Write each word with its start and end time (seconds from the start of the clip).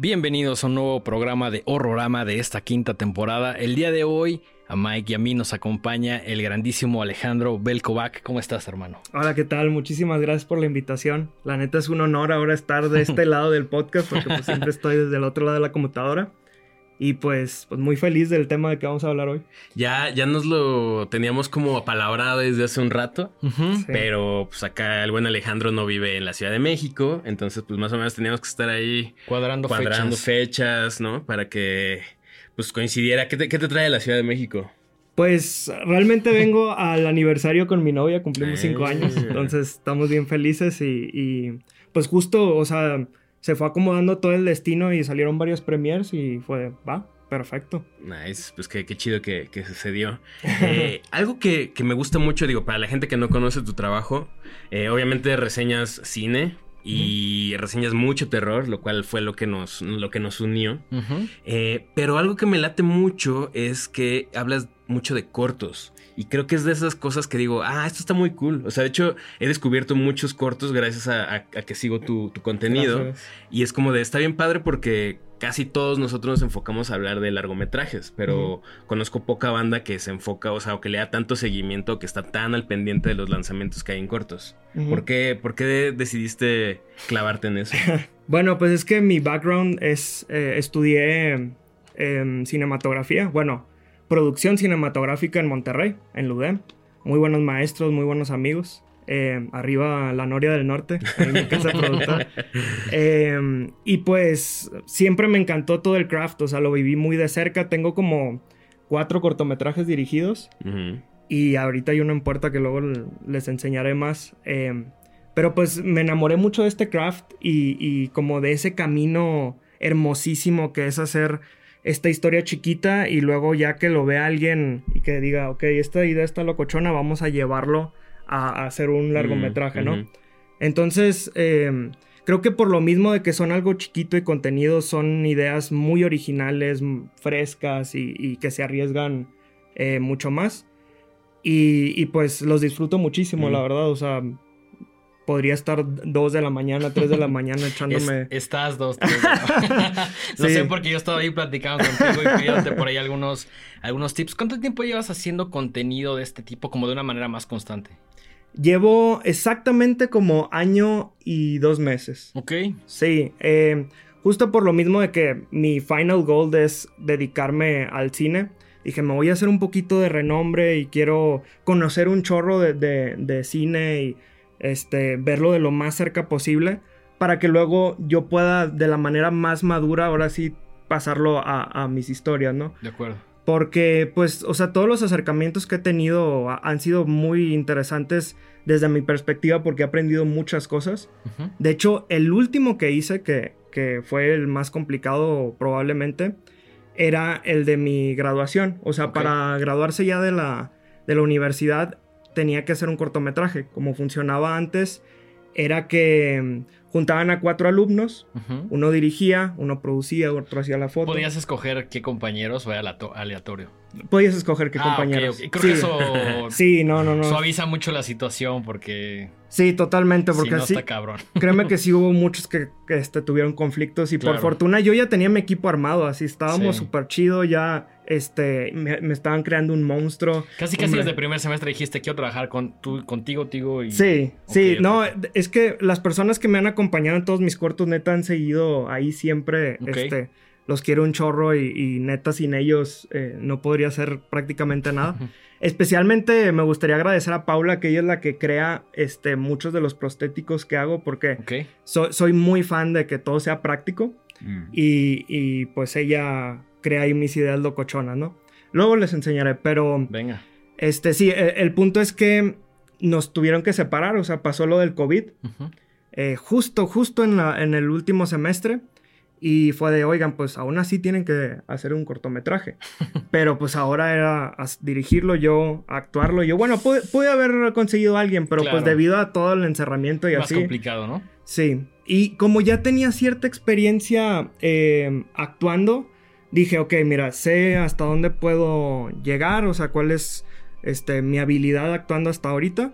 Bienvenidos 0.00 0.62
a 0.62 0.68
un 0.68 0.76
nuevo 0.76 1.02
programa 1.02 1.50
de 1.50 1.64
Horrorama 1.66 2.24
de 2.24 2.38
esta 2.38 2.60
quinta 2.60 2.94
temporada. 2.94 3.52
El 3.52 3.74
día 3.74 3.90
de 3.90 4.04
hoy, 4.04 4.42
a 4.68 4.76
Mike 4.76 5.12
y 5.12 5.14
a 5.14 5.18
mí 5.18 5.34
nos 5.34 5.54
acompaña 5.54 6.18
el 6.18 6.42
grandísimo 6.42 7.02
Alejandro 7.02 7.58
Belkovac. 7.58 8.22
¿Cómo 8.22 8.38
estás, 8.38 8.68
hermano? 8.68 9.00
Hola, 9.14 9.34
¿qué 9.34 9.44
tal? 9.44 9.70
Muchísimas 9.70 10.20
gracias 10.20 10.44
por 10.44 10.58
la 10.58 10.66
invitación. 10.66 11.30
La 11.44 11.56
neta 11.56 11.78
es 11.78 11.88
un 11.88 12.00
honor 12.02 12.32
ahora 12.32 12.52
estar 12.54 12.88
de 12.90 13.00
este 13.00 13.24
lado 13.26 13.50
del 13.50 13.64
podcast 13.66 14.10
porque 14.10 14.26
pues, 14.28 14.44
siempre 14.44 14.70
estoy 14.70 14.96
desde 14.96 15.16
el 15.16 15.24
otro 15.24 15.44
lado 15.46 15.54
de 15.54 15.62
la 15.62 15.72
computadora. 15.72 16.30
Y 17.00 17.12
pues, 17.14 17.66
pues 17.68 17.80
muy 17.80 17.94
feliz 17.96 18.28
del 18.28 18.48
tema 18.48 18.70
de 18.70 18.78
que 18.80 18.86
vamos 18.86 19.04
a 19.04 19.08
hablar 19.08 19.28
hoy. 19.28 19.40
Ya, 19.76 20.10
ya 20.10 20.26
nos 20.26 20.44
lo 20.44 21.06
teníamos 21.08 21.48
como 21.48 21.76
apalabrado 21.76 22.40
desde 22.40 22.64
hace 22.64 22.80
un 22.80 22.90
rato, 22.90 23.32
Sí. 23.40 23.84
pero 23.86 24.48
pues 24.50 24.64
acá 24.64 25.04
el 25.04 25.12
buen 25.12 25.24
Alejandro 25.24 25.70
no 25.70 25.86
vive 25.86 26.16
en 26.16 26.24
la 26.24 26.32
Ciudad 26.32 26.50
de 26.50 26.58
México, 26.58 27.22
entonces 27.24 27.62
pues 27.66 27.78
más 27.78 27.92
o 27.92 27.98
menos 27.98 28.16
teníamos 28.16 28.40
que 28.40 28.48
estar 28.48 28.68
ahí 28.68 29.14
Cuadrando, 29.26 29.68
cuadrando 29.68 30.16
fechas. 30.16 30.24
fechas, 30.96 31.00
¿no? 31.00 31.24
Para 31.24 31.48
que 31.48 32.00
pues 32.58 32.72
coincidiera. 32.72 33.28
¿Qué 33.28 33.36
te, 33.36 33.48
qué 33.48 33.56
te 33.56 33.68
trae 33.68 33.88
la 33.88 34.00
Ciudad 34.00 34.18
de 34.18 34.24
México? 34.24 34.68
Pues 35.14 35.70
realmente 35.86 36.32
vengo 36.32 36.72
al 36.76 37.06
aniversario 37.06 37.68
con 37.68 37.84
mi 37.84 37.92
novia, 37.92 38.24
cumplimos 38.24 38.58
cinco 38.58 38.84
Eh. 38.84 38.90
años, 38.90 39.16
entonces 39.16 39.74
estamos 39.76 40.10
bien 40.10 40.26
felices 40.26 40.80
y, 40.80 41.08
y, 41.12 41.58
pues 41.92 42.08
justo, 42.08 42.56
o 42.56 42.64
sea, 42.64 43.06
se 43.42 43.54
fue 43.54 43.68
acomodando 43.68 44.18
todo 44.18 44.32
el 44.32 44.44
destino 44.44 44.92
y 44.92 45.04
salieron 45.04 45.38
varios 45.38 45.60
premiers 45.60 46.12
y 46.12 46.40
fue, 46.44 46.72
va, 46.88 47.08
perfecto. 47.30 47.84
Nice, 48.02 48.50
pues 48.56 48.66
qué, 48.66 48.84
qué 48.84 48.96
chido 48.96 49.22
que, 49.22 49.46
que 49.52 49.64
sucedió. 49.64 50.18
Eh, 50.60 51.00
algo 51.12 51.38
que, 51.38 51.70
que 51.70 51.84
me 51.84 51.94
gusta 51.94 52.18
mucho, 52.18 52.48
digo, 52.48 52.64
para 52.64 52.78
la 52.80 52.88
gente 52.88 53.06
que 53.06 53.16
no 53.16 53.28
conoce 53.28 53.62
tu 53.62 53.74
trabajo, 53.74 54.28
eh, 54.72 54.88
obviamente 54.88 55.36
reseñas 55.36 56.00
cine 56.02 56.56
y 56.84 57.54
reseñas 57.56 57.92
mucho 57.92 58.28
terror, 58.28 58.68
lo 58.68 58.80
cual 58.80 59.04
fue 59.04 59.20
lo 59.20 59.34
que 59.34 59.46
nos, 59.46 59.82
lo 59.82 60.10
que 60.10 60.20
nos 60.20 60.40
unió. 60.40 60.80
Eh, 61.44 61.86
pero 61.94 62.18
algo 62.18 62.36
que 62.36 62.46
me 62.46 62.58
late 62.58 62.82
mucho 62.82 63.50
es 63.52 63.88
que 63.88 64.28
hablas 64.34 64.68
mucho 64.88 65.14
de 65.14 65.26
cortos. 65.26 65.92
Y 66.16 66.24
creo 66.24 66.48
que 66.48 66.56
es 66.56 66.64
de 66.64 66.72
esas 66.72 66.96
cosas 66.96 67.28
que 67.28 67.38
digo, 67.38 67.62
ah, 67.62 67.86
esto 67.86 68.00
está 68.00 68.12
muy 68.14 68.30
cool. 68.32 68.62
O 68.66 68.72
sea, 68.72 68.82
de 68.82 68.88
hecho, 68.88 69.14
he 69.38 69.46
descubierto 69.46 69.94
muchos 69.94 70.34
cortos 70.34 70.72
gracias 70.72 71.06
a, 71.06 71.22
a- 71.32 71.36
a 71.36 71.62
que 71.62 71.76
sigo 71.76 72.00
tu, 72.00 72.30
tu 72.30 72.42
contenido. 72.42 73.04
Gracias. 73.04 73.24
Y 73.52 73.62
es 73.62 73.72
como 73.72 73.92
de, 73.92 74.00
está 74.00 74.18
bien 74.18 74.34
padre 74.34 74.58
porque 74.58 75.20
casi 75.38 75.64
todos 75.64 76.00
nosotros 76.00 76.40
nos 76.40 76.42
enfocamos 76.42 76.90
a 76.90 76.94
hablar 76.96 77.20
de 77.20 77.30
largometrajes, 77.30 78.12
pero 78.16 78.60
conozco 78.88 79.22
poca 79.24 79.52
banda 79.52 79.84
que 79.84 80.00
se 80.00 80.10
enfoca, 80.10 80.50
o 80.50 80.58
sea, 80.58 80.74
o 80.74 80.80
que 80.80 80.88
le 80.88 80.98
da 80.98 81.10
tanto 81.12 81.36
seguimiento, 81.36 82.00
que 82.00 82.06
está 82.06 82.24
tan 82.24 82.56
al 82.56 82.66
pendiente 82.66 83.10
de 83.10 83.14
los 83.14 83.28
lanzamientos 83.28 83.84
que 83.84 83.92
hay 83.92 84.00
en 84.00 84.08
cortos. 84.08 84.56
¿Por 84.88 85.04
qué, 85.04 85.38
por 85.40 85.54
qué 85.54 85.92
decidiste 85.96 86.80
clavarte 87.06 87.46
en 87.48 87.58
eso? 87.58 87.76
Bueno, 88.26 88.58
pues 88.58 88.72
es 88.72 88.84
que 88.84 89.00
mi 89.00 89.20
background 89.20 89.78
es, 89.82 90.26
eh, 90.28 90.56
estudié 90.58 91.52
em, 91.94 92.44
cinematografía, 92.44 93.28
bueno, 93.28 93.66
producción 94.08 94.58
cinematográfica 94.58 95.40
en 95.40 95.46
Monterrey, 95.46 95.96
en 96.14 96.28
Ludem. 96.28 96.60
Muy 97.04 97.18
buenos 97.18 97.40
maestros, 97.40 97.92
muy 97.92 98.04
buenos 98.04 98.30
amigos. 98.30 98.84
Em, 99.06 99.48
arriba 99.52 100.12
la 100.12 100.26
Noria 100.26 100.50
del 100.50 100.66
Norte, 100.66 100.98
en 101.18 101.32
mi 101.32 101.46
casa 101.46 101.70
productora. 101.70 102.28
Em, 102.92 103.70
y 103.84 103.98
pues 103.98 104.70
siempre 104.84 105.28
me 105.28 105.38
encantó 105.38 105.80
todo 105.80 105.96
el 105.96 106.08
craft, 106.08 106.42
o 106.42 106.48
sea, 106.48 106.60
lo 106.60 106.72
viví 106.72 106.94
muy 106.94 107.16
de 107.16 107.28
cerca. 107.28 107.70
Tengo 107.70 107.94
como 107.94 108.42
cuatro 108.88 109.22
cortometrajes 109.22 109.86
dirigidos. 109.86 110.50
Ujú. 110.62 111.00
Y 111.30 111.56
ahorita 111.56 111.92
hay 111.92 112.00
uno 112.00 112.12
en 112.12 112.20
puerta 112.20 112.52
que 112.52 112.60
luego 112.60 112.80
les 113.26 113.48
enseñaré 113.48 113.94
más. 113.94 114.36
Eh, 114.44 114.84
pero 115.34 115.54
pues 115.54 115.82
me 115.82 116.02
enamoré 116.02 116.36
mucho 116.36 116.62
de 116.62 116.68
este 116.68 116.90
craft 116.90 117.32
y, 117.40 117.76
y 117.78 118.08
como 118.08 118.40
de 118.40 118.52
ese 118.52 118.74
camino 118.74 119.58
hermosísimo 119.80 120.72
que 120.72 120.86
es 120.86 120.98
hacer 120.98 121.40
esta 121.84 122.08
historia 122.08 122.42
chiquita 122.44 123.08
y 123.08 123.20
luego 123.20 123.54
ya 123.54 123.76
que 123.76 123.88
lo 123.88 124.04
vea 124.04 124.26
alguien 124.26 124.84
y 124.94 125.00
que 125.00 125.20
diga, 125.20 125.50
ok, 125.50 125.62
esta 125.64 126.04
idea 126.04 126.24
está 126.24 126.44
locochona, 126.44 126.90
vamos 126.92 127.22
a 127.22 127.28
llevarlo 127.28 127.92
a, 128.26 128.48
a 128.62 128.66
hacer 128.66 128.90
un 128.90 129.14
largometraje, 129.14 129.82
¿no? 129.82 130.06
Entonces, 130.60 131.30
eh, 131.34 131.90
creo 132.24 132.42
que 132.42 132.50
por 132.50 132.68
lo 132.68 132.80
mismo 132.80 133.12
de 133.12 133.22
que 133.22 133.32
son 133.32 133.52
algo 133.52 133.74
chiquito 133.74 134.16
y 134.16 134.22
contenido, 134.22 134.82
son 134.82 135.24
ideas 135.24 135.70
muy 135.72 136.04
originales, 136.04 136.82
frescas 137.20 137.94
y, 137.94 138.14
y 138.18 138.36
que 138.36 138.50
se 138.50 138.62
arriesgan 138.62 139.28
eh, 139.76 140.00
mucho 140.00 140.30
más. 140.30 140.66
Y, 141.44 141.94
y, 142.00 142.06
pues 142.06 142.42
los 142.42 142.60
disfruto 142.60 142.98
muchísimo, 142.98 143.48
Mm. 143.48 143.52
la 143.52 143.62
verdad. 143.62 143.88
O 143.88 143.96
sea, 143.96 144.20
podría 145.28 145.52
estar 145.52 145.84
2 145.86 146.32
de 146.32 146.40
la 146.40 146.48
mañana, 146.48 146.94
3 146.94 147.10
de 147.10 147.18
la 147.18 147.28
mañana 147.38 147.66
Es- 147.66 147.74
echándome... 147.74 148.26
estás 148.30 148.78
dos, 148.78 148.96
tres. 149.00 149.18
Lo 150.38 150.48
Sí. 150.48 150.54
sé 150.54 150.64
porque 150.64 150.88
yo 150.88 150.96
estaba 150.96 151.18
ahí 151.18 151.28
platicando 151.30 151.84
contigo 151.84 152.22
y 152.24 152.38
pidiéndote 152.38 152.72
por 152.72 152.88
ahí 152.88 152.96
algunos, 152.96 153.46
algunos 153.82 154.14
tips. 154.14 154.34
¿Cuánto 154.34 154.58
tiempo 154.58 154.84
llevas 154.84 155.10
haciendo 155.10 155.50
contenido 155.50 156.16
de 156.16 156.22
este 156.22 156.42
tipo 156.42 156.70
como 156.70 156.86
de 156.86 156.94
una 156.94 157.02
manera 157.02 157.28
más 157.28 157.44
constante? 157.44 157.90
Llevo 158.60 159.20
exactamente 159.24 160.08
como 160.08 160.48
año 160.50 161.12
y 161.22 161.58
dos 161.58 161.78
meses. 161.78 162.30
Ok. 162.34 162.52
Sí, 162.86 163.32
eh, 163.40 163.86
justo 164.22 164.50
por 164.50 164.64
lo 164.64 164.72
mismo 164.72 165.02
de 165.02 165.10
que 165.12 165.42
mi 165.50 165.80
final 165.80 166.22
goal 166.22 166.54
es 166.54 166.88
dedicarme 166.96 167.84
al 167.84 168.12
cine. 168.14 168.48
Dije, 168.84 169.02
me 169.02 169.12
voy 169.12 169.28
a 169.28 169.34
hacer 169.34 169.48
un 169.48 169.58
poquito 169.58 170.00
de 170.00 170.08
renombre 170.08 170.78
y 170.78 170.86
quiero 170.86 171.42
conocer 171.64 172.08
un 172.08 172.22
chorro 172.22 172.58
de, 172.58 172.72
de- 172.72 173.16
de 173.18 173.44
cine 173.44 174.02
y 174.02 174.16
este, 174.60 175.16
verlo 175.16 175.52
de 175.52 175.58
lo 175.58 175.70
más 175.70 175.94
cerca 175.94 176.28
posible 176.28 176.80
para 177.18 177.38
que 177.38 177.48
luego 177.48 177.96
yo 177.98 178.26
pueda 178.28 178.66
de 178.68 178.86
la 178.88 178.96
manera 178.96 179.30
más 179.30 179.64
madura 179.64 180.06
ahora 180.06 180.28
sí 180.30 180.54
pasarlo 180.88 181.38
a, 181.38 181.62
a 181.82 181.88
mis 181.88 182.08
historias, 182.10 182.54
¿no? 182.54 182.74
De 182.82 182.88
acuerdo. 182.90 183.16
Porque, 183.44 184.10
pues, 184.14 184.42
o 184.44 184.52
sea, 184.54 184.72
todos 184.72 184.86
los 184.86 185.02
acercamientos 185.02 185.66
que 185.66 185.76
he 185.76 185.78
tenido 185.78 186.50
ha- 186.50 186.60
han 186.62 186.80
sido 186.80 187.06
muy 187.06 187.54
interesantes 187.54 188.36
desde 188.66 188.88
mi 188.90 189.00
perspectiva 189.00 189.62
porque 189.62 189.82
he 189.82 189.86
aprendido 189.86 190.24
muchas 190.26 190.68
cosas. 190.68 191.08
De 191.58 191.70
hecho, 191.70 192.06
el 192.10 192.30
último 192.32 192.76
que 192.76 192.90
hice, 192.90 193.22
que, 193.22 193.54
que 193.72 194.02
fue 194.04 194.34
el 194.34 194.46
más 194.46 194.70
complicado 194.70 195.56
probablemente, 195.58 196.34
era 196.94 197.40
el 197.44 197.64
de 197.64 197.76
mi 197.78 198.14
graduación. 198.14 198.78
O 198.82 198.92
sea, 198.92 199.12
para 199.12 199.56
graduarse 199.58 200.04
ya 200.04 200.20
de 200.20 200.32
la, 200.32 200.72
de 201.06 201.14
la 201.14 201.22
universidad 201.22 201.98
tenía 202.38 202.64
que 202.64 202.70
hacer 202.70 202.88
un 202.88 202.96
cortometraje. 202.96 203.66
Como 203.74 203.94
funcionaba 203.94 204.56
antes, 204.56 205.02
era 205.56 205.88
que 205.88 206.40
mm, 206.40 206.90
juntaban 206.92 207.30
a 207.30 207.40
cuatro 207.40 207.68
alumnos, 207.68 208.28
uno 208.70 208.90
dirigía, 208.92 209.54
uno 209.56 209.80
producía, 209.80 210.32
otro 210.32 210.60
hacía 210.60 210.78
la 210.78 210.88
foto. 210.88 211.06
Podías 211.06 211.34
escoger 211.34 211.88
qué 211.88 212.00
compañeros 212.00 212.64
o 212.66 212.70
era 212.72 212.80
aleato- 212.82 213.12
aleatorio. 213.16 213.70
Podías 214.08 214.34
escoger 214.36 214.70
qué 214.70 214.78
Ah, 214.78 214.84
compañeros. 214.84 215.42
Creo 215.50 215.62
sí. 215.62 215.68
que 215.68 215.72
eso 215.74 215.98
Sí, 216.50 216.84
no, 216.84 217.02
no, 217.02 217.16
no. 217.16 217.24
suaviza 217.24 217.66
mucho 217.66 217.90
la 217.90 218.02
situación 218.04 218.62
porque 218.62 219.30
Sí, 219.48 219.72
totalmente, 219.72 220.32
porque 220.32 220.50
si 220.50 220.56
no 220.56 220.66
sí, 220.66 220.74
está 220.74 220.84
cabrón. 220.84 221.16
créeme 221.40 221.66
que 221.66 221.76
sí 221.76 221.92
hubo 221.92 222.12
muchos 222.24 222.46
que, 222.46 222.68
que, 222.86 222.98
este, 222.98 223.20
tuvieron 223.22 223.52
conflictos 223.54 224.12
y 224.12 224.18
Claro. 224.18 224.34
por 224.36 224.42
fortuna 224.42 224.78
yo 224.78 224.92
ya 224.94 225.08
tenía 225.08 225.28
mi 225.28 225.40
equipo 225.40 225.68
armado, 225.68 226.06
así 226.06 226.24
estábamos 226.24 226.76
Sí. 226.76 226.84
súper 226.84 227.08
chido, 227.08 227.42
ya 227.44 227.88
este, 228.08 228.72
me, 228.72 229.00
me 229.00 229.12
estaban 229.12 229.42
creando 229.44 229.72
un 229.74 229.84
monstruo. 229.84 230.44
Casi 230.58 230.76
casi 230.76 230.86
Hombre. 230.86 231.00
desde 231.04 231.14
primer 231.14 231.38
semestre 231.38 231.68
dijiste 231.68 232.00
quiero 232.00 232.16
trabajar 232.16 232.48
con 232.48 232.80
tú, 232.80 233.04
contigo, 233.06 233.46
Tigo 233.46 233.84
y... 233.84 233.92
Sí, 233.92 234.32
Ok, 234.46 234.52
sí, 234.52 234.76
no, 234.80 235.02
es 235.34 235.48
que 235.48 235.76
las 235.80 236.00
personas 236.00 236.38
que 236.38 236.48
me 236.48 236.58
han 236.58 236.66
acompañado 236.66 237.16
en 237.16 237.24
todos 237.24 237.40
mis 237.40 237.56
cortos 237.56 237.86
neta 237.86 238.12
han 238.12 238.24
seguido 238.24 238.90
ahí 238.90 239.12
siempre, 239.12 239.78
este, 239.86 240.30
los 240.66 240.82
quiero 240.82 241.02
un 241.04 241.12
chorro 241.12 241.54
y, 241.54 241.72
y 241.76 241.98
neta 242.00 242.32
sin 242.32 242.54
ellos 242.54 243.06
eh, 243.12 243.36
no 243.40 243.62
podría 243.62 243.88
hacer 243.88 244.20
prácticamente 244.30 244.92
nada. 244.92 245.16
Especialmente 245.60 246.50
me 246.52 246.62
gustaría 246.62 246.96
agradecer 246.96 247.32
a 247.32 247.44
Paula, 247.44 247.80
que 247.80 247.88
ella 247.88 247.98
es 248.00 248.04
la 248.04 248.20
que 248.20 248.38
crea 248.38 248.84
este, 248.94 249.36
muchos 249.36 249.72
de 249.72 249.80
los 249.80 249.92
prostéticos 249.94 250.64
que 250.64 250.76
hago, 250.76 251.02
porque 251.02 251.66
so- 251.84 252.12
soy 252.12 252.32
muy 252.32 252.62
fan 252.62 252.92
de 252.92 253.06
que 253.06 253.18
todo 253.18 253.38
sea 253.40 253.60
práctico 253.60 254.14
Mm. 254.40 254.68
y, 254.72 255.24
y, 255.26 255.66
pues 255.66 255.96
ella 255.96 256.62
crea 256.80 257.02
ahí 257.02 257.14
mis 257.14 257.36
ideas 257.36 257.58
locochonas, 257.60 258.16
¿no? 258.16 258.36
Luego 258.72 258.96
les 258.96 259.12
enseñaré, 259.14 259.54
pero 259.54 260.06
Venga. 260.10 260.42
este 260.76 261.14
sí, 261.14 261.30
el, 261.30 261.54
el 261.56 261.72
punto 261.74 262.00
es 262.00 262.12
que 262.12 262.56
nos 263.00 263.32
tuvieron 263.32 263.62
que 263.62 263.72
separar, 263.72 264.16
o 264.16 264.24
sea, 264.24 264.42
pasó 264.42 264.66
lo 264.66 264.78
del 264.78 264.94
COVID, 264.94 265.24
eh, 266.12 266.36
justo, 266.36 266.86
justo 266.86 267.24
en, 267.24 267.36
la- 267.36 267.62
en 267.62 267.74
el 267.74 267.90
último 267.90 268.26
semestre 268.26 268.80
Y 269.40 269.70
fue 269.70 269.92
de, 269.92 270.04
oigan, 270.04 270.32
pues 270.32 270.58
aún 270.58 270.78
así 270.78 270.98
tienen 270.98 271.24
que 271.24 271.58
hacer 271.68 271.94
un 271.94 272.04
cortometraje. 272.04 272.76
Pero 273.30 273.56
pues 273.56 273.76
ahora 273.76 274.12
era 274.12 274.56
dirigirlo 274.80 275.36
yo, 275.36 275.84
actuarlo 275.86 276.42
yo. 276.42 276.56
Bueno, 276.56 276.76
pude, 276.78 277.28
haber 277.30 277.72
conseguido 277.72 278.16
a 278.16 278.20
alguien, 278.20 278.48
pero 278.48 278.64
pues 278.68 278.82
debido 278.84 279.16
a 279.16 279.32
todo 279.32 279.52
el 279.52 279.62
encerramiento 279.62 280.28
y 280.28 280.34
Más 280.34 280.46
así. 280.46 280.54
Más 280.54 280.62
complicado, 280.62 281.06
¿no? 281.06 281.22
Sí. 281.44 281.86
Y 282.04 282.30
como 282.30 282.60
ya 282.62 282.82
tenía 282.82 283.12
cierta 283.12 283.46
experiencia 283.46 284.50
eh, 284.60 285.22
actuando, 285.34 286.10
dije, 286.50 286.78
ok, 286.78 286.94
mira, 287.04 287.32
sé 287.32 287.76
hasta 287.76 288.04
dónde 288.04 288.30
puedo 288.30 289.10
llegar, 289.22 289.64
o 289.66 289.74
sea, 289.74 289.88
cuál 289.88 290.10
es 290.10 290.44
este, 290.82 291.22
mi 291.22 291.38
habilidad 291.38 291.92
actuando 291.92 292.30
hasta 292.30 292.50
ahorita. 292.50 292.92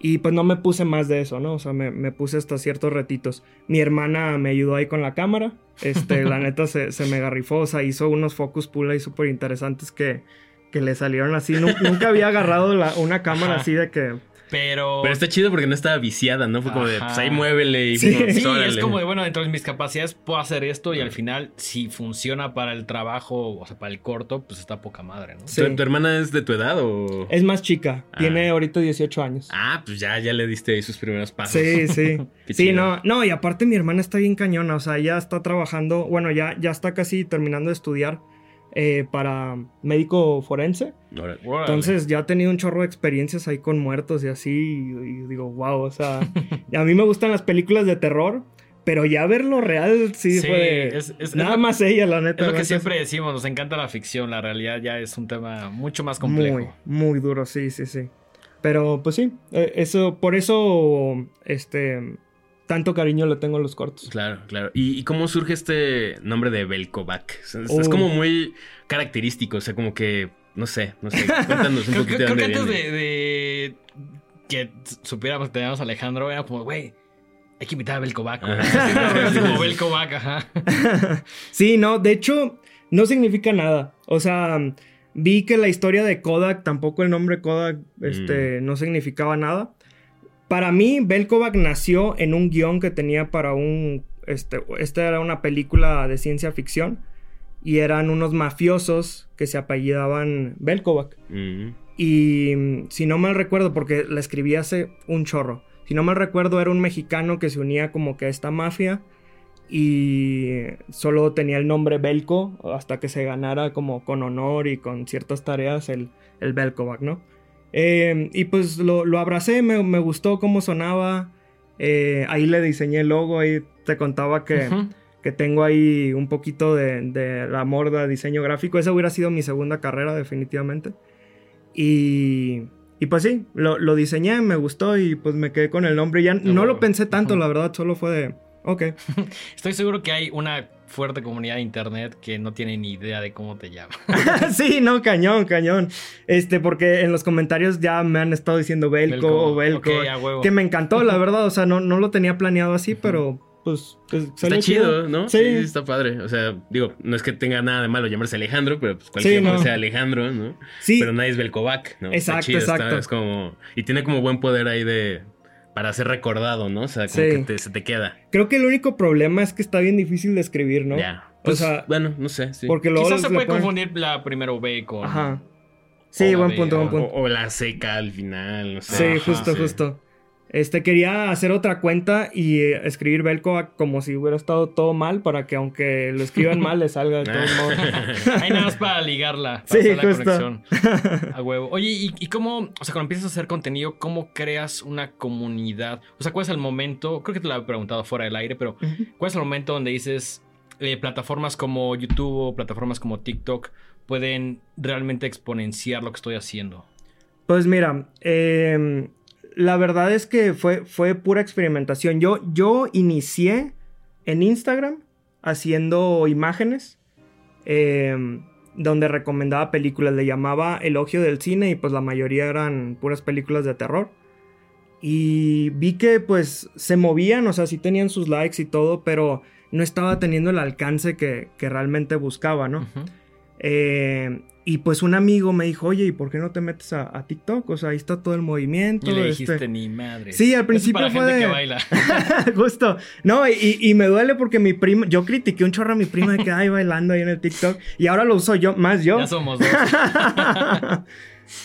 Y 0.00 0.18
pues 0.18 0.32
no 0.32 0.44
me 0.44 0.56
puse 0.56 0.84
más 0.84 1.08
de 1.08 1.20
eso, 1.20 1.40
¿no? 1.40 1.54
O 1.54 1.58
sea, 1.58 1.72
me, 1.72 2.12
puse 2.12 2.36
hasta 2.36 2.56
ciertos 2.56 2.92
retitos. 2.92 3.42
Mi 3.66 3.80
hermana 3.80 4.38
me 4.38 4.50
ayudó 4.50 4.76
ahí 4.76 4.86
con 4.86 5.02
la 5.02 5.14
cámara. 5.14 5.54
Este, 5.82 6.24
la 6.24 6.38
neta 6.40 6.68
se, 6.68 6.92
se 6.92 7.06
me 7.06 7.18
garrifó, 7.18 7.58
o 7.58 7.66
sea, 7.66 7.82
hizo 7.82 8.08
unos 8.08 8.34
focus 8.34 8.68
pull 8.68 8.90
ahí 8.90 9.00
súper 9.00 9.26
interesantes 9.26 9.90
que, 9.90 10.22
que 10.70 10.80
le 10.80 10.94
salieron 10.94 11.34
así. 11.34 11.54
Nunca, 11.54 12.08
había 12.08 12.28
agarrado 12.28 12.72
una 12.96 13.22
cámara 13.22 13.56
así 13.56 13.72
de 13.72 13.90
que 13.90 14.14
pero. 14.50 15.00
Pero 15.02 15.12
está 15.12 15.28
chido 15.28 15.50
porque 15.50 15.66
no 15.66 15.74
estaba 15.74 15.98
viciada, 15.98 16.46
¿no? 16.46 16.62
Fue 16.62 16.72
como 16.72 16.86
de, 16.86 16.98
pues 16.98 17.18
ahí 17.18 17.30
muévele 17.30 17.88
y 17.88 17.98
Sí, 17.98 18.12
sí 18.12 18.44
es 18.64 18.78
como 18.78 18.98
de, 18.98 19.04
bueno, 19.04 19.22
dentro 19.22 19.42
de 19.42 19.48
mis 19.48 19.62
capacidades 19.62 20.14
puedo 20.14 20.38
hacer 20.38 20.64
esto 20.64 20.94
y 20.94 21.00
al 21.00 21.10
final, 21.10 21.52
si 21.56 21.88
funciona 21.88 22.54
para 22.54 22.72
el 22.72 22.86
trabajo, 22.86 23.58
o 23.58 23.66
sea, 23.66 23.78
para 23.78 23.92
el 23.92 24.00
corto, 24.00 24.44
pues 24.46 24.60
está 24.60 24.80
poca 24.80 25.02
madre, 25.02 25.34
¿no? 25.34 25.46
Sí. 25.46 25.62
¿Tu, 25.74 25.82
hermana 25.82 26.18
es 26.18 26.32
de 26.32 26.42
tu 26.42 26.52
edad 26.52 26.78
o.? 26.78 27.26
Es 27.30 27.42
más 27.42 27.62
chica, 27.62 28.04
ah. 28.12 28.18
tiene 28.18 28.48
ahorita 28.48 28.80
18 28.80 29.22
años. 29.22 29.48
Ah, 29.52 29.82
pues 29.84 30.00
ya, 30.00 30.18
ya 30.18 30.32
le 30.32 30.46
diste 30.46 30.74
ahí 30.74 30.82
sus 30.82 30.98
primeros 30.98 31.32
pasos. 31.32 31.60
Sí, 31.60 31.88
sí. 31.88 32.18
sí, 32.50 32.72
no, 32.72 33.00
no, 33.04 33.24
y 33.24 33.30
aparte 33.30 33.66
mi 33.66 33.76
hermana 33.76 34.00
está 34.00 34.18
bien 34.18 34.34
cañona, 34.34 34.76
o 34.76 34.80
sea, 34.80 34.98
ella 34.98 35.18
está 35.18 35.42
trabajando, 35.42 36.04
bueno, 36.04 36.30
ya, 36.30 36.56
ya 36.58 36.70
está 36.70 36.94
casi 36.94 37.24
terminando 37.24 37.68
de 37.68 37.74
estudiar. 37.74 38.20
Eh, 38.74 39.06
para 39.10 39.56
médico 39.82 40.42
forense. 40.42 40.92
Entonces 41.10 42.06
ya 42.06 42.26
tenido 42.26 42.50
un 42.50 42.58
chorro 42.58 42.80
de 42.80 42.86
experiencias 42.86 43.48
ahí 43.48 43.58
con 43.58 43.78
muertos 43.78 44.22
y 44.24 44.28
así. 44.28 44.50
Y, 44.50 45.26
digo, 45.26 45.50
wow, 45.50 45.80
o 45.80 45.90
sea, 45.90 46.20
a 46.76 46.84
mí 46.84 46.94
me 46.94 47.02
gustan 47.02 47.30
las 47.30 47.42
películas 47.42 47.86
de 47.86 47.96
terror. 47.96 48.42
Pero 48.84 49.04
ya 49.04 49.26
verlo 49.26 49.60
real 49.60 50.14
sí, 50.14 50.40
fue. 50.40 50.90
nada 51.34 51.58
más 51.58 51.78
ella, 51.82 52.06
la 52.06 52.22
neta. 52.22 52.46
Es 52.46 52.52
lo 52.52 52.56
que 52.56 52.64
siempre 52.64 52.98
decimos, 52.98 53.34
nos 53.34 53.44
encanta 53.44 53.76
la 53.76 53.88
ficción. 53.88 54.30
La 54.30 54.40
realidad 54.40 54.80
ya 54.80 54.98
es 54.98 55.18
un 55.18 55.28
tema 55.28 55.68
mucho 55.68 56.04
más 56.04 56.18
complejo. 56.18 56.56
Muy, 56.56 56.68
muy 56.86 57.20
duro, 57.20 57.44
sí, 57.44 57.70
sí, 57.70 57.84
sí. 57.84 58.08
Pero 58.62 59.02
pues 59.02 59.16
sí, 59.16 59.32
eh, 59.52 59.72
eso, 59.76 60.18
por 60.18 60.34
eso, 60.34 61.26
este, 61.44 62.16
tanto 62.68 62.94
cariño 62.94 63.26
le 63.26 63.34
tengo 63.36 63.56
a 63.56 63.60
los 63.60 63.74
cortos. 63.74 64.10
Claro, 64.10 64.42
claro. 64.46 64.70
¿Y, 64.74 65.02
cómo 65.02 65.26
surge 65.26 65.54
este 65.54 66.16
nombre 66.22 66.50
de 66.50 66.66
Belkovac? 66.66 67.40
Es, 67.40 67.88
como 67.88 68.08
muy 68.10 68.54
característico, 68.86 69.56
o 69.56 69.60
sea, 69.60 69.74
como 69.74 69.94
que, 69.94 70.30
no 70.54 70.66
sé, 70.66 70.94
no 71.00 71.10
sé, 71.10 71.26
cuéntanos 71.26 71.88
un 71.88 71.94
poquito 72.04 72.16
creo, 72.16 72.28
de 72.28 72.36
que 72.36 72.44
antes 72.44 72.66
de, 72.66 73.74
que 74.48 74.70
supiéramos 75.02 75.48
que 75.48 75.54
teníamos 75.54 75.80
a 75.80 75.82
Alejandro, 75.82 76.30
era 76.30 76.44
como, 76.44 76.62
güey, 76.62 76.92
hay 77.58 77.66
que 77.66 77.74
invitar 77.74 77.96
a 77.96 78.00
Belkovac. 78.00 78.42
como 79.40 79.58
Belkovac, 79.58 80.12
ajá. 80.12 80.48
sí, 81.50 81.78
no, 81.78 81.98
de 81.98 82.12
hecho, 82.12 82.60
no 82.90 83.06
significa 83.06 83.50
nada. 83.54 83.94
O 84.06 84.20
sea, 84.20 84.58
vi 85.14 85.44
que 85.44 85.56
la 85.56 85.68
historia 85.68 86.04
de 86.04 86.20
Kodak, 86.20 86.64
tampoco 86.64 87.02
el 87.02 87.08
nombre 87.08 87.40
Kodak, 87.40 87.78
este, 88.02 88.60
mm. 88.60 88.64
no 88.66 88.76
significaba 88.76 89.38
nada. 89.38 89.72
Para 90.48 90.72
mí, 90.72 91.00
Belkovac 91.02 91.54
nació 91.54 92.18
en 92.18 92.34
un 92.34 92.50
guion 92.50 92.80
que 92.80 92.90
tenía 92.90 93.30
para 93.30 93.52
un... 93.52 94.04
Este, 94.26 94.62
esta 94.78 95.06
era 95.06 95.20
una 95.20 95.40
película 95.40 96.08
de 96.08 96.18
ciencia 96.18 96.52
ficción 96.52 96.98
y 97.62 97.78
eran 97.78 98.10
unos 98.10 98.32
mafiosos 98.32 99.28
que 99.36 99.46
se 99.46 99.58
apellidaban 99.58 100.54
Belkovac. 100.58 101.16
Y 101.96 102.54
mm, 102.56 102.86
si 102.90 103.06
no 103.06 103.18
mal 103.18 103.34
recuerdo, 103.34 103.72
porque 103.72 104.04
la 104.08 104.20
escribí 104.20 104.54
hace 104.54 104.90
un 105.06 105.24
chorro, 105.24 105.62
si 105.88 105.94
no 105.94 106.02
mal 106.02 106.16
recuerdo 106.16 106.60
era 106.60 106.70
un 106.70 106.80
mexicano 106.80 107.38
que 107.38 107.48
se 107.48 107.60
unía 107.60 107.92
como 107.92 108.18
que 108.18 108.26
a 108.26 108.28
esta 108.28 108.50
mafia 108.50 109.00
y 109.70 110.64
solo 110.90 111.32
tenía 111.32 111.56
el 111.56 111.66
nombre 111.66 111.96
Belko 111.96 112.58
hasta 112.74 113.00
que 113.00 113.08
se 113.08 113.24
ganara 113.24 113.72
como 113.72 114.04
con 114.04 114.22
honor 114.22 114.66
y 114.66 114.76
con 114.76 115.06
ciertas 115.06 115.44
tareas 115.44 115.88
el, 115.88 116.10
el 116.40 116.52
Belkovac, 116.52 117.00
¿no? 117.00 117.22
Eh, 117.72 118.30
y 118.32 118.44
pues 118.46 118.78
lo, 118.78 119.18
abracé, 119.18 119.62
me, 119.62 119.98
gustó 119.98 120.38
cómo 120.38 120.60
sonaba. 120.60 121.30
Eh, 121.78 122.26
ahí 122.28 122.46
le 122.46 122.60
diseñé 122.60 123.00
el 123.00 123.08
logo, 123.08 123.38
ahí 123.38 123.62
te 123.84 123.96
contaba 123.96 124.44
que, 124.44 124.68
que 125.22 125.32
tengo 125.32 125.64
ahí 125.64 126.12
un 126.12 126.28
poquito 126.28 126.74
de, 126.74 127.02
de 127.02 127.56
amor 127.56 127.90
de 127.90 128.08
diseño 128.08 128.42
gráfico. 128.42 128.78
Esa 128.78 128.92
hubiera 128.92 129.10
sido 129.10 129.30
mi 129.30 129.42
segunda 129.42 129.80
carrera, 129.80 130.14
definitivamente. 130.14 130.92
Y, 131.74 132.64
y 133.00 133.06
pues 133.06 133.22
sí, 133.22 133.46
lo, 133.54 133.78
lo, 133.78 133.94
diseñé, 133.94 134.40
me 134.40 134.56
gustó 134.56 134.96
y 134.96 135.14
pues 135.14 135.34
me 135.34 135.52
quedé 135.52 135.70
con 135.70 135.84
el 135.84 135.94
nombre. 135.94 136.22
Ya 136.22 136.34
no 136.34 136.64
lo 136.66 136.80
pensé 136.80 137.06
tanto, 137.06 137.36
la 137.36 137.46
verdad, 137.46 137.72
solo 137.72 137.94
fue 137.94 138.10
de, 138.10 138.34
ok. 138.64 138.82
Estoy 139.56 139.72
seguro 139.74 140.02
que 140.02 140.12
hay 140.12 140.30
una 140.30 140.68
fuerte 140.88 141.22
comunidad 141.22 141.56
de 141.56 141.60
internet 141.60 142.16
que 142.20 142.38
no 142.38 142.52
tiene 142.52 142.76
ni 142.76 142.92
idea 142.92 143.20
de 143.20 143.32
cómo 143.32 143.56
te 143.56 143.70
llamas. 143.70 143.98
sí, 144.56 144.80
no, 144.80 145.02
cañón, 145.02 145.44
cañón. 145.44 145.88
Este, 146.26 146.60
porque 146.60 147.02
en 147.02 147.12
los 147.12 147.22
comentarios 147.22 147.80
ya 147.80 148.02
me 148.02 148.18
han 148.18 148.32
estado 148.32 148.58
diciendo 148.58 148.90
Belco, 148.90 149.28
o 149.28 149.54
Belco. 149.54 149.90
que 150.42 150.50
me 150.50 150.62
encantó, 150.62 151.04
la 151.04 151.16
verdad. 151.18 151.44
O 151.46 151.50
sea, 151.50 151.66
no, 151.66 151.80
no 151.80 151.98
lo 151.98 152.10
tenía 152.10 152.38
planeado 152.38 152.74
así, 152.74 152.94
pero 152.94 153.38
pues, 153.64 153.98
pues 154.08 154.24
está 154.34 154.58
chido, 154.60 155.08
¿no? 155.08 155.28
Sí. 155.28 155.38
está 155.38 155.84
padre. 155.84 156.20
O 156.20 156.28
sea, 156.28 156.56
digo, 156.70 156.94
no 157.02 157.14
es 157.14 157.22
que 157.22 157.32
tenga 157.32 157.60
nada 157.60 157.82
de 157.82 157.88
malo 157.88 158.06
llamarse 158.06 158.36
Alejandro, 158.36 158.80
pero 158.80 158.96
pues 158.98 159.10
cualquier 159.10 159.44
sí, 159.44 159.62
sea 159.62 159.74
Alejandro, 159.74 160.30
¿no? 160.32 160.58
Sí. 160.80 160.98
Pero 161.00 161.12
nadie 161.12 161.30
es 161.30 161.36
Belkovac, 161.36 162.00
¿no? 162.00 162.12
Exacto, 162.12 162.52
exacto. 162.52 162.96
es 162.96 163.08
como. 163.08 163.56
Y 163.76 163.82
tiene 163.82 164.04
como 164.04 164.20
buen 164.22 164.40
poder 164.40 164.68
ahí 164.68 164.84
de 164.84 165.22
para 165.78 165.92
ser 165.92 166.08
recordado, 166.08 166.68
¿no? 166.68 166.82
O 166.82 166.88
sea, 166.88 167.06
como 167.06 167.46
que 167.46 167.56
se 167.56 167.70
te 167.70 167.84
queda. 167.84 168.18
Creo 168.32 168.48
que 168.48 168.56
el 168.56 168.64
único 168.64 168.96
problema 168.96 169.44
es 169.44 169.52
que 169.52 169.62
está 169.62 169.78
bien 169.78 169.96
difícil 169.96 170.34
de 170.34 170.40
escribir, 170.40 170.84
¿no? 170.84 170.98
Ya. 170.98 171.30
o 171.38 171.42
pues, 171.44 171.58
sea, 171.58 171.84
bueno, 171.86 172.16
no 172.18 172.28
sé. 172.28 172.52
Sí. 172.52 172.66
Porque 172.66 172.92
Quizás 172.92 173.20
se 173.20 173.30
puede 173.30 173.46
confundir 173.46 173.92
la 173.96 174.24
primera 174.24 174.50
B 174.60 174.84
con. 174.84 175.04
Ajá. 175.04 175.40
Sí, 176.10 176.34
buen 176.34 176.56
punto, 176.56 176.78
buen 176.78 176.90
punto. 176.90 177.14
O, 177.14 177.28
la 177.28 177.48
seca 177.50 177.94
al 177.94 178.10
final, 178.10 178.74
no 178.74 178.80
sé. 178.82 179.20
Sí, 179.20 179.20
justo, 179.20 179.54
justo. 179.54 180.00
Este, 180.50 180.82
quería 180.82 181.30
hacer 181.30 181.52
otra 181.52 181.80
cuenta 181.80 182.30
y 182.32 182.60
eh, 182.60 182.80
escribir 182.84 183.22
Belko 183.22 183.68
como 183.76 184.00
si 184.00 184.16
hubiera 184.16 184.36
estado 184.36 184.68
todo 184.70 184.94
mal 184.94 185.20
para 185.20 185.46
que 185.46 185.56
aunque 185.56 186.10
lo 186.12 186.22
escriban 186.22 186.58
mal 186.58 186.78
le 186.78 186.88
salga 186.88 187.18
de 187.18 187.24
todos 187.32 187.56
modos. 187.56 188.28
Hay 188.42 188.50
nada 188.50 188.64
más 188.64 188.76
para 188.76 189.02
ligarla. 189.02 189.64
Para 189.68 189.82
sí, 189.82 189.90
hacer 189.90 189.96
la 189.96 190.02
conexión. 190.02 190.62
A 191.34 191.42
huevo. 191.42 191.68
Oye, 191.70 192.12
¿y, 192.18 192.26
cómo, 192.28 192.70
o 192.80 192.84
sea, 192.84 192.92
cuando 192.92 193.02
empiezas 193.02 193.24
a 193.24 193.28
hacer 193.28 193.46
contenido, 193.46 193.98
cómo 193.98 194.32
creas 194.32 194.82
una 194.82 195.10
comunidad? 195.12 196.00
O 196.18 196.22
sea, 196.22 196.32
¿cuál 196.32 196.44
es 196.44 196.48
el 196.48 196.58
momento? 196.58 197.22
Creo 197.22 197.34
que 197.34 197.40
te 197.40 197.48
lo 197.48 197.54
había 197.54 197.66
preguntado 197.66 198.04
fuera 198.04 198.24
del 198.24 198.36
aire, 198.36 198.56
pero 198.56 198.76
¿cuál 199.18 199.28
es 199.28 199.34
el 199.34 199.40
momento 199.40 199.74
donde 199.74 199.90
dices 199.90 200.42
eh, 200.80 200.96
plataformas 200.96 201.56
como 201.56 201.94
YouTube 201.94 202.38
o 202.38 202.56
plataformas 202.56 203.00
como 203.00 203.20
TikTok 203.20 203.70
pueden 204.06 204.60
realmente 204.78 205.26
exponenciar 205.26 206.02
lo 206.02 206.10
que 206.10 206.16
estoy 206.16 206.36
haciendo? 206.36 206.86
Pues 207.46 207.66
mira, 207.66 208.08
eh, 208.20 209.08
la 209.58 209.76
verdad 209.76 210.12
es 210.12 210.26
que 210.26 210.54
fue, 210.54 210.84
fue 210.84 211.16
pura 211.16 211.40
experimentación. 211.40 212.20
Yo, 212.20 212.38
yo 212.52 212.86
inicié 212.92 213.72
en 214.24 214.44
Instagram 214.44 214.98
haciendo 215.42 216.28
imágenes 216.28 217.00
em, 217.64 218.44
donde 218.76 219.08
recomendaba 219.08 219.72
películas. 219.72 220.14
Le 220.14 220.24
llamaba 220.24 220.76
Elogio 220.76 221.20
del 221.22 221.42
Cine 221.42 221.70
y 221.70 221.74
pues 221.74 221.92
la 221.92 222.00
mayoría 222.00 222.46
eran 222.46 222.96
puras 223.00 223.20
películas 223.20 223.64
de 223.64 223.74
terror. 223.74 224.10
Y 225.00 225.70
vi 225.70 225.94
que 225.94 226.20
pues 226.20 226.70
se 226.76 226.96
movían, 226.96 227.44
o 227.48 227.52
sea, 227.52 227.66
sí 227.66 227.78
tenían 227.78 228.10
sus 228.10 228.28
likes 228.28 228.62
y 228.62 228.64
todo, 228.64 229.02
pero 229.02 229.42
no 229.72 229.82
estaba 229.82 230.20
teniendo 230.20 230.50
el 230.50 230.60
alcance 230.60 231.16
que, 231.16 231.48
realmente 231.58 232.14
buscaba, 232.14 232.68
¿no? 232.68 232.86
Y 234.70 234.76
pues 234.76 235.02
un 235.02 235.14
amigo 235.14 235.54
me 235.54 235.64
dijo, 235.64 235.86
oye, 235.86 236.04
¿y 236.04 236.12
por 236.12 236.28
qué 236.28 236.36
no 236.36 236.50
te 236.50 236.60
metes 236.60 236.92
a, 236.92 237.24
TikTok? 237.26 237.70
O 237.70 237.78
sea, 237.78 237.88
ahí 237.88 237.96
está 237.96 238.22
todo 238.22 238.34
el 238.34 238.42
movimiento. 238.42 239.10
Y 239.10 239.14
le 239.14 239.24
dijiste, 239.28 239.54
este". 239.54 239.66
ni 239.66 239.88
madre. 239.88 240.34
Sí, 240.34 240.54
al 240.54 240.66
principio 240.66 241.10
fue 241.10 241.24
de... 241.24 241.40
que 241.40 241.46
baila. 241.46 241.78
Justo. 242.54 242.98
No, 243.22 243.48
y, 243.48 243.94
me 243.94 244.08
duele 244.08 244.34
porque 244.34 244.58
mi 244.58 244.74
prima... 244.74 245.06
Yo 245.08 245.24
critiqué 245.24 245.64
un 245.64 245.72
chorro 245.72 245.94
a 245.94 245.96
mi 245.96 246.04
prima 246.04 246.32
de 246.32 246.44
que, 246.44 246.50
ay, 246.50 246.68
bailando 246.68 247.14
ahí 247.14 247.22
en 247.22 247.30
el 247.30 247.40
TikTok. 247.40 247.78
Y 247.96 248.08
ahora 248.08 248.24
lo 248.24 248.34
uso 248.34 248.56
yo, 248.56 248.76
más 248.76 249.04
yo. 249.04 249.18
Ya 249.18 249.26
somos 249.26 249.58
dos. 249.58 249.68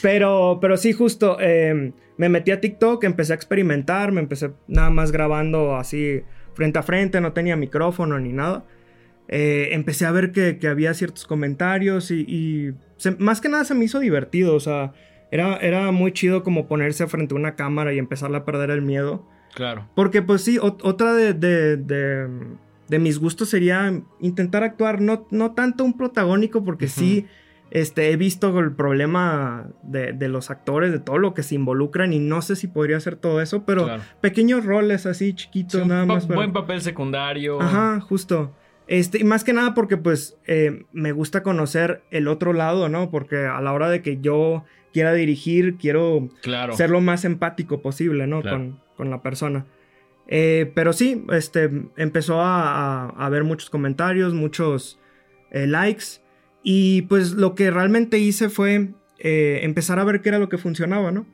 pero, 0.01 0.59
pero 0.61 0.77
sí, 0.77 0.93
justo. 0.93 1.41
Em, 1.41 1.91
me 2.15 2.29
metí 2.29 2.51
a 2.51 2.61
TikTok, 2.61 3.03
empecé 3.03 3.33
a 3.33 3.35
experimentar. 3.35 4.13
Me 4.13 4.21
empecé 4.21 4.51
nada 4.69 4.91
más 4.91 5.11
grabando 5.11 5.75
así 5.75 6.21
frente 6.53 6.79
a 6.79 6.83
frente. 6.83 7.19
No 7.19 7.33
tenía 7.33 7.57
micrófono 7.57 8.17
ni 8.17 8.31
nada. 8.31 8.63
Eh, 9.27 9.69
empecé 9.71 10.05
a 10.05 10.11
ver 10.11 10.31
que, 10.31 10.59
había 10.67 10.93
ciertos 10.93 11.25
comentarios 11.25 12.11
y, 12.11 12.73
más 13.19 13.41
que 13.41 13.49
nada 13.49 13.65
se 13.65 13.75
me 13.75 13.85
hizo 13.85 13.99
divertido, 13.99 14.55
o 14.55 14.59
sea, 14.59 14.93
era, 15.31 15.57
era 15.57 15.91
muy 15.91 16.11
chido 16.11 16.43
como 16.43 16.67
ponerse 16.67 17.07
frente 17.07 17.33
a 17.33 17.37
una 17.37 17.55
cámara 17.55 17.93
y 17.93 17.99
empezar 17.99 18.33
a 18.35 18.45
perder 18.45 18.69
el 18.69 18.81
miedo. 18.81 19.27
Claro. 19.55 19.87
Porque 19.95 20.21
pues 20.21 20.43
sí, 20.43 20.57
otra 20.61 21.13
de, 21.13 21.33
de 21.33 22.99
mis 22.99 23.19
gustos 23.19 23.49
sería 23.49 24.01
intentar 24.19 24.63
actuar, 24.63 25.01
no, 25.01 25.27
no 25.31 25.51
tanto 25.51 25.83
un 25.83 25.97
protagónico, 25.97 26.63
porque 26.63 26.87
sí 26.87 27.27
este, 27.73 28.11
he 28.11 28.17
visto 28.17 28.59
el 28.59 28.73
problema 28.73 29.67
de, 29.81 30.13
los 30.27 30.51
actores, 30.51 30.91
de 30.91 30.99
todo 30.99 31.17
lo 31.17 31.33
que 31.33 31.41
se 31.41 31.55
involucran 31.55 32.13
y 32.13 32.19
no 32.19 32.43
sé 32.43 32.55
si 32.55 32.67
podría 32.67 32.97
hacer 32.97 33.15
todo 33.15 33.41
eso, 33.41 33.65
pero 33.65 33.87
pequeños 34.21 34.63
roles 34.63 35.07
así 35.07 35.33
chiquitos 35.33 35.85
nada 35.87 36.05
más. 36.05 36.27
Buen 36.27 36.53
papel 36.53 36.81
secundario. 36.81 37.59
Ajá, 37.59 37.99
justo. 37.99 38.53
Este, 38.87 39.19
y 39.19 39.23
más 39.23 39.43
que 39.43 39.53
nada 39.53 39.73
porque 39.73 39.97
pues 39.97 40.37
eh, 40.45 40.83
me 40.91 41.11
gusta 41.11 41.43
conocer 41.43 42.01
el 42.11 42.27
otro 42.27 42.53
lado, 42.53 42.89
¿no? 42.89 43.09
Porque 43.09 43.45
a 43.45 43.61
la 43.61 43.73
hora 43.73 43.89
de 43.89 44.01
que 44.01 44.19
yo 44.19 44.65
quiera 44.91 45.13
dirigir, 45.13 45.77
quiero 45.77 46.29
ser 46.75 46.89
lo 46.89 47.01
más 47.01 47.25
empático 47.25 47.81
posible, 47.81 48.27
¿no? 48.27 48.41
Con, 48.41 48.81
la 49.09 49.21
persona. 49.21 49.65
Eh, 50.27 50.71
pero 50.75 50.93
sí, 50.93 51.25
este, 51.31 51.69
empezó 51.97 52.39
a, 52.39 53.09
a, 53.09 53.29
ver 53.29 53.43
muchos 53.43 53.69
comentarios, 53.69 54.33
muchos 54.33 54.97
eh, 55.51 55.67
likes. 55.67 56.21
Y 56.63 57.01
pues 57.03 57.31
lo 57.31 57.53
que 57.53 57.69
realmente 57.69 58.19
hice 58.19 58.47
fue 58.49 58.91
empezar 59.17 59.99
a 59.99 60.03
ver 60.03 60.21
qué 60.21 60.29
era 60.29 60.39
lo 60.39 60.47
que 60.47 60.57
funcionaba, 60.57 61.11
¿no? 61.11 61.25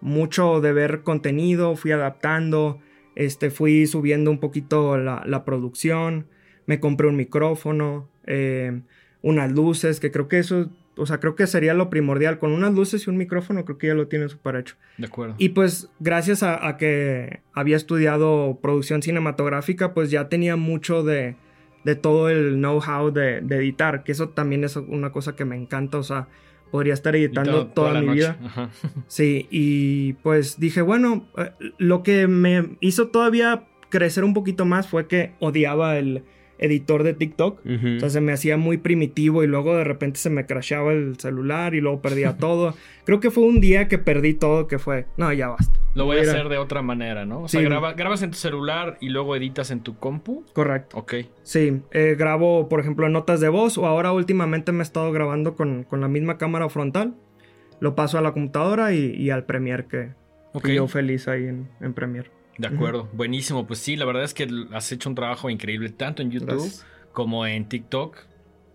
Mucho 0.00 0.60
de 0.60 0.72
ver 0.72 1.02
contenido, 1.02 1.76
fui 1.76 1.92
adaptando, 1.92 2.80
este, 3.14 3.50
fui 3.50 3.86
subiendo 3.86 4.30
un 4.30 4.38
poquito 4.38 4.96
la, 4.96 5.44
producción, 5.44 6.26
me 6.66 6.80
compré 6.80 7.08
un 7.08 7.16
micrófono, 7.16 8.08
eh, 8.26 8.82
unas 9.22 9.52
luces, 9.52 10.00
que 10.00 10.10
creo 10.10 10.28
que 10.28 10.38
eso, 10.38 10.70
o 10.96 11.06
sea, 11.06 11.18
creo 11.20 11.34
que 11.34 11.46
sería 11.46 11.74
lo 11.74 11.90
primordial. 11.90 12.38
Con 12.38 12.52
unas 12.52 12.74
luces 12.74 13.06
y 13.06 13.10
un 13.10 13.16
micrófono 13.16 13.64
creo 13.64 13.78
que 13.78 13.86
ya 13.88 13.94
lo 13.94 14.08
tiene 14.08 14.28
súper 14.28 14.56
hecho. 14.56 14.76
De 14.98 15.06
acuerdo. 15.06 15.34
Y 15.38 15.50
pues 15.50 15.90
gracias 16.00 16.42
a 16.42 16.76
que 16.78 17.40
había 17.52 17.76
estudiado 17.76 18.58
producción 18.62 19.02
cinematográfica, 19.02 19.94
pues 19.94 20.10
ya 20.10 20.28
tenía 20.28 20.56
mucho 20.56 21.02
de 21.02 21.36
de 21.84 21.96
todo 21.96 22.28
el 22.28 22.56
know-how 22.56 23.10
de, 23.10 23.38
editar, 23.38 24.04
que 24.04 24.12
eso 24.12 24.28
también 24.30 24.64
es 24.64 24.76
una 24.76 25.10
cosa 25.10 25.34
que 25.34 25.44
me 25.44 25.56
encanta, 25.56 25.98
o 25.98 26.02
sea, 26.02 26.28
podría 26.72 26.94
estar 26.94 27.14
editando 27.14 27.66
toda, 27.68 28.00
mi 28.00 28.14
vida. 28.14 28.38
Sí, 29.06 29.46
y 29.50 30.14
pues 30.14 30.58
dije, 30.58 30.80
bueno, 30.80 31.28
eh, 31.36 31.52
lo 31.76 32.02
que 32.02 32.26
me 32.26 32.76
hizo 32.80 33.08
todavía 33.08 33.64
crecer 33.90 34.24
un 34.24 34.32
poquito 34.32 34.64
más 34.64 34.88
fue 34.88 35.06
que 35.06 35.34
odiaba 35.38 35.98
el, 35.98 36.24
editor 36.62 37.02
de 37.02 37.14
TikTok. 37.14 37.60
O 37.66 38.00
sea, 38.00 38.10
se 38.10 38.20
me 38.20 38.32
hacía 38.32 38.56
muy 38.56 38.78
primitivo 38.78 39.42
y 39.42 39.46
luego 39.46 39.76
de 39.76 39.84
repente 39.84 40.18
se 40.18 40.30
me 40.30 40.46
crashaba 40.46 40.92
el 40.92 41.18
celular 41.18 41.74
y 41.74 41.80
luego 41.80 42.00
perdía 42.00 42.36
todo. 42.38 42.74
Creo 43.04 43.20
que 43.20 43.30
fue 43.30 43.44
un 43.44 43.60
día 43.60 43.88
que 43.88 43.98
perdí 43.98 44.34
todo 44.34 44.68
que 44.68 44.78
fue, 44.78 45.06
no, 45.16 45.32
ya 45.32 45.48
basta. 45.48 45.78
Lo 45.94 46.06
voy 46.06 46.18
a 46.18 46.22
hacer 46.22 46.48
de 46.48 46.56
otra 46.56 46.80
manera, 46.80 47.26
¿no? 47.26 47.42
O 47.42 47.48
sea, 47.48 47.60
grabas 47.60 48.22
en 48.22 48.30
tu 48.30 48.36
celular 48.36 48.96
y 49.00 49.10
luego 49.10 49.36
editas 49.36 49.70
en 49.70 49.80
tu 49.80 49.98
compu. 49.98 50.44
Correcto. 50.54 50.96
Ok. 50.96 51.14
Sí, 51.42 51.82
eh, 51.90 52.16
grabo, 52.18 52.68
por 52.68 52.80
ejemplo, 52.80 53.08
notas 53.10 53.40
de 53.40 53.50
voz 53.50 53.76
o 53.76 53.86
ahora 53.86 54.12
últimamente 54.12 54.72
me 54.72 54.78
he 54.78 54.82
estado 54.82 55.12
grabando 55.12 55.54
con, 55.54 55.86
la 55.90 56.08
misma 56.08 56.38
cámara 56.38 56.68
frontal. 56.70 57.14
Lo 57.80 57.94
paso 57.94 58.16
a 58.16 58.22
la 58.22 58.32
computadora 58.32 58.94
y, 58.94 59.28
al 59.30 59.44
Premiere 59.44 59.86
que, 59.86 60.10
yo 60.72 60.86
feliz 60.86 61.28
ahí 61.28 61.46
en, 61.46 61.68
en 61.80 61.92
Premiere. 61.92 62.30
De 62.62 62.68
acuerdo, 62.68 63.08
buenísimo. 63.12 63.66
Pues 63.66 63.80
sí, 63.80 63.96
la 63.96 64.04
verdad 64.04 64.22
es 64.22 64.34
que 64.34 64.48
has 64.72 64.92
hecho 64.92 65.08
un 65.08 65.16
trabajo 65.16 65.50
increíble 65.50 65.90
tanto 65.90 66.22
en 66.22 66.30
YouTube 66.30 66.70
como 67.12 67.44
en 67.44 67.68
TikTok. 67.68 68.16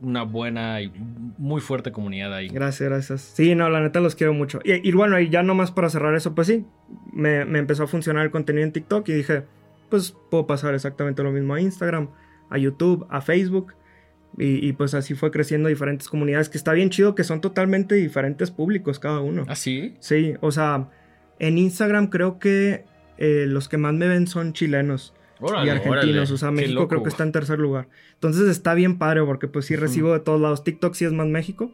Una 0.01 0.24
buena 0.24 0.82
y 0.82 0.91
muy 1.38 1.62
fuerte 1.62 1.91
comunidad 1.94 2.34
ahí. 2.34 2.50
Gracias, 2.50 2.89
gracias. 2.89 3.22
Sí, 3.22 3.56
no, 3.56 3.70
la 3.70 3.79
neta 3.79 4.01
los 4.01 4.13
quiero 4.13 4.34
mucho. 4.34 4.60
Y, 4.63 4.91
bueno, 4.91 5.20
y 5.20 5.29
ya 5.29 5.41
nomás 5.41 5.72
para 5.72 5.89
cerrar 5.89 6.13
eso, 6.15 6.36
pues 6.36 6.48
sí, 6.48 6.65
me, 7.13 7.39
empezó 7.39 7.84
a 7.84 7.88
funcionar 7.88 8.25
el 8.25 8.29
contenido 8.29 8.65
en 8.65 8.74
TikTok 8.74 9.08
y 9.08 9.13
dije, 9.13 9.46
pues 9.89 10.13
puedo 10.29 10.46
pasar 10.46 10.75
exactamente 10.75 11.24
lo 11.24 11.32
mismo 11.32 11.56
a 11.56 11.62
Instagram, 11.62 12.10
a 12.50 12.58
YouTube, 12.58 13.08
a 13.10 13.22
Facebook. 13.22 13.74
Y, 14.38 14.67
y, 14.67 14.74
pues 14.74 14.94
así 14.94 15.15
fue 15.15 15.32
creciendo 15.32 15.70
diferentes 15.70 16.10
comunidades, 16.10 16.50
que 16.50 16.58
está 16.58 16.74
bien 16.74 16.89
chido, 16.89 17.15
que 17.15 17.24
son 17.24 17.39
totalmente 17.39 17.96
diferentes 17.96 18.51
públicos 18.51 19.00
cada 19.00 19.22
uno. 19.22 19.46
¿Ah, 19.48 19.56
sí? 19.56 19.96
Sí, 20.00 20.36
o 20.41 20.51
sea, 20.51 20.89
en 21.39 21.58
Instagram 21.58 22.08
creo 22.08 22.38
que 22.38 22.86
eh, 23.18 23.46
los 23.48 23.70
que 23.70 23.78
más 23.78 23.94
me 23.94 24.08
ven 24.08 24.28
son 24.28 24.54
chilenos 24.54 25.14
y 25.64 25.70
argentinos. 25.70 26.32
O 26.32 26.38
sea, 26.38 26.52
México 26.52 26.88
creo 26.88 27.04
que 27.04 27.10
está 27.10 27.24
en 27.24 27.32
tercer 27.32 27.60
lugar. 27.60 27.88
Entonces 28.16 28.48
está 28.50 28.74
bien 28.74 28.98
padre 28.98 29.24
porque 29.24 29.48
pues 29.48 29.66
sí 29.66 29.76
recibo 29.76 30.14
de 30.14 30.20
todos 30.20 30.42
lados. 30.42 30.64
TikTok 30.64 30.94
sí 30.94 31.06
es 31.06 31.14
más 31.14 31.28
México. 31.28 31.72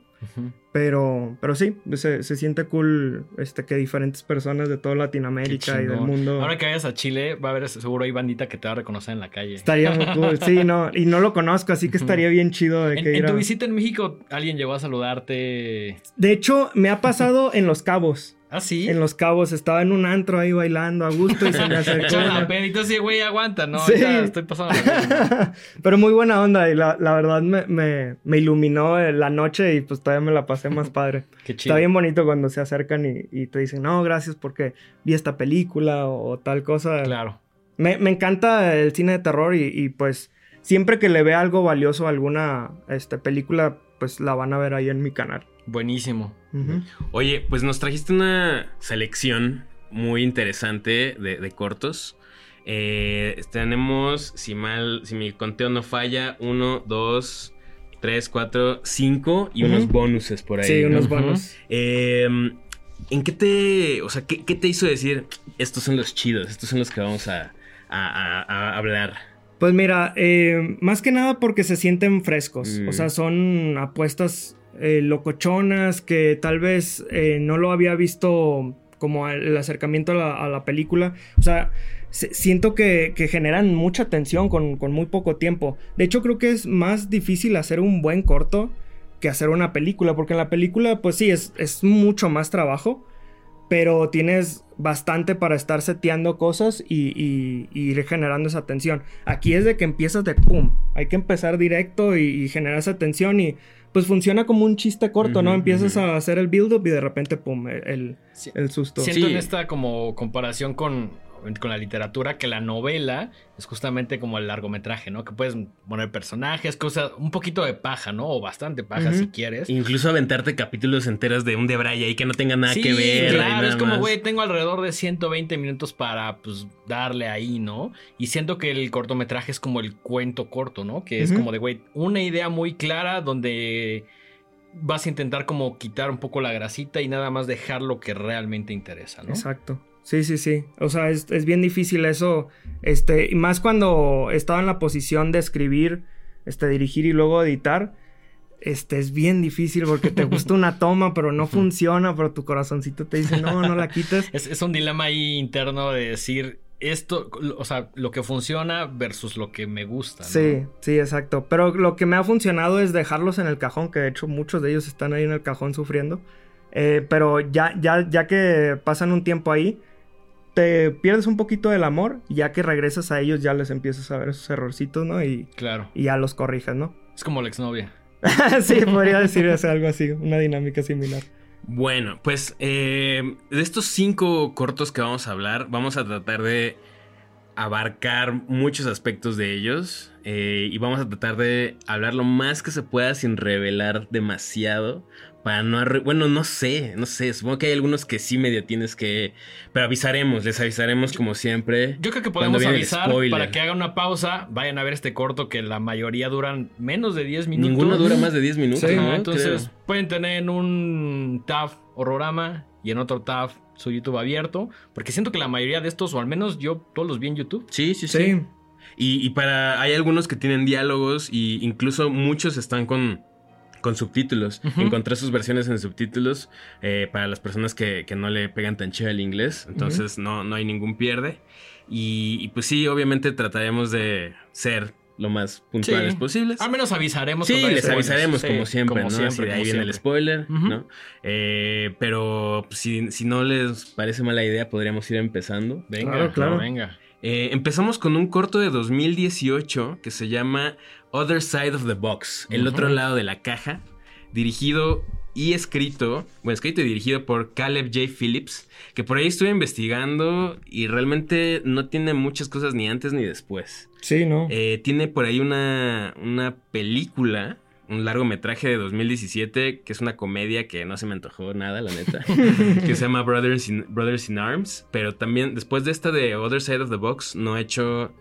Pero, 0.72 1.38
pero 1.42 1.54
sí, 1.54 1.76
se, 1.96 2.24
siente 2.24 2.64
cool 2.64 3.26
este, 3.38 3.66
que 3.66 3.76
diferentes 3.76 4.24
personas 4.24 4.70
de 4.70 4.78
toda 4.78 4.96
Latinoamérica 4.96 5.82
y 5.82 5.86
del 5.86 6.00
mundo. 6.00 6.42
Ahora 6.42 6.58
que 6.58 6.66
vayas 6.66 6.86
a 6.86 6.94
Chile, 6.94 7.36
va 7.36 7.50
a 7.50 7.52
haber 7.52 7.68
seguro 7.68 8.06
hay 8.06 8.12
bandita 8.12 8.48
que 8.48 8.58
te 8.58 8.68
va 8.68 8.72
a 8.72 8.76
reconocer 8.76 9.14
en 9.14 9.20
la 9.20 9.30
calle. 9.30 9.54
Estaría 9.54 9.92
muy 9.92 10.06
cool, 10.16 10.40
sí, 10.42 10.64
no, 10.64 10.90
y 10.94 11.06
no 11.06 11.20
lo 11.20 11.34
conozco, 11.34 11.74
así 11.74 11.90
que 11.90 11.98
estaría 11.98 12.30
bien 12.30 12.52
chido 12.52 12.88
de 12.88 13.04
que 13.04 13.18
En, 13.18 13.26
tu 13.26 13.34
visita 13.34 13.66
en 13.66 13.76
México, 13.76 14.20
¿alguien 14.30 14.58
llegó 14.58 14.74
a 14.74 14.80
saludarte? 14.80 15.98
De 16.16 16.32
hecho, 16.32 16.72
me 16.74 16.90
ha 16.90 17.02
pasado 17.02 17.54
en 17.54 17.68
Los 17.68 17.84
Cabos. 17.84 18.38
¿Ah, 18.54 18.62
sí? 18.62 18.88
En 18.88 19.00
Los 19.00 19.16
Cabos. 19.16 19.52
Estaba 19.52 19.82
en 19.82 19.92
un 19.92 20.06
antro 20.06 20.38
ahí 20.38 20.52
bailando 20.52 21.06
a 21.06 21.10
gusto 21.10 21.48
y 21.48 21.54
se 21.54 21.68
me 21.68 21.76
acercó. 21.78 22.18
la 22.18 22.48
pedito 22.48 22.84
sí, 22.84 23.00
güey, 23.00 23.22
aguanta, 23.22 23.66
¿no? 23.66 23.80
Sí. 23.80 23.94
estoy 23.96 24.44
pasando 24.44 24.76
Pero 25.82 25.98
muy 25.98 26.14
buena 26.14 26.40
onda 26.40 26.70
y 26.70 26.76
la, 26.76 26.96
verdad 26.96 27.42
me, 27.42 28.16
me, 28.24 28.38
iluminó 28.38 29.00
la 29.00 29.32
noche 29.32 29.74
y 29.74 29.82
pues 29.82 30.02
todavía 30.02 30.24
me 30.24 30.32
la 30.32 30.46
pasé 30.46 30.70
más 30.70 30.90
padre. 30.92 31.24
Qué 31.44 31.56
chido. 31.56 31.74
Está 31.74 31.80
bien 31.80 31.92
bonito 31.92 32.26
cuando 32.26 32.48
se 32.50 32.62
acercan 32.62 33.28
y, 33.32 33.48
te 33.48 33.58
dicen, 33.58 33.82
no, 33.82 34.04
gracias 34.04 34.36
porque 34.36 34.76
vi 35.04 35.16
esta 35.16 35.36
película 35.36 36.06
o, 36.06 36.38
tal 36.38 36.62
cosa. 36.62 37.02
Claro. 37.02 37.40
Me, 37.78 37.96
encanta 38.08 38.76
el 38.76 38.94
cine 38.94 39.14
de 39.14 39.20
terror 39.20 39.56
y, 39.56 39.90
pues 39.90 40.30
siempre 40.64 40.98
que 40.98 41.10
le 41.10 41.22
vea 41.22 41.40
algo 41.40 41.62
valioso 41.62 42.08
a 42.08 42.10
alguna 42.10 42.72
este, 42.90 43.20
película, 43.20 43.78
pues 44.00 44.20
la 44.20 44.34
van 44.34 44.54
a 44.54 44.58
ver 44.58 44.74
ahí 44.74 44.90
en 44.90 45.04
mi 45.04 45.12
canal. 45.12 45.46
Buenísimo. 45.68 46.34
Oye, 47.12 47.46
pues 47.48 47.64
nos 47.64 47.80
trajiste 47.80 48.14
una 48.14 48.74
selección 48.80 49.66
muy 49.92 50.24
interesante 50.24 51.16
de, 51.20 51.52
cortos. 51.52 52.18
Eh, 52.66 53.42
tenemos, 53.52 54.34
si 54.36 54.56
mal, 54.56 55.02
si 55.04 55.16
mi 55.16 55.32
conteo 55.32 55.70
no 55.70 55.84
falla, 55.84 56.38
uno, 56.40 56.84
dos, 56.86 57.54
tres, 58.02 58.30
cuatro, 58.30 58.82
cinco 58.84 59.50
y 59.54 59.64
unos 59.64 59.88
bonuses 59.88 60.44
por 60.44 60.60
ahí. 60.60 60.68
Sí, 60.68 60.84
unos 60.84 61.08
bonus. 61.08 61.56
Em, 61.70 62.58
¿En 63.10 63.24
qué 63.24 63.32
te, 63.32 64.02
o 64.02 64.10
sea, 64.10 64.26
qué, 64.26 64.38
te 64.38 64.68
hizo 64.68 64.86
decir, 64.86 65.26
estos 65.58 65.84
son 65.84 65.96
los 65.98 66.14
chidos, 66.14 66.50
estos 66.50 66.70
son 66.70 66.80
los 66.80 66.90
que 66.90 67.02
vamos 67.02 67.28
a, 67.28 67.54
hablar? 67.90 69.33
Pues 69.64 69.74
mira, 69.74 70.12
eh, 70.18 70.76
más 70.82 71.02
que 71.02 71.14
nada 71.14 71.40
porque 71.40 71.64
se 71.64 71.78
sienten 71.78 72.22
frescos. 72.22 72.82
O 72.86 72.92
sea, 72.92 73.06
mm. 73.06 73.10
son 73.10 73.78
apuestas 73.78 74.58
eh, 74.78 75.00
locochonas 75.02 76.02
que 76.02 76.38
tal 76.42 76.60
vez 76.60 77.06
eh, 77.10 77.38
no 77.40 77.58
lo 77.58 77.72
había 77.72 77.96
visto 77.96 78.76
como 78.98 79.30
el 79.30 79.56
acercamiento 79.56 80.12
a 80.22 80.50
la, 80.50 80.66
película. 80.66 81.14
O 81.38 81.44
sea, 81.44 81.72
siento 82.10 82.76
que, 82.76 83.14
generan 83.32 83.74
mucha 83.74 84.10
tensión 84.10 84.50
con, 84.50 84.78
muy 84.92 85.06
poco 85.06 85.38
tiempo. 85.38 85.78
De 85.96 86.04
hecho, 86.04 86.22
creo 86.22 86.38
que 86.38 86.52
es 86.52 86.66
más 86.66 87.10
difícil 87.10 87.56
hacer 87.56 87.80
un 87.80 88.02
buen 88.02 88.22
corto 88.22 88.70
que 89.22 89.30
hacer 89.30 89.48
una 89.48 89.72
película, 89.72 90.14
porque 90.14 90.34
en 90.34 90.40
la 90.40 90.50
película, 90.50 91.02
pues 91.02 91.16
sí, 91.16 91.32
es, 91.32 91.54
es 91.58 91.86
mucho 91.86 92.30
más 92.30 92.50
trabajo, 92.50 93.08
pero 93.70 94.10
tienes 94.10 94.64
bastante 94.78 95.36
para 95.36 95.56
estar 95.56 95.82
seteando 95.82 96.38
cosas 96.38 96.84
y, 96.88 97.70
ir 97.74 98.04
generando 98.06 98.50
esa 98.50 98.66
tensión. 98.66 99.04
Aquí 99.26 99.54
es 99.54 99.66
de 99.66 99.78
que 99.78 99.84
empiezas 99.84 100.24
de 100.24 100.36
pum, 100.36 100.76
hay 100.96 101.08
que 101.08 101.16
empezar 101.16 101.58
directo 101.58 102.18
y, 102.18 102.24
y 102.24 102.50
generar 102.50 102.80
esa 102.80 102.98
tensión 102.98 103.40
y 103.40 103.56
pues 103.94 104.08
funciona 104.08 104.46
como 104.46 104.66
un 104.66 104.76
chiste 104.76 105.12
corto, 105.12 105.44
¿no? 105.44 105.54
Empiezas 105.54 105.98
a 105.98 106.16
hacer 106.16 106.40
el 106.40 106.48
build-up 106.48 106.86
y 106.86 106.90
de 106.90 107.00
repente, 107.00 107.38
pum, 107.38 107.68
el, 107.68 108.18
el 108.56 108.72
susto. 108.72 109.02
Siento 109.02 109.28
en 109.28 109.38
esta 109.38 109.68
como 109.68 110.16
comparación 110.16 110.74
con 110.74 111.12
con 111.60 111.70
la 111.70 111.78
literatura 111.78 112.38
que 112.38 112.48
la 112.48 112.62
novela 112.62 113.32
es 113.58 113.66
justamente 113.66 114.20
como 114.20 114.38
el 114.38 114.48
largometraje, 114.48 115.12
¿no? 115.12 115.24
Que 115.24 115.34
puedes 115.34 115.56
poner 115.88 116.12
personajes, 116.12 116.78
cosas, 116.78 117.12
un 117.18 117.32
poquito 117.32 117.64
de 117.64 117.74
paja, 117.74 118.12
¿no? 118.12 118.28
O 118.28 118.42
bastante 118.42 118.84
paja 118.84 119.14
si 119.14 119.28
quieres. 119.28 119.70
Incluso 119.70 120.10
aventarte 120.10 120.56
capítulos 120.56 121.08
enteros 121.08 121.46
de 121.46 121.56
un 121.56 121.68
Debray 121.68 122.04
ahí 122.04 122.16
que 122.16 122.26
no 122.26 122.34
tenga 122.34 122.56
nada 122.56 122.74
que 122.74 122.94
ver. 122.94 123.34
Claro, 123.34 123.68
es 123.68 123.76
como, 123.76 123.98
güey, 123.98 124.22
tengo 124.22 124.42
alrededor 124.42 124.82
de 124.82 124.92
120 124.92 125.58
minutos 125.58 125.94
para, 125.94 126.38
pues, 126.38 126.68
darle 126.88 127.28
ahí, 127.28 127.60
¿no? 127.60 127.92
Y 128.18 128.28
siento 128.28 128.58
que 128.58 128.72
el 128.72 128.90
cortometraje 128.92 129.52
es 129.52 129.60
como 129.60 129.80
el 129.80 129.96
cuento 129.96 130.50
corto, 130.50 130.84
¿no? 130.84 131.04
Que 131.04 131.22
es 131.22 131.32
como 131.32 131.52
de, 131.52 131.58
güey, 131.58 131.82
una 131.94 132.22
idea 132.22 132.50
muy 132.50 132.76
clara 132.76 133.22
donde 133.22 134.06
vas 134.74 135.06
a 135.06 135.10
intentar 135.10 135.46
como 135.46 135.78
quitar 135.78 136.10
un 136.10 136.18
poco 136.18 136.42
la 136.42 136.52
grasita 136.52 137.02
y 137.02 137.08
nada 137.08 137.30
más 137.30 137.48
dejar 137.48 137.82
lo 137.82 138.00
que 138.00 138.14
realmente 138.14 138.74
interesa, 138.74 139.24
¿no? 139.24 139.30
Exacto. 139.30 139.80
Sí, 140.04 140.24
sí, 140.24 140.38
sí. 140.38 140.66
O 140.80 140.90
sea, 140.90 141.10
es, 141.10 141.46
bien 141.46 141.62
difícil 141.62 142.06
eso. 142.06 142.48
Este, 142.82 143.32
y 143.32 143.36
más 143.36 143.60
cuando 143.60 144.30
estaba 144.32 144.60
en 144.60 144.66
la 144.66 144.80
posición 144.80 145.32
de 145.32 145.40
escribir, 145.40 146.04
este, 146.46 146.68
dirigir 146.68 147.06
y 147.06 147.14
luego 147.14 147.44
editar. 147.44 147.96
Este, 148.60 148.98
es 148.98 149.12
bien 149.12 149.42
difícil 149.42 149.84
porque 149.84 150.10
te 150.10 150.24
gusta 150.24 150.54
una 150.54 150.80
toma, 150.80 151.14
pero 151.14 151.32
no 151.32 151.48
funciona, 151.48 152.16
pero 152.16 152.32
tu 152.32 152.46
corazoncito 152.46 153.08
te 153.08 153.18
dice, 153.18 153.42
no, 153.42 153.62
no 153.62 153.76
la 153.76 153.90
quites. 153.90 154.30
es, 154.34 154.48
es 154.48 154.62
un 154.62 154.72
dilema 154.72 155.06
ahí 155.06 155.38
interno 155.38 155.92
de 155.92 156.10
decir, 156.10 156.60
esto, 156.92 157.30
o 157.58 157.66
sea, 157.66 157.90
lo 157.96 158.12
que 158.12 158.24
funciona 158.24 158.86
versus 158.86 159.38
lo 159.38 159.52
que 159.52 159.68
me 159.68 159.86
gusta. 159.86 160.24
¿no? 160.24 160.30
Sí, 160.30 160.66
sí, 160.82 161.00
exacto. 161.00 161.48
Pero 161.50 161.74
lo 161.74 161.96
que 161.96 162.06
me 162.06 162.16
ha 162.16 162.24
funcionado 162.24 162.80
es 162.80 162.94
dejarlos 162.94 163.40
en 163.40 163.48
el 163.48 163.58
cajón, 163.58 163.92
que 163.92 164.00
de 164.00 164.10
hecho 164.10 164.28
muchos 164.28 164.62
de 164.62 164.72
ellos 164.72 164.88
están 164.88 165.14
ahí 165.14 165.24
en 165.24 165.32
el 165.32 165.42
cajón 165.42 165.74
sufriendo. 165.74 166.22
Eh, 166.72 167.06
pero 167.08 167.40
ya, 167.40 167.76
ya, 167.80 168.08
ya 168.10 168.28
que 168.28 168.80
pasan 168.84 169.12
un 169.12 169.24
tiempo 169.24 169.52
ahí, 169.52 169.80
te 170.54 170.92
pierdes 170.92 171.28
un 171.28 171.38
poquito 171.38 171.70
del 171.70 171.84
amor 171.84 172.20
y 172.30 172.36
ya 172.36 172.52
que 172.52 172.62
regresas 172.62 173.12
a 173.12 173.20
ellos 173.20 173.42
ya 173.42 173.54
les 173.54 173.70
empiezas 173.70 174.12
a 174.12 174.18
ver 174.18 174.30
esos 174.30 174.50
errorcitos, 174.50 175.06
¿no? 175.06 175.24
Y, 175.24 175.46
claro. 175.56 175.90
y 175.94 176.04
ya 176.04 176.18
los 176.18 176.34
corrijas, 176.34 176.76
¿no? 176.76 176.96
Es 177.16 177.24
como 177.24 177.42
la 177.42 177.48
exnovia. 177.48 177.92
sí, 178.62 178.76
podría 178.86 179.20
decir 179.20 179.50
algo 179.50 179.88
así, 179.88 180.12
una 180.12 180.38
dinámica 180.38 180.82
similar. 180.82 181.24
Bueno, 181.66 182.20
pues 182.22 182.56
eh, 182.60 183.36
de 183.50 183.62
estos 183.62 183.86
cinco 183.86 184.54
cortos 184.54 184.92
que 184.92 185.02
vamos 185.02 185.28
a 185.28 185.32
hablar, 185.32 185.68
vamos 185.70 185.98
a 185.98 186.06
tratar 186.06 186.42
de 186.42 186.78
abarcar 187.56 188.34
muchos 188.48 188.86
aspectos 188.86 189.38
de 189.38 189.54
ellos 189.54 190.12
eh, 190.24 190.70
y 190.72 190.78
vamos 190.80 191.00
a 191.00 191.08
tratar 191.08 191.38
de 191.38 191.78
hablar 191.88 192.16
lo 192.16 192.24
más 192.24 192.64
que 192.64 192.72
se 192.72 192.82
pueda 192.82 193.14
sin 193.16 193.38
revelar 193.38 194.08
demasiado 194.10 195.06
para 195.44 195.64
no 195.64 195.84
bueno 196.04 196.28
no 196.28 196.44
sé 196.44 196.94
no 196.96 197.06
sé 197.06 197.34
supongo 197.34 197.58
que 197.58 197.68
hay 197.68 197.74
algunos 197.74 198.06
que 198.06 198.20
sí 198.20 198.38
medio 198.38 198.64
tienes 198.64 198.96
que 198.96 199.34
pero 199.74 199.86
avisaremos 199.86 200.46
les 200.46 200.60
avisaremos 200.60 201.14
como 201.14 201.36
siempre 201.36 201.98
yo 202.00 202.12
creo 202.12 202.24
que 202.24 202.32
podemos 202.32 202.66
avisar 202.66 203.12
para 203.30 203.52
que 203.52 203.60
hagan 203.60 203.76
una 203.76 203.94
pausa 203.96 204.48
vayan 204.52 204.78
a 204.78 204.84
ver 204.84 204.94
este 204.94 205.14
corto 205.14 205.50
que 205.50 205.62
la 205.62 205.80
mayoría 205.80 206.30
duran 206.30 206.72
menos 206.78 207.16
de 207.16 207.24
10 207.26 207.48
minutos 207.48 207.70
ninguno 207.70 207.98
dura 207.98 208.16
más 208.16 208.34
de 208.34 208.42
10 208.42 208.58
minutos 208.58 208.84
entonces 208.90 209.70
pueden 209.86 210.08
tener 210.08 210.38
en 210.38 210.50
un 210.50 211.44
tab 211.46 211.72
horrorama 211.96 212.66
y 212.84 212.92
en 212.92 212.98
otro 212.98 213.22
tab 213.22 213.52
su 213.76 213.92
YouTube 213.92 214.18
abierto. 214.18 214.70
Porque 214.94 215.12
siento 215.12 215.32
que 215.32 215.40
la 215.40 215.48
mayoría 215.48 215.82
de 215.82 215.88
estos, 215.88 216.14
o 216.14 216.20
al 216.20 216.28
menos 216.28 216.60
yo 216.60 216.78
todos 216.94 217.08
los 217.08 217.20
vi 217.20 217.28
en 217.28 217.36
YouTube. 217.36 217.66
Sí, 217.70 217.94
sí, 217.94 218.08
sí. 218.08 218.42
Y, 218.96 219.30
para. 219.32 219.82
Hay 219.82 219.94
algunos 219.94 220.28
que 220.28 220.36
tienen 220.36 220.66
diálogos. 220.66 221.30
Y 221.32 221.64
incluso 221.64 222.10
muchos 222.10 222.58
están 222.58 222.86
con. 222.86 223.22
Con 223.84 223.96
subtítulos. 223.96 224.62
Encontré 224.78 225.16
sus 225.16 225.30
versiones 225.30 225.68
en 225.68 225.78
subtítulos. 225.78 226.50
Eh, 226.82 227.08
para 227.12 227.28
las 227.28 227.40
personas 227.40 227.76
que, 227.76 228.06
no 228.18 228.32
le 228.32 228.50
pegan 228.50 228.78
tan 228.78 228.92
chido 228.92 229.12
el 229.12 229.20
inglés. 229.20 229.68
Entonces 229.70 230.18
no, 230.18 230.44
no 230.44 230.56
hay 230.56 230.66
ningún 230.66 230.98
pierde. 230.98 231.38
Y, 231.88 232.40
y 232.42 232.48
pues 232.48 232.66
sí, 232.66 232.88
obviamente 232.88 233.32
trataremos 233.34 233.92
de 233.92 234.34
ser 234.54 234.96
lo 235.18 235.30
más 235.30 235.62
puntuales 235.72 236.16
posibles. 236.16 236.60
Al 236.62 236.72
menos 236.72 236.92
avisaremos. 236.92 237.48
Sí, 237.48 237.62
les 237.62 237.88
avisaremos 237.88 238.44
como 238.44 238.66
siempre, 238.66 239.04
¿no? 239.04 239.10
Siempre, 239.10 239.48
de 239.48 239.54
ahí 239.54 239.64
viene 239.64 239.82
el 239.82 239.94
spoiler, 239.94 240.50
¿no? 240.50 240.88
Eh, 241.22 241.96
pero 242.00 242.66
pues, 242.68 242.80
si, 242.80 243.12
si, 243.12 243.26
no 243.26 243.44
les 243.44 243.86
parece 243.86 244.24
mala 244.24 244.44
idea, 244.44 244.70
podríamos 244.70 245.10
ir 245.12 245.18
empezando. 245.18 245.86
Venga, 245.90 246.32
claro, 246.32 246.58
venga. 246.58 246.98
Eh, 247.22 247.50
empezamos 247.54 248.00
con 248.00 248.18
un 248.18 248.28
corto 248.28 248.60
de 248.60 248.70
2018 248.70 250.00
que 250.04 250.12
se 250.12 250.28
llama 250.28 250.76
Other 251.16 251.44
Side 251.44 251.76
of 251.76 251.86
the 251.86 251.94
Box, 251.94 252.48
el 252.50 252.68
otro 252.68 252.90
lado 252.90 253.16
de 253.16 253.22
la 253.22 253.44
caja, 253.44 253.82
dirigido 254.32 255.06
y 255.36 255.54
escrito, 255.54 256.26
bueno, 256.42 256.56
escrito 256.56 256.82
y 256.82 256.86
dirigido 256.86 257.28
por 257.28 257.54
Caleb 257.54 257.92
J. 257.94 258.12
Phillips, 258.18 258.68
que 258.96 259.04
por 259.04 259.18
ahí 259.18 259.28
estuve 259.28 259.52
investigando 259.52 260.58
y 260.66 260.88
realmente 260.88 261.62
no 261.66 261.88
tiene 261.88 262.16
muchas 262.16 262.50
cosas 262.50 262.74
ni 262.74 262.90
antes 262.90 263.14
ni 263.14 263.24
después. 263.24 263.90
Sí, 264.02 264.26
¿no? 264.26 264.48
Eh, 264.50 264.82
tiene 264.84 265.08
por 265.08 265.26
ahí 265.26 265.40
una, 265.40 266.16
una 266.20 266.56
película, 266.72 267.60
un 267.90 268.06
largometraje 268.06 268.70
de 268.70 268.78
2017, 268.78 269.82
que 269.82 269.94
es 269.94 270.02
una 270.02 270.18
comedia 270.18 270.68
que 270.68 270.84
no 270.84 270.98
se 270.98 271.06
me 271.06 271.14
antojó 271.14 271.54
nada, 271.54 271.82
la 271.82 271.92
neta, 271.92 272.24
que 272.88 272.96
se 272.96 273.02
llama 273.06 273.22
Brothers 273.22 273.70
in, 273.70 273.86
Brothers 273.88 274.32
in 274.32 274.40
Arms, 274.40 274.88
pero 274.90 275.14
también 275.14 275.54
después 275.54 275.84
de 275.84 275.92
esta 275.92 276.12
de 276.12 276.36
Other 276.36 276.60
Side 276.60 276.82
of 276.82 276.90
the 276.90 276.96
Box 276.96 277.36
no 277.36 277.54
ha 277.54 277.62
hecho, 277.62 278.12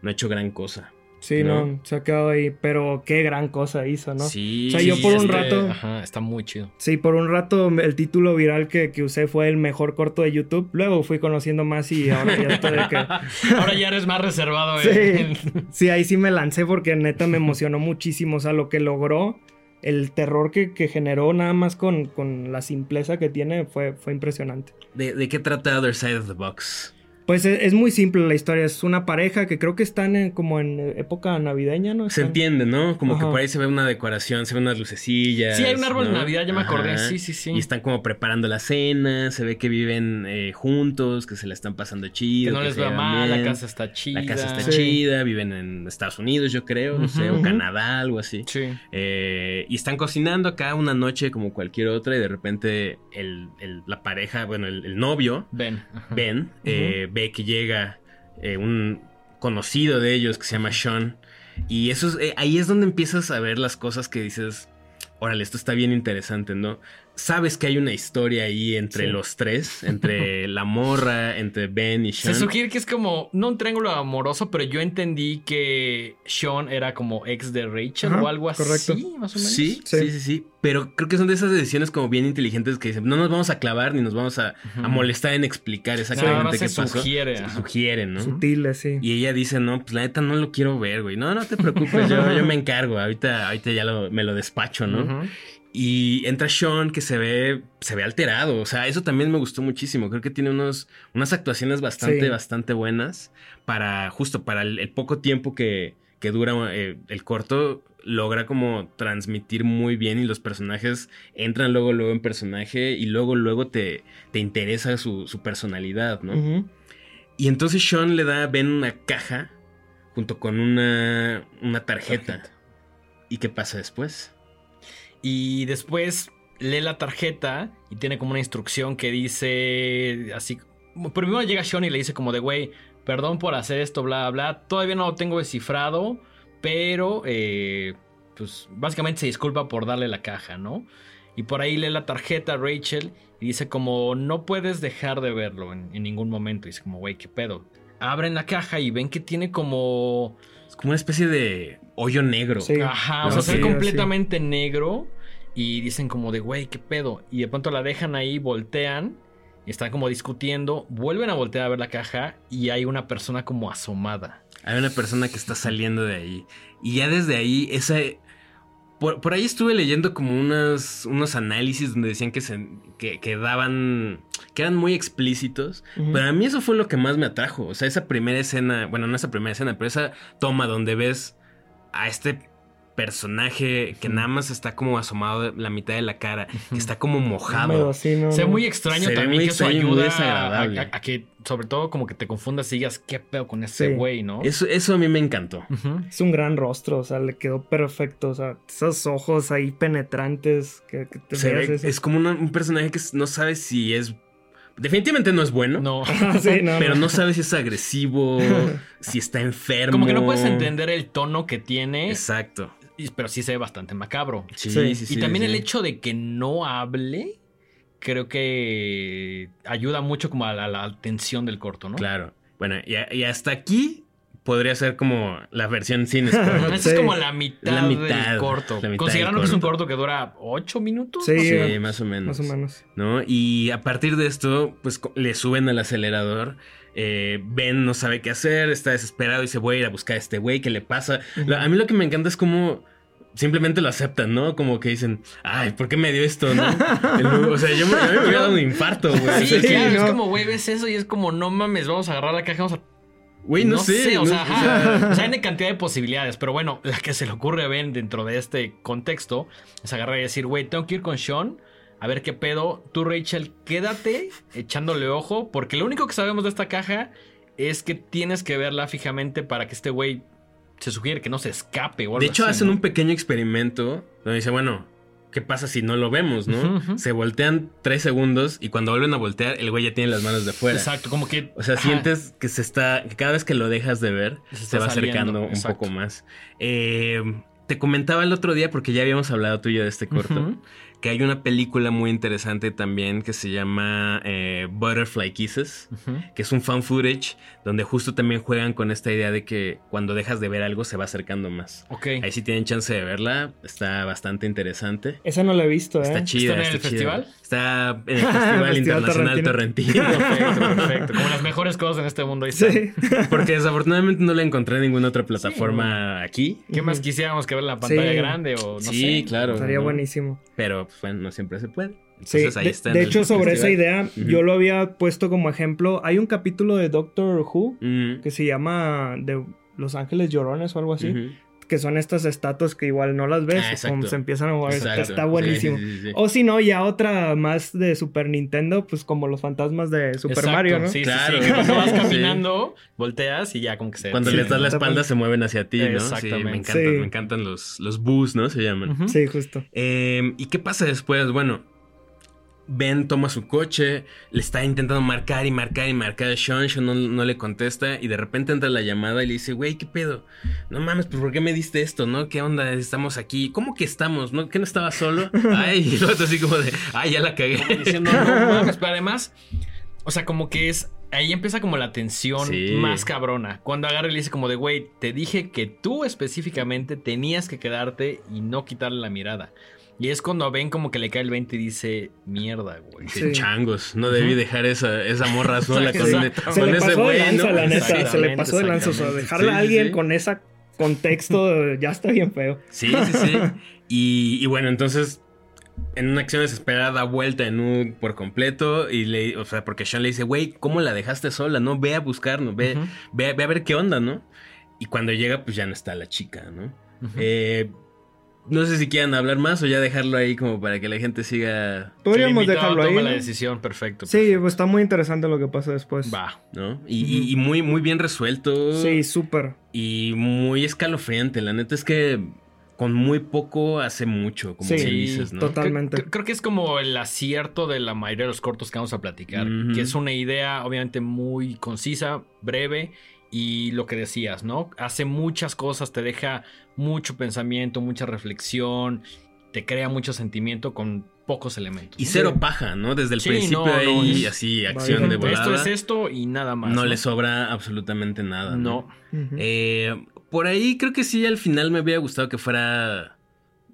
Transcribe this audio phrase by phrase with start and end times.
[0.00, 0.92] no ha hecho gran cosa.
[1.26, 4.20] Sí, no, se ha quedado ahí, pero qué gran cosa hizo, ¿no?
[4.20, 5.68] Sí, o sea, yo por un rato.
[5.68, 6.70] Ajá, está muy chido.
[6.76, 10.68] Sí, por un rato el título viral que, usé fue el mejor corto de YouTube.
[10.70, 12.96] Luego fui conociendo más y ahora ya estoy de que.
[13.56, 15.34] ahora ya eres más reservado, ¿eh?
[15.34, 18.36] Sí, sí, ahí sí me lancé porque neta me emocionó muchísimo.
[18.36, 19.40] O sea, lo que logró,
[19.82, 24.74] el terror que, generó nada más con, con, la simpleza que tiene fue, fue impresionante.
[24.94, 26.95] ¿De, ¿De qué trata Other Side of the Box?
[27.26, 28.64] Pues e, es, muy simple la historia.
[28.64, 32.08] Es una pareja que creo que están en, como en época navideña, ¿no?
[32.08, 32.96] Se entiende, ¿no?
[32.98, 35.56] Como que por ahí se ve una decoración, se ven unas lucecillas.
[35.56, 36.96] Sí, hay un árbol de Navidad, ya me acordé.
[36.98, 37.50] Sí, sí, sí.
[37.50, 41.54] Y están como preparando la cena, se ve que viven eh, juntos, que se la
[41.54, 42.52] están pasando chido.
[42.52, 44.20] Que no les va mal, la casa está chida.
[44.20, 48.20] La casa está chida, viven en Estados Unidos, yo creo, no sé, o Canadá, algo
[48.20, 48.44] así.
[48.46, 48.68] Sí.
[48.92, 53.48] Eh, y están cocinando acá una noche como cualquier otra y de repente el,
[53.86, 57.98] la pareja, bueno, el, novio, Ben, Ben eh, ve que llega
[58.42, 59.00] eh, un
[59.38, 61.16] conocido de ellos que se llama Sean.
[61.66, 64.68] Y eso eh, ahí es donde empiezas a ver las cosas que dices,
[65.18, 66.78] órale, esto está bien interesante, ¿no?
[67.16, 72.12] Sabes que hay una historia ahí entre los tres, entre la morra, entre Ben y
[72.12, 72.34] Sean.
[72.34, 76.94] Se sugiere que es como, no un triángulo amoroso, pero yo entendí que Sean era
[76.94, 79.52] como ex de Rachel o algo así, más o menos.
[79.52, 82.88] Sí, sí, sí, sí, Pero creo que son de esas decisiones como bien inteligentes que
[82.88, 86.66] dicen, no nos vamos a clavar ni nos vamos a, molestar en explicar exactamente qué
[86.66, 86.86] pasó.
[86.86, 88.20] Sugiere, se sugiere, ¿no?
[88.20, 88.98] Sutiles, sí.
[89.00, 91.16] Y ella dice, no, pues la neta no lo quiero ver, güey.
[91.16, 92.98] No, no te preocupes, yo, yo me encargo.
[92.98, 95.26] Ahorita, ahorita ya me lo despacho, ¿no?
[95.78, 98.62] Y entra Sean que se ve, se ve alterado.
[98.62, 100.08] O sea, eso también me gustó muchísimo.
[100.08, 103.30] Creo que tiene unos, unas actuaciones bastante, bastante buenas
[103.66, 107.84] para, justo para el, poco tiempo que, que dura eh, el corto.
[108.04, 113.36] Logra como transmitir muy bien y los personajes entran luego, luego en personaje y luego,
[113.36, 116.66] luego te, te interesa su, personalidad, ¿no?
[117.36, 119.50] Y entonces Sean le da a Ben una caja
[120.14, 122.44] junto con una, una tarjeta.
[123.28, 124.35] ¿Y qué pasa después?
[125.22, 130.58] Y después lee la tarjeta y tiene como una instrucción que dice así.
[131.12, 132.70] Primero llega Sean y le dice como de, güey,
[133.04, 134.62] perdón por hacer esto, bla, bla.
[134.66, 136.18] Todavía no lo tengo descifrado,
[136.60, 137.94] pero eh,
[138.36, 140.86] pues básicamente se disculpa por darle la caja, ¿no?
[141.36, 145.32] Y por ahí lee la tarjeta a Rachel y dice como, no puedes dejar de
[145.32, 146.66] verlo en, ningún momento.
[146.66, 147.64] Y dice como, güey, ¿qué pedo?
[148.00, 150.36] Abren la caja y ven que tiene como...
[150.76, 152.60] Como una especie de hoyo negro.
[152.84, 155.06] Ajá, o sea, se completamente negro.
[155.54, 157.22] Y dicen como de, güey, ¿qué pedo?
[157.30, 159.16] Y de pronto la dejan ahí, voltean.
[159.64, 160.86] Y están como discutiendo.
[160.90, 162.36] Vuelven a voltear a ver la caja.
[162.50, 164.44] Y hay una persona como asomada.
[164.64, 166.46] Hay una persona que está saliendo de ahí.
[166.82, 168.18] Y ya desde ahí, ese...
[168.98, 174.20] por, ahí estuve leyendo como unos, unos análisis donde decían que, se, que, daban,
[174.54, 177.74] que eran muy explícitos, pero a mí eso fue lo que más me atrajo, o
[177.74, 181.36] sea, esa primera escena, bueno, no esa primera escena, pero esa toma donde ves
[181.92, 182.48] a este
[182.96, 187.20] personaje que nada más está como asomado la mitad de la cara, que está como
[187.20, 187.92] mojado.
[187.92, 192.26] Se ve muy extraño también que eso ayuda a, que sobre todo como que te
[192.26, 194.42] confundas y digas qué pedo con ese güey, ¿no?
[194.42, 195.64] Eso, eso a mí me encantó.
[196.08, 200.82] Es un gran rostro, o sea, le quedó perfecto, o sea, esos ojos ahí penetrantes
[200.88, 204.16] que, te ve, Es como un personaje que no sabes si es
[204.78, 205.80] Definitivamente no es bueno.
[205.80, 206.02] No.
[206.42, 207.08] pero no.
[207.08, 208.38] sabes si es agresivo,
[209.00, 209.92] si está enfermo.
[209.92, 212.10] Como que no puedes entender el tono que tiene.
[212.10, 212.70] Exacto
[213.14, 214.46] pero sí se ve bastante macabro.
[214.54, 215.14] Sí, sí, sí.
[215.14, 217.38] Y también el hecho de que no hable,
[217.98, 221.96] creo que ayuda mucho como a la, atención del corto, ¿no?
[221.96, 222.32] Claro.
[222.58, 224.04] Bueno, y, hasta aquí
[224.42, 226.86] podría ser como la versión sin spoilers.
[226.86, 228.80] es como la mitad, del corto.
[228.96, 231.24] Considerando que es un corto que dura ocho minutos.
[231.26, 232.38] Sí, más o menos.
[232.38, 232.84] Más o menos.
[232.94, 233.22] ¿No?
[233.26, 236.56] Y a partir de esto, pues le suben al acelerador
[236.98, 240.16] eh, ben no sabe qué hacer, está desesperado y dice voy a ir a buscar
[240.16, 241.20] a este güey, ¿qué le pasa?
[241.36, 242.82] A mí lo que me encanta es como
[243.34, 244.56] simplemente lo aceptan, ¿no?
[244.56, 246.64] Como que dicen, ay, ¿por qué me dio esto, no?
[247.52, 249.46] o sea, yo me, a mí me hubiera dado un infarto, güey.
[249.46, 252.32] Sí, claro, es como, güey, ves eso y es como, no mames, vamos a agarrar
[252.32, 252.82] la caja, vamos a...
[253.44, 254.42] Güey, no, sé, o, sea,
[255.12, 257.92] o, sea, hay cantidad de posibilidades, pero bueno, la que se le ocurre a Ben
[257.92, 259.46] dentro de este contexto
[259.84, 261.58] es agarrar y decir, güey, tengo que ir con Sean
[262.00, 262.84] a ver qué pedo.
[262.92, 267.10] Tú, Rachel, quédate echándole ojo, porque lo único que sabemos de esta caja
[267.56, 270.22] es que tienes que verla fijamente para que este güey
[270.78, 272.06] se sugiere que no se escape.
[272.06, 274.84] O de hecho, hacen un pequeño experimento donde dice, bueno,
[275.32, 276.98] ¿qué pasa si no lo vemos, no?
[276.98, 280.44] Se voltean tres segundos y cuando vuelven a voltear, el güey ya tiene las manos
[280.44, 280.78] de fuera.
[280.78, 281.52] Exacto, como que.
[281.56, 283.04] O sea, sientes que se está.
[283.08, 286.24] que cada vez que lo dejas de ver, se, va acercando un poco más.
[286.58, 287.22] Eh,
[287.66, 290.56] te comentaba el otro día, porque ya habíamos hablado tú y yo de este corto
[291.00, 295.88] que hay una película muy interesante también que se llama eh, Butterfly Kisses,
[296.34, 300.14] que es un fan footage donde justo también juegan con esta idea de que cuando
[300.14, 301.86] dejas de ver algo se va acercando más.
[301.90, 302.06] Ok.
[302.22, 305.20] Ahí sí tienen chance de verla, está bastante interesante.
[305.24, 306.02] Esa no la he visto, ¿eh?
[306.02, 306.54] Está chida.
[306.54, 307.26] ¿Está en el festival?
[307.42, 310.04] Está en el Festival Internacional Torrentino.
[310.04, 311.14] perfecto, perfecto.
[311.14, 312.46] Como las mejores cosas en este mundo.
[312.46, 312.92] Ahí sí.
[313.30, 316.62] Porque desafortunadamente no la encontré en ninguna otra plataforma aquí.
[316.72, 319.54] ¿Qué más quisiéramos que ver en la pantalla grande o no sí, claro.
[319.54, 320.40] Estaría buenísimo.
[320.56, 321.94] Pero pues, no siempre se puede.
[322.12, 326.00] Entonces, sí, ahí está de, hecho, sobre esa idea, yo lo había puesto como ejemplo.
[326.04, 329.44] Hay un capítulo de Doctor Who que se llama de
[329.76, 331.36] Los Ángeles Llorones o algo así.
[331.68, 334.74] Que son estas estatuas que igual no las ves, ah, como se empiezan a mover.
[334.98, 335.78] Está buenísimo.
[336.14, 340.46] o si no, ya otra más de Super Nintendo, pues como los fantasmas de Super
[340.46, 340.88] Mario, ¿no?
[340.88, 341.38] Sí, claro.
[341.54, 344.10] Cuando vas caminando, volteas y ya como que se.
[344.10, 345.86] Cuando les das la espalda, se mueven hacia ti, ¿no?
[345.96, 346.44] Exactamente.
[346.44, 348.48] me encantan, me encantan los, los boos, ¿no?
[348.50, 349.08] Se llaman.
[349.08, 349.64] Sí, justo.
[349.72, 351.30] Eh, ¿Y qué pasa después?
[351.30, 351.75] Bueno
[352.68, 356.86] Ben toma su coche, le está intentando marcar y marcar y marcar a Sean, Sean
[356.86, 360.24] no, le contesta y de repente entra la llamada y le dice, güey, ¿qué pedo?
[360.70, 362.28] No mames, pues ¿por qué me diste esto, no?
[362.28, 362.72] ¿Qué onda?
[362.72, 363.50] Estamos aquí.
[363.50, 364.32] ¿Cómo que estamos?
[364.32, 364.48] ¿No?
[364.48, 365.30] ¿Que no estaba solo?
[365.54, 367.62] Ay, y luego así como de, ay, ya la cagué.
[367.78, 369.32] Diciendo, no mames, pero además,
[370.04, 372.48] o sea, como que es, ahí empieza como la tensión
[372.80, 373.60] más cabrona.
[373.62, 377.58] Cuando agarra y le dice como de, güey, te dije que tú específicamente tenías que
[377.58, 379.52] quedarte y no quitarle la mirada.
[379.98, 383.06] Y es cuando ven como que le cae el 20 y dice, mierda, güey.
[383.32, 387.18] Changos, no debí dejar esa, esa morra sola con, se le ese güey.
[387.18, 388.90] la neta, se le pasó de lanza.
[388.90, 390.38] O sea, dejarla a alguien con ese
[390.76, 392.60] contexto ya está bien feo.
[392.68, 393.38] Sí, sí, sí.
[393.88, 395.22] Y, y, bueno, entonces,
[395.94, 398.90] en una acción desesperada, da vuelta en un por completo.
[398.90, 401.58] Y le, o sea, porque Sean le dice, güey, ¿cómo la dejaste sola?
[401.58, 402.76] No, ve a buscarnos, ve,
[403.14, 404.22] ve, ve, a ver qué onda, ¿no?
[404.78, 406.74] Y cuando llega, pues ya no está la chica, ¿no?
[407.16, 407.70] Eh
[408.48, 411.24] no sé si quieran hablar más o ya dejarlo ahí como para que la gente
[411.24, 411.92] siga.
[412.04, 412.94] Podríamos dejarlo ahí.
[412.94, 416.12] la decisión, perfecto, Sí, pues está muy interesante lo que pasa después.
[416.12, 416.80] Va, ¿no?
[416.86, 418.72] Y, muy, muy bien resuelto.
[418.80, 419.54] Sí, súper.
[419.72, 421.40] Y muy escalofriante.
[421.40, 422.20] La neta es que
[422.76, 425.40] con muy poco hace mucho, como dices, ¿no?
[425.40, 426.04] Totalmente.
[426.04, 429.00] Creo, que es como el acierto de la mayoría de los cortos que vamos a
[429.00, 429.46] platicar.
[429.74, 432.92] Que es una idea, obviamente, muy concisa, breve
[433.30, 434.70] y lo que decías, ¿no?
[434.78, 436.44] Hace muchas cosas, te deja
[436.76, 439.02] mucho pensamiento, mucha reflexión,
[439.52, 442.00] te crea mucho sentimiento con pocos elementos.
[442.00, 442.94] Y cero paja, ¿no?
[442.94, 445.42] Desde el principio ahí así acción de volada.
[445.42, 446.72] Esto es esto y nada más.
[446.72, 448.56] No, le sobra absolutamente nada.
[448.56, 448.88] No.
[449.36, 453.16] Eh, por ahí creo que sí al final me hubiera gustado que fuera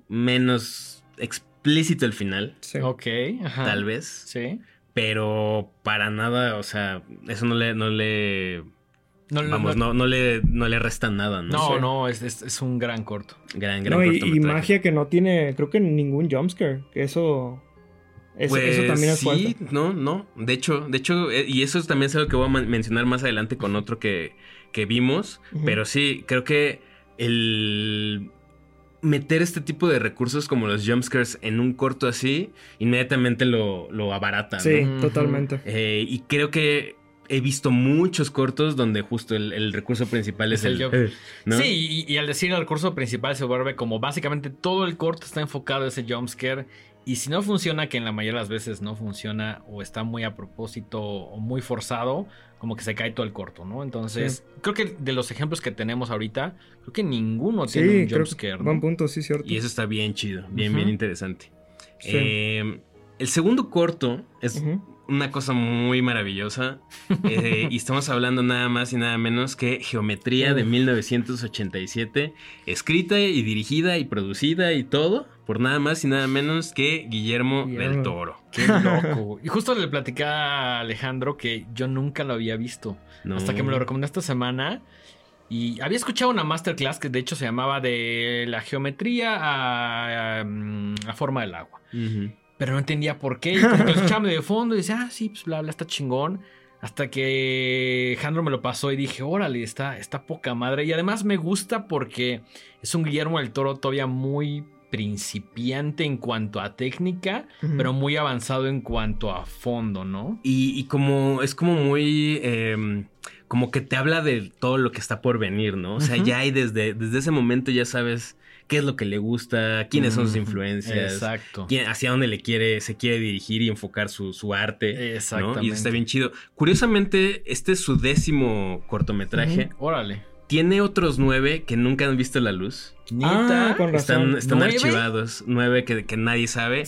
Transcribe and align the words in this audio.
menos 0.09 1.05
explícito 1.19 2.07
el 2.07 2.13
final. 2.13 2.57
Sí. 2.61 2.79
Ok. 2.79 3.05
Tal 3.55 3.85
vez. 3.85 4.07
Sí. 4.07 4.61
Pero 4.95 5.73
para 5.83 6.11
nada, 6.11 6.57
o 6.57 6.63
sea, 6.63 7.03
eso 7.29 7.47
no 7.47 7.55
le, 7.55 7.75
no 7.75 7.89
le 7.89 8.63
vamos, 9.33 9.77
no, 9.77 9.95
no, 9.95 10.07
le, 10.07 10.41
no 10.43 10.69
le 10.69 10.79
restan 10.79 11.17
nada, 11.17 11.43
¿no? 11.43 11.53
No, 11.53 11.81
no, 11.81 12.09
es, 12.09 12.23
es, 12.23 12.63
un 12.63 12.79
gran 12.79 13.05
corto. 13.05 13.37
Gran, 13.55 13.83
gran 13.83 13.99
corto. 13.99 14.27
Y, 14.27 14.37
y, 14.37 14.41
magia 14.41 14.81
que 14.81 14.93
no 14.93 15.07
tiene, 15.07 15.55
creo 15.57 15.71
que 15.71 15.81
ningún 15.81 16.31
jumpscare. 16.31 16.83
Eso. 16.95 17.63
Eso, 18.37 18.55
pues, 18.55 18.87
también 18.87 19.13
es 19.13 19.19
sí, 19.19 19.57
no, 19.71 19.93
no. 19.93 20.27
De 20.37 20.55
hecho, 20.55 20.87
de 20.89 20.97
hecho, 20.97 21.31
eh, 21.31 21.45
y 21.47 21.63
eso 21.63 21.83
también 21.83 22.07
es 22.07 22.17
algo 22.17 22.29
que 22.29 22.37
voy 22.37 22.47
a 22.47 22.49
mencionar 22.49 23.05
más 23.05 23.23
adelante 23.23 23.59
con 23.59 23.77
otro 23.77 23.99
que, 23.99 24.35
que 24.73 24.87
vimos. 24.87 25.41
Pero 25.65 25.85
sí, 25.85 26.25
creo 26.27 26.43
que 26.43 26.81
el 27.19 28.31
meter 29.03 29.43
este 29.43 29.61
tipo 29.61 29.89
de 29.89 29.99
recursos 29.99 30.49
como 30.49 30.67
los 30.67 30.89
jumpscares 30.89 31.39
en 31.43 31.61
un 31.61 31.75
corto 31.75 32.07
así, 32.07 32.51
inmediatamente 32.79 33.45
lo, 33.45 33.91
lo 33.91 34.15
abarata. 34.15 34.61
Sí, 34.61 34.87
totalmente. 35.01 35.61
Eh, 35.67 36.05
y 36.09 36.21
creo 36.21 36.51
que 36.51 36.97
he 37.33 37.41
visto 37.41 37.71
muchos 37.71 38.31
cortos 38.31 38.77
donde 38.77 39.01
justo 39.01 39.35
el, 39.35 39.73
recurso 39.73 40.07
principal 40.07 40.53
es, 40.53 40.65
el, 40.65 40.81
el 40.83 41.13
Sí, 41.51 42.05
y, 42.07 42.17
al 42.19 42.27
decir 42.27 42.53
el 42.53 42.59
recurso 42.59 42.95
principal 42.95 43.35
se 43.37 43.45
vuelve 43.45 43.75
como 43.75 43.99
básicamente 44.01 44.51
todo 44.51 44.85
el 44.85 44.99
corto 44.99 45.25
está 45.25 45.41
enfocado 45.41 45.83
en 45.83 45.89
ese 45.89 46.05
jumpscare. 46.07 46.67
Y 47.05 47.17
si 47.17 47.31
no 47.31 47.43
funciona, 47.43 47.89
que 47.89 47.97
en 47.97 48.05
la 48.05 48.13
mayoría 48.13 48.39
de 48.39 48.43
las 48.43 48.49
veces 48.49 48.81
no 48.83 48.95
funciona 48.95 49.63
o 49.67 49.83
está 49.83 50.05
muy 50.05 50.23
a 50.25 50.37
propósito 50.37 51.03
o 51.03 51.41
muy 51.41 51.61
forzado, 51.61 52.29
como 52.59 52.77
que 52.77 52.85
se 52.85 52.95
cae 52.95 53.11
todo 53.11 53.27
el 53.27 53.33
corto, 53.33 53.65
¿no? 53.65 53.83
Entonces, 53.83 54.45
creo 54.61 54.75
que 54.75 54.95
de 54.97 55.13
los 55.13 55.31
ejemplos 55.31 55.61
que 55.61 55.73
tenemos 55.73 56.11
ahorita, 56.11 56.55
creo 56.83 56.93
que 56.93 57.03
ninguno 57.03 57.67
tiene 57.67 58.05
un 58.05 58.11
jumpscare. 58.11 58.63
Buen 58.63 58.81
punto, 58.81 59.09
sí, 59.09 59.23
cierto. 59.23 59.45
Y 59.49 59.57
eso 59.57 59.67
está 59.67 59.87
bien 59.87 60.15
chido, 60.15 60.47
bien, 60.51 60.75
bien 60.75 60.89
interesante. 60.89 61.51
Eh, 62.05 62.81
el 63.23 63.29
segundo 63.29 63.71
corto 63.71 64.21
es 64.41 64.61
una 65.07 65.31
cosa 65.31 65.53
muy 65.53 66.03
maravillosa. 66.03 66.81
Eh, 67.25 67.69
y 67.71 67.77
estamos 67.77 68.09
hablando 68.09 68.43
nada 68.43 68.69
más 68.69 68.93
y 68.93 68.97
nada 68.97 69.17
menos 69.17 69.55
que 69.55 69.79
Geometría 69.81 70.55
de 70.55 70.65
1987, 70.65 72.35
escrita 72.67 73.21
y 73.21 73.43
dirigida 73.43 73.97
y 73.99 74.05
producida 74.05 74.73
y 74.73 74.83
todo 74.83 75.29
por 75.47 75.61
nada 75.61 75.79
más 75.79 76.05
y 76.05 76.09
nada 76.09 76.27
menos 76.27 76.73
que 76.73 77.07
Guillermo, 77.09 77.67
del 77.67 78.03
Toro. 78.03 78.43
Qué 78.51 78.67
loco. 78.67 79.39
y 79.43 79.47
justo 79.47 79.77
le 79.77 79.87
platicé 79.87 80.25
a 80.25 80.81
Alejandro 80.81 81.37
que 81.37 81.65
yo 81.73 81.87
nunca 81.87 82.25
lo 82.25 82.35
había 82.35 82.57
visto. 82.57 82.97
Hasta 83.37 83.55
que 83.55 83.63
me 83.63 83.71
lo 83.71 83.79
recomendó 83.79 84.07
esta 84.07 84.21
semana. 84.21 84.83
Y 85.49 85.81
había 85.81 85.99
escuchado 85.99 86.31
una 86.31 86.43
masterclass 86.43 86.99
que 86.99 87.09
de 87.09 87.21
hecho 87.21 87.37
se 87.37 87.45
llamaba 87.45 87.81
de 87.81 88.47
la 88.49 88.63
geometría 88.63 89.37
a, 90.41 90.45
mm, 90.45 90.95
forma 91.15 91.43
del 91.43 91.55
agua 91.55 91.81
pero 92.63 92.75
no 92.75 92.79
entendía 92.79 93.19
por 93.19 93.41
qué. 93.41 93.55
Que 93.55 94.21
lo 94.21 94.29
de 94.29 94.41
fondo 94.41 94.77
y 94.77 94.79
decía, 94.79 95.01
ah, 95.01 95.11
sí, 95.11 95.31
pues 95.31 95.43
bla, 95.43 95.63
bla, 95.63 95.71
está 95.71 95.85
chingón. 95.85 96.43
Hasta 96.81 97.11
que 97.11 98.17
Jandro 98.21 98.45
me 98.45 98.53
lo 98.53 98.63
pasó 98.63 98.93
y 98.93 98.97
dije, 98.97 99.25
órale, 99.25 99.65
está, 99.65 99.99
está 99.99 100.27
poca 100.27 100.55
madre. 100.55 100.85
Y 100.85 100.93
además 100.93 101.25
me 101.25 101.37
gusta 101.37 101.89
porque 101.89 102.43
es 102.81 102.95
un 102.95 103.03
Guillermo 103.03 103.41
del 103.41 103.51
Toro 103.51 103.75
todavía 103.79 104.07
muy 104.07 104.65
principiante 104.93 106.05
en 106.05 106.19
cuanto 106.19 106.61
a 106.61 106.77
técnica, 106.77 107.49
pero 107.77 107.93
muy 107.93 108.15
avanzado 108.17 108.69
en 108.69 108.81
cuanto 108.81 109.33
a 109.33 109.45
fondo, 109.45 110.05
¿no? 110.05 110.39
Y, 110.45 110.85
como 110.85 111.43
es 111.43 111.57
como 111.57 111.75
muy... 111.75 112.39
Em, 112.45 113.07
como 113.49 113.73
que 113.73 113.81
te 113.81 113.97
habla 113.97 114.23
de 114.23 114.53
todo 114.61 114.79
lo 114.79 114.93
que 114.93 115.01
está 115.01 115.21
por 115.21 115.39
venir, 115.39 115.77
¿no? 115.77 115.97
O 115.97 116.01
sea, 116.01 116.17
ya 116.17 116.39
hay 116.39 116.53
desde, 116.53 116.95
desde 116.95 117.19
ese 117.19 117.33
momento 117.33 117.73
ya 117.73 117.85
sabes 117.85 118.37
qué 118.67 118.79
es 118.79 118.85
lo 118.85 118.97
que 118.97 119.05
le 119.05 119.19
gusta, 119.19 119.89
quiénes 119.91 120.15
son 120.15 120.27
sus 120.27 120.37
influencias, 120.37 121.15
Exacto. 121.15 121.67
hacia 121.87 122.11
dónde 122.11 122.27
le 122.27 122.41
quiere, 122.41 122.81
se 122.81 122.97
quiere 122.97 123.19
dirigir 123.19 123.63
y 123.63 123.69
enfocar 123.69 124.09
su, 124.09 124.33
su 124.33 124.55
arte. 124.55 125.17
Exactamente. 125.17 125.67
Y 125.67 125.71
está 125.71 125.91
bien 125.91 126.05
chido. 126.05 126.33
Curiosamente, 126.55 127.43
este 127.47 127.73
es 127.73 127.81
su 127.81 127.99
décimo 127.99 128.85
cortometraje. 128.87 129.71
Órale. 129.79 130.25
Tiene 130.47 130.81
otros 130.83 131.19
nueve 131.19 131.65
que 131.65 131.77
nunca 131.77 132.07
han 132.07 132.17
visto 132.17 132.39
la 132.41 132.53
luz. 132.53 132.95
Ah, 133.23 133.75
con 133.77 133.93
razón. 133.93 134.37
Están, 134.37 134.63
archivados. 134.63 135.45
Nueve 135.47 135.85
que, 135.85 136.05
que 136.05 136.17
nadie 136.17 136.47
sabe. 136.47 136.85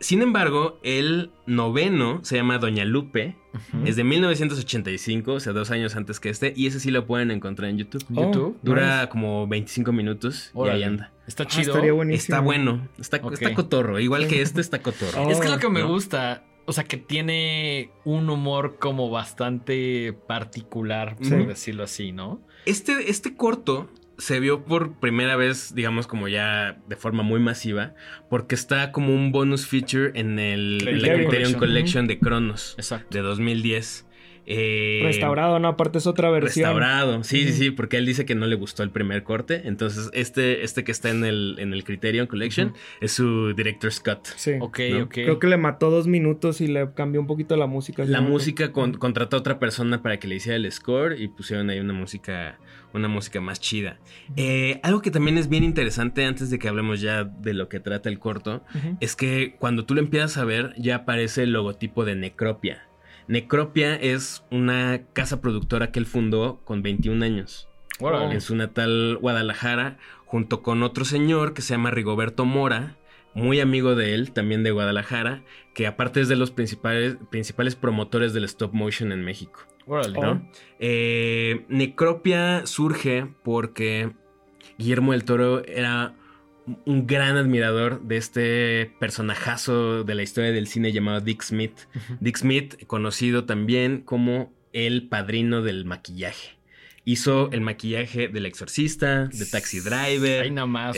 Sin 0.00 0.22
embargo, 0.22 0.78
el 0.82 1.30
noveno 1.46 2.20
se 2.22 2.36
llama 2.36 2.58
Doña 2.58 2.84
Lupe. 2.84 3.36
Es 3.84 3.96
de 3.96 4.04
1985, 4.04 5.32
o 5.32 5.40
sea, 5.40 5.52
dos 5.52 5.70
años 5.70 5.96
antes 5.96 6.20
que 6.20 6.28
este. 6.28 6.52
Y 6.56 6.66
ese 6.66 6.78
sí 6.78 6.90
lo 6.90 7.06
pueden 7.06 7.30
encontrar 7.30 7.70
en 7.70 7.78
YouTube. 7.78 8.04
Oh, 8.14 8.22
YouTube. 8.22 8.58
Dura 8.62 9.08
como 9.08 9.48
25 9.48 9.90
minutos 9.92 10.52
y 10.54 10.68
ahí 10.68 10.84
anda. 10.84 11.12
Está 11.26 11.42
ah, 11.42 11.46
chido. 11.46 12.02
está 12.10 12.40
bueno. 12.40 12.88
Está, 12.98 13.20
cotorro. 13.20 13.98
Igual 13.98 14.28
que 14.28 14.42
este 14.42 14.60
está 14.60 14.80
cotorro. 14.80 15.30
es 15.30 15.38
que 15.38 15.46
es 15.46 15.52
lo 15.52 15.58
que 15.58 15.68
me 15.68 15.82
gusta. 15.82 16.44
O 16.66 16.72
sea, 16.72 16.84
que 16.84 16.98
tiene 16.98 17.90
un 18.04 18.28
humor 18.28 18.76
como 18.78 19.10
bastante 19.10 20.12
particular, 20.26 21.16
por 21.16 21.46
decirlo 21.46 21.84
así, 21.84 22.12
¿no? 22.12 22.42
Este, 22.66 23.10
este 23.10 23.34
corto 23.34 23.88
se 24.18 24.40
vio 24.40 24.64
por 24.64 24.94
primera 24.94 25.36
vez, 25.36 25.74
digamos, 25.74 26.06
como 26.06 26.28
ya 26.28 26.76
de 26.88 26.96
forma 26.96 27.22
muy 27.22 27.40
masiva, 27.40 27.94
porque 28.28 28.56
está 28.56 28.90
como 28.90 29.14
un 29.14 29.30
bonus 29.30 29.66
feature 29.66 30.10
en, 30.14 30.38
el, 30.40 30.78
la 30.78 31.14
Criterion 31.14 31.54
Collection, 31.54 32.06
de 32.06 32.18
Cronos 32.18 32.76
de 33.10 33.20
2010. 33.20 34.07
Eh, 34.50 35.00
restaurado, 35.02 35.58
¿no? 35.58 35.68
Aparte 35.68 35.98
es 35.98 36.06
otra 36.06 36.30
versión. 36.30 36.64
Restaurado, 36.64 37.22
sí, 37.22 37.46
sí, 37.46 37.52
sí, 37.52 37.70
porque 37.70 37.98
él 37.98 38.06
dice 38.06 38.24
que 38.24 38.34
no 38.34 38.46
le 38.46 38.56
gustó 38.56 38.82
el 38.82 38.88
primer 38.88 39.22
corte. 39.22 39.60
Entonces, 39.66 40.08
este, 40.14 40.64
este 40.64 40.84
que 40.84 40.92
está 40.92 41.10
en 41.10 41.22
el, 41.22 41.56
en 41.58 41.74
el 41.74 41.84
Criterion 41.84 42.26
Collection 42.26 42.72
es 43.02 43.12
su 43.12 43.52
Director's 43.52 44.00
Cut. 44.00 44.24
Sí. 44.36 44.52
Ok, 44.58 44.80
ok. 45.02 45.12
Creo 45.12 45.38
que 45.38 45.48
le 45.48 45.58
mató 45.58 45.90
dos 45.90 46.06
minutos 46.06 46.62
y 46.62 46.66
le 46.66 46.94
cambió 46.94 47.20
un 47.20 47.26
poquito 47.26 47.58
la 47.58 47.66
música. 47.66 48.06
La 48.06 48.22
música 48.22 48.72
contrató 48.72 49.36
a 49.36 49.40
otra 49.40 49.58
persona 49.58 50.02
para 50.02 50.18
que 50.18 50.26
le 50.26 50.36
hiciera 50.36 50.56
el 50.56 50.72
score 50.72 51.20
y 51.20 51.28
pusieron 51.28 51.68
ahí 51.68 51.80
una 51.80 51.92
música, 51.92 52.58
una 52.94 53.08
música 53.08 53.42
más 53.42 53.60
chida. 53.60 53.98
Eh, 54.36 54.80
algo 54.82 55.02
que 55.02 55.10
también 55.10 55.36
es 55.36 55.50
bien 55.50 55.62
interesante 55.62 56.24
antes 56.24 56.48
de 56.48 56.58
que 56.58 56.68
hablemos 56.68 57.02
ya 57.02 57.24
de 57.24 57.52
lo 57.52 57.68
que 57.68 57.80
trata 57.80 58.08
el 58.08 58.18
corto, 58.18 58.64
es 59.00 59.14
que 59.14 59.56
cuando 59.58 59.84
tú 59.84 59.94
lo 59.94 60.00
empiezas 60.00 60.38
a 60.38 60.46
ver 60.46 60.72
ya 60.78 60.96
aparece 60.96 61.42
el 61.42 61.52
logotipo 61.52 62.06
de 62.06 62.16
Necropia. 62.16 62.87
Necropia 63.28 63.94
es 63.94 64.42
una 64.50 65.02
casa 65.12 65.40
productora 65.40 65.92
que 65.92 65.98
él 65.98 66.06
fundó 66.06 66.60
con 66.64 66.82
21 66.82 67.24
años. 67.24 67.68
En 68.00 68.40
su 68.40 68.54
natal 68.56 69.18
Guadalajara, 69.20 69.98
junto 70.24 70.62
con 70.62 70.82
otro 70.82 71.04
señor 71.04 71.52
que 71.52 71.62
se 71.62 71.74
llama 71.74 71.90
Rigoberto 71.90 72.44
Mora, 72.44 72.96
muy 73.34 73.60
amigo 73.60 73.94
de 73.94 74.14
él, 74.14 74.32
también 74.32 74.62
de 74.62 74.70
Guadalajara, 74.70 75.42
que 75.74 75.86
aparte 75.86 76.20
es 76.20 76.28
de 76.28 76.36
los 76.36 76.50
principales, 76.50 77.16
principales 77.30 77.76
promotores 77.76 78.32
del 78.32 78.44
stop 78.44 78.72
motion 78.72 79.12
en 79.12 79.24
México. 79.24 79.60
Eh, 80.78 81.64
Necropia 81.68 82.66
surge 82.66 83.26
porque 83.42 84.12
Guillermo 84.78 85.12
del 85.12 85.24
Toro 85.24 85.64
era 85.64 86.14
un 86.84 87.06
gran 87.06 87.36
admirador 87.36 88.02
de 88.02 88.16
este 88.16 88.92
personajazo 88.98 90.04
de 90.04 90.14
la 90.14 90.22
historia 90.22 90.52
del 90.52 90.66
cine 90.66 90.92
llamado 90.92 91.20
Dick 91.20 91.42
Smith. 91.42 91.72
Dick 92.20 92.36
Smith, 92.36 92.84
conocido 92.86 93.44
también 93.44 94.02
como 94.02 94.52
el 94.72 95.08
padrino 95.08 95.62
del 95.62 95.84
maquillaje. 95.84 96.57
Hizo 97.10 97.50
el 97.52 97.62
maquillaje 97.62 98.28
del 98.28 98.44
exorcista, 98.44 99.28
de 99.28 99.46
Taxi 99.46 99.80
Driver, 99.80 100.52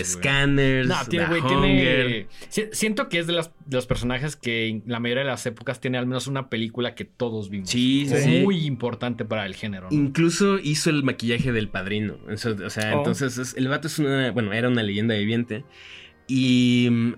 Scanners, 0.05 0.89
no, 0.89 0.97
tiene, 1.09 2.27
Siento 2.73 3.09
que 3.09 3.21
es 3.21 3.29
de, 3.29 3.41
los 3.71 3.87
personajes 3.87 4.35
que 4.35 4.67
en 4.67 4.83
la 4.87 4.99
mayoría 4.99 5.23
de 5.23 5.31
las 5.31 5.47
épocas 5.47 5.81
tiene 5.81 5.99
al 5.99 6.09
menos 6.09 6.27
una 6.27 6.51
película 6.51 6.97
que 6.97 7.05
todos 7.05 7.49
vimos. 7.49 7.71
Sí, 7.71 8.09
sí. 8.09 8.41
Muy 8.43 8.67
importante 8.67 9.25
para 9.25 9.47
el 9.47 9.55
género. 9.55 9.87
Incluso 9.93 10.59
hizo 10.59 10.91
el 10.91 11.05
maquillaje 11.05 11.53
del 11.53 11.69
padrino. 11.69 12.19
o 12.29 12.37
sea, 12.71 12.97
oh. 12.97 12.99
entonces 12.99 13.55
el 13.57 13.69
vato 13.69 13.87
es 13.87 14.01
una. 14.01 14.33
Bueno, 14.33 14.53
era 14.53 14.69
una 14.69 14.83
leyenda 14.83 15.15
viviente. 15.15 15.65
Y. 16.27 16.89
Mm, 16.91 17.13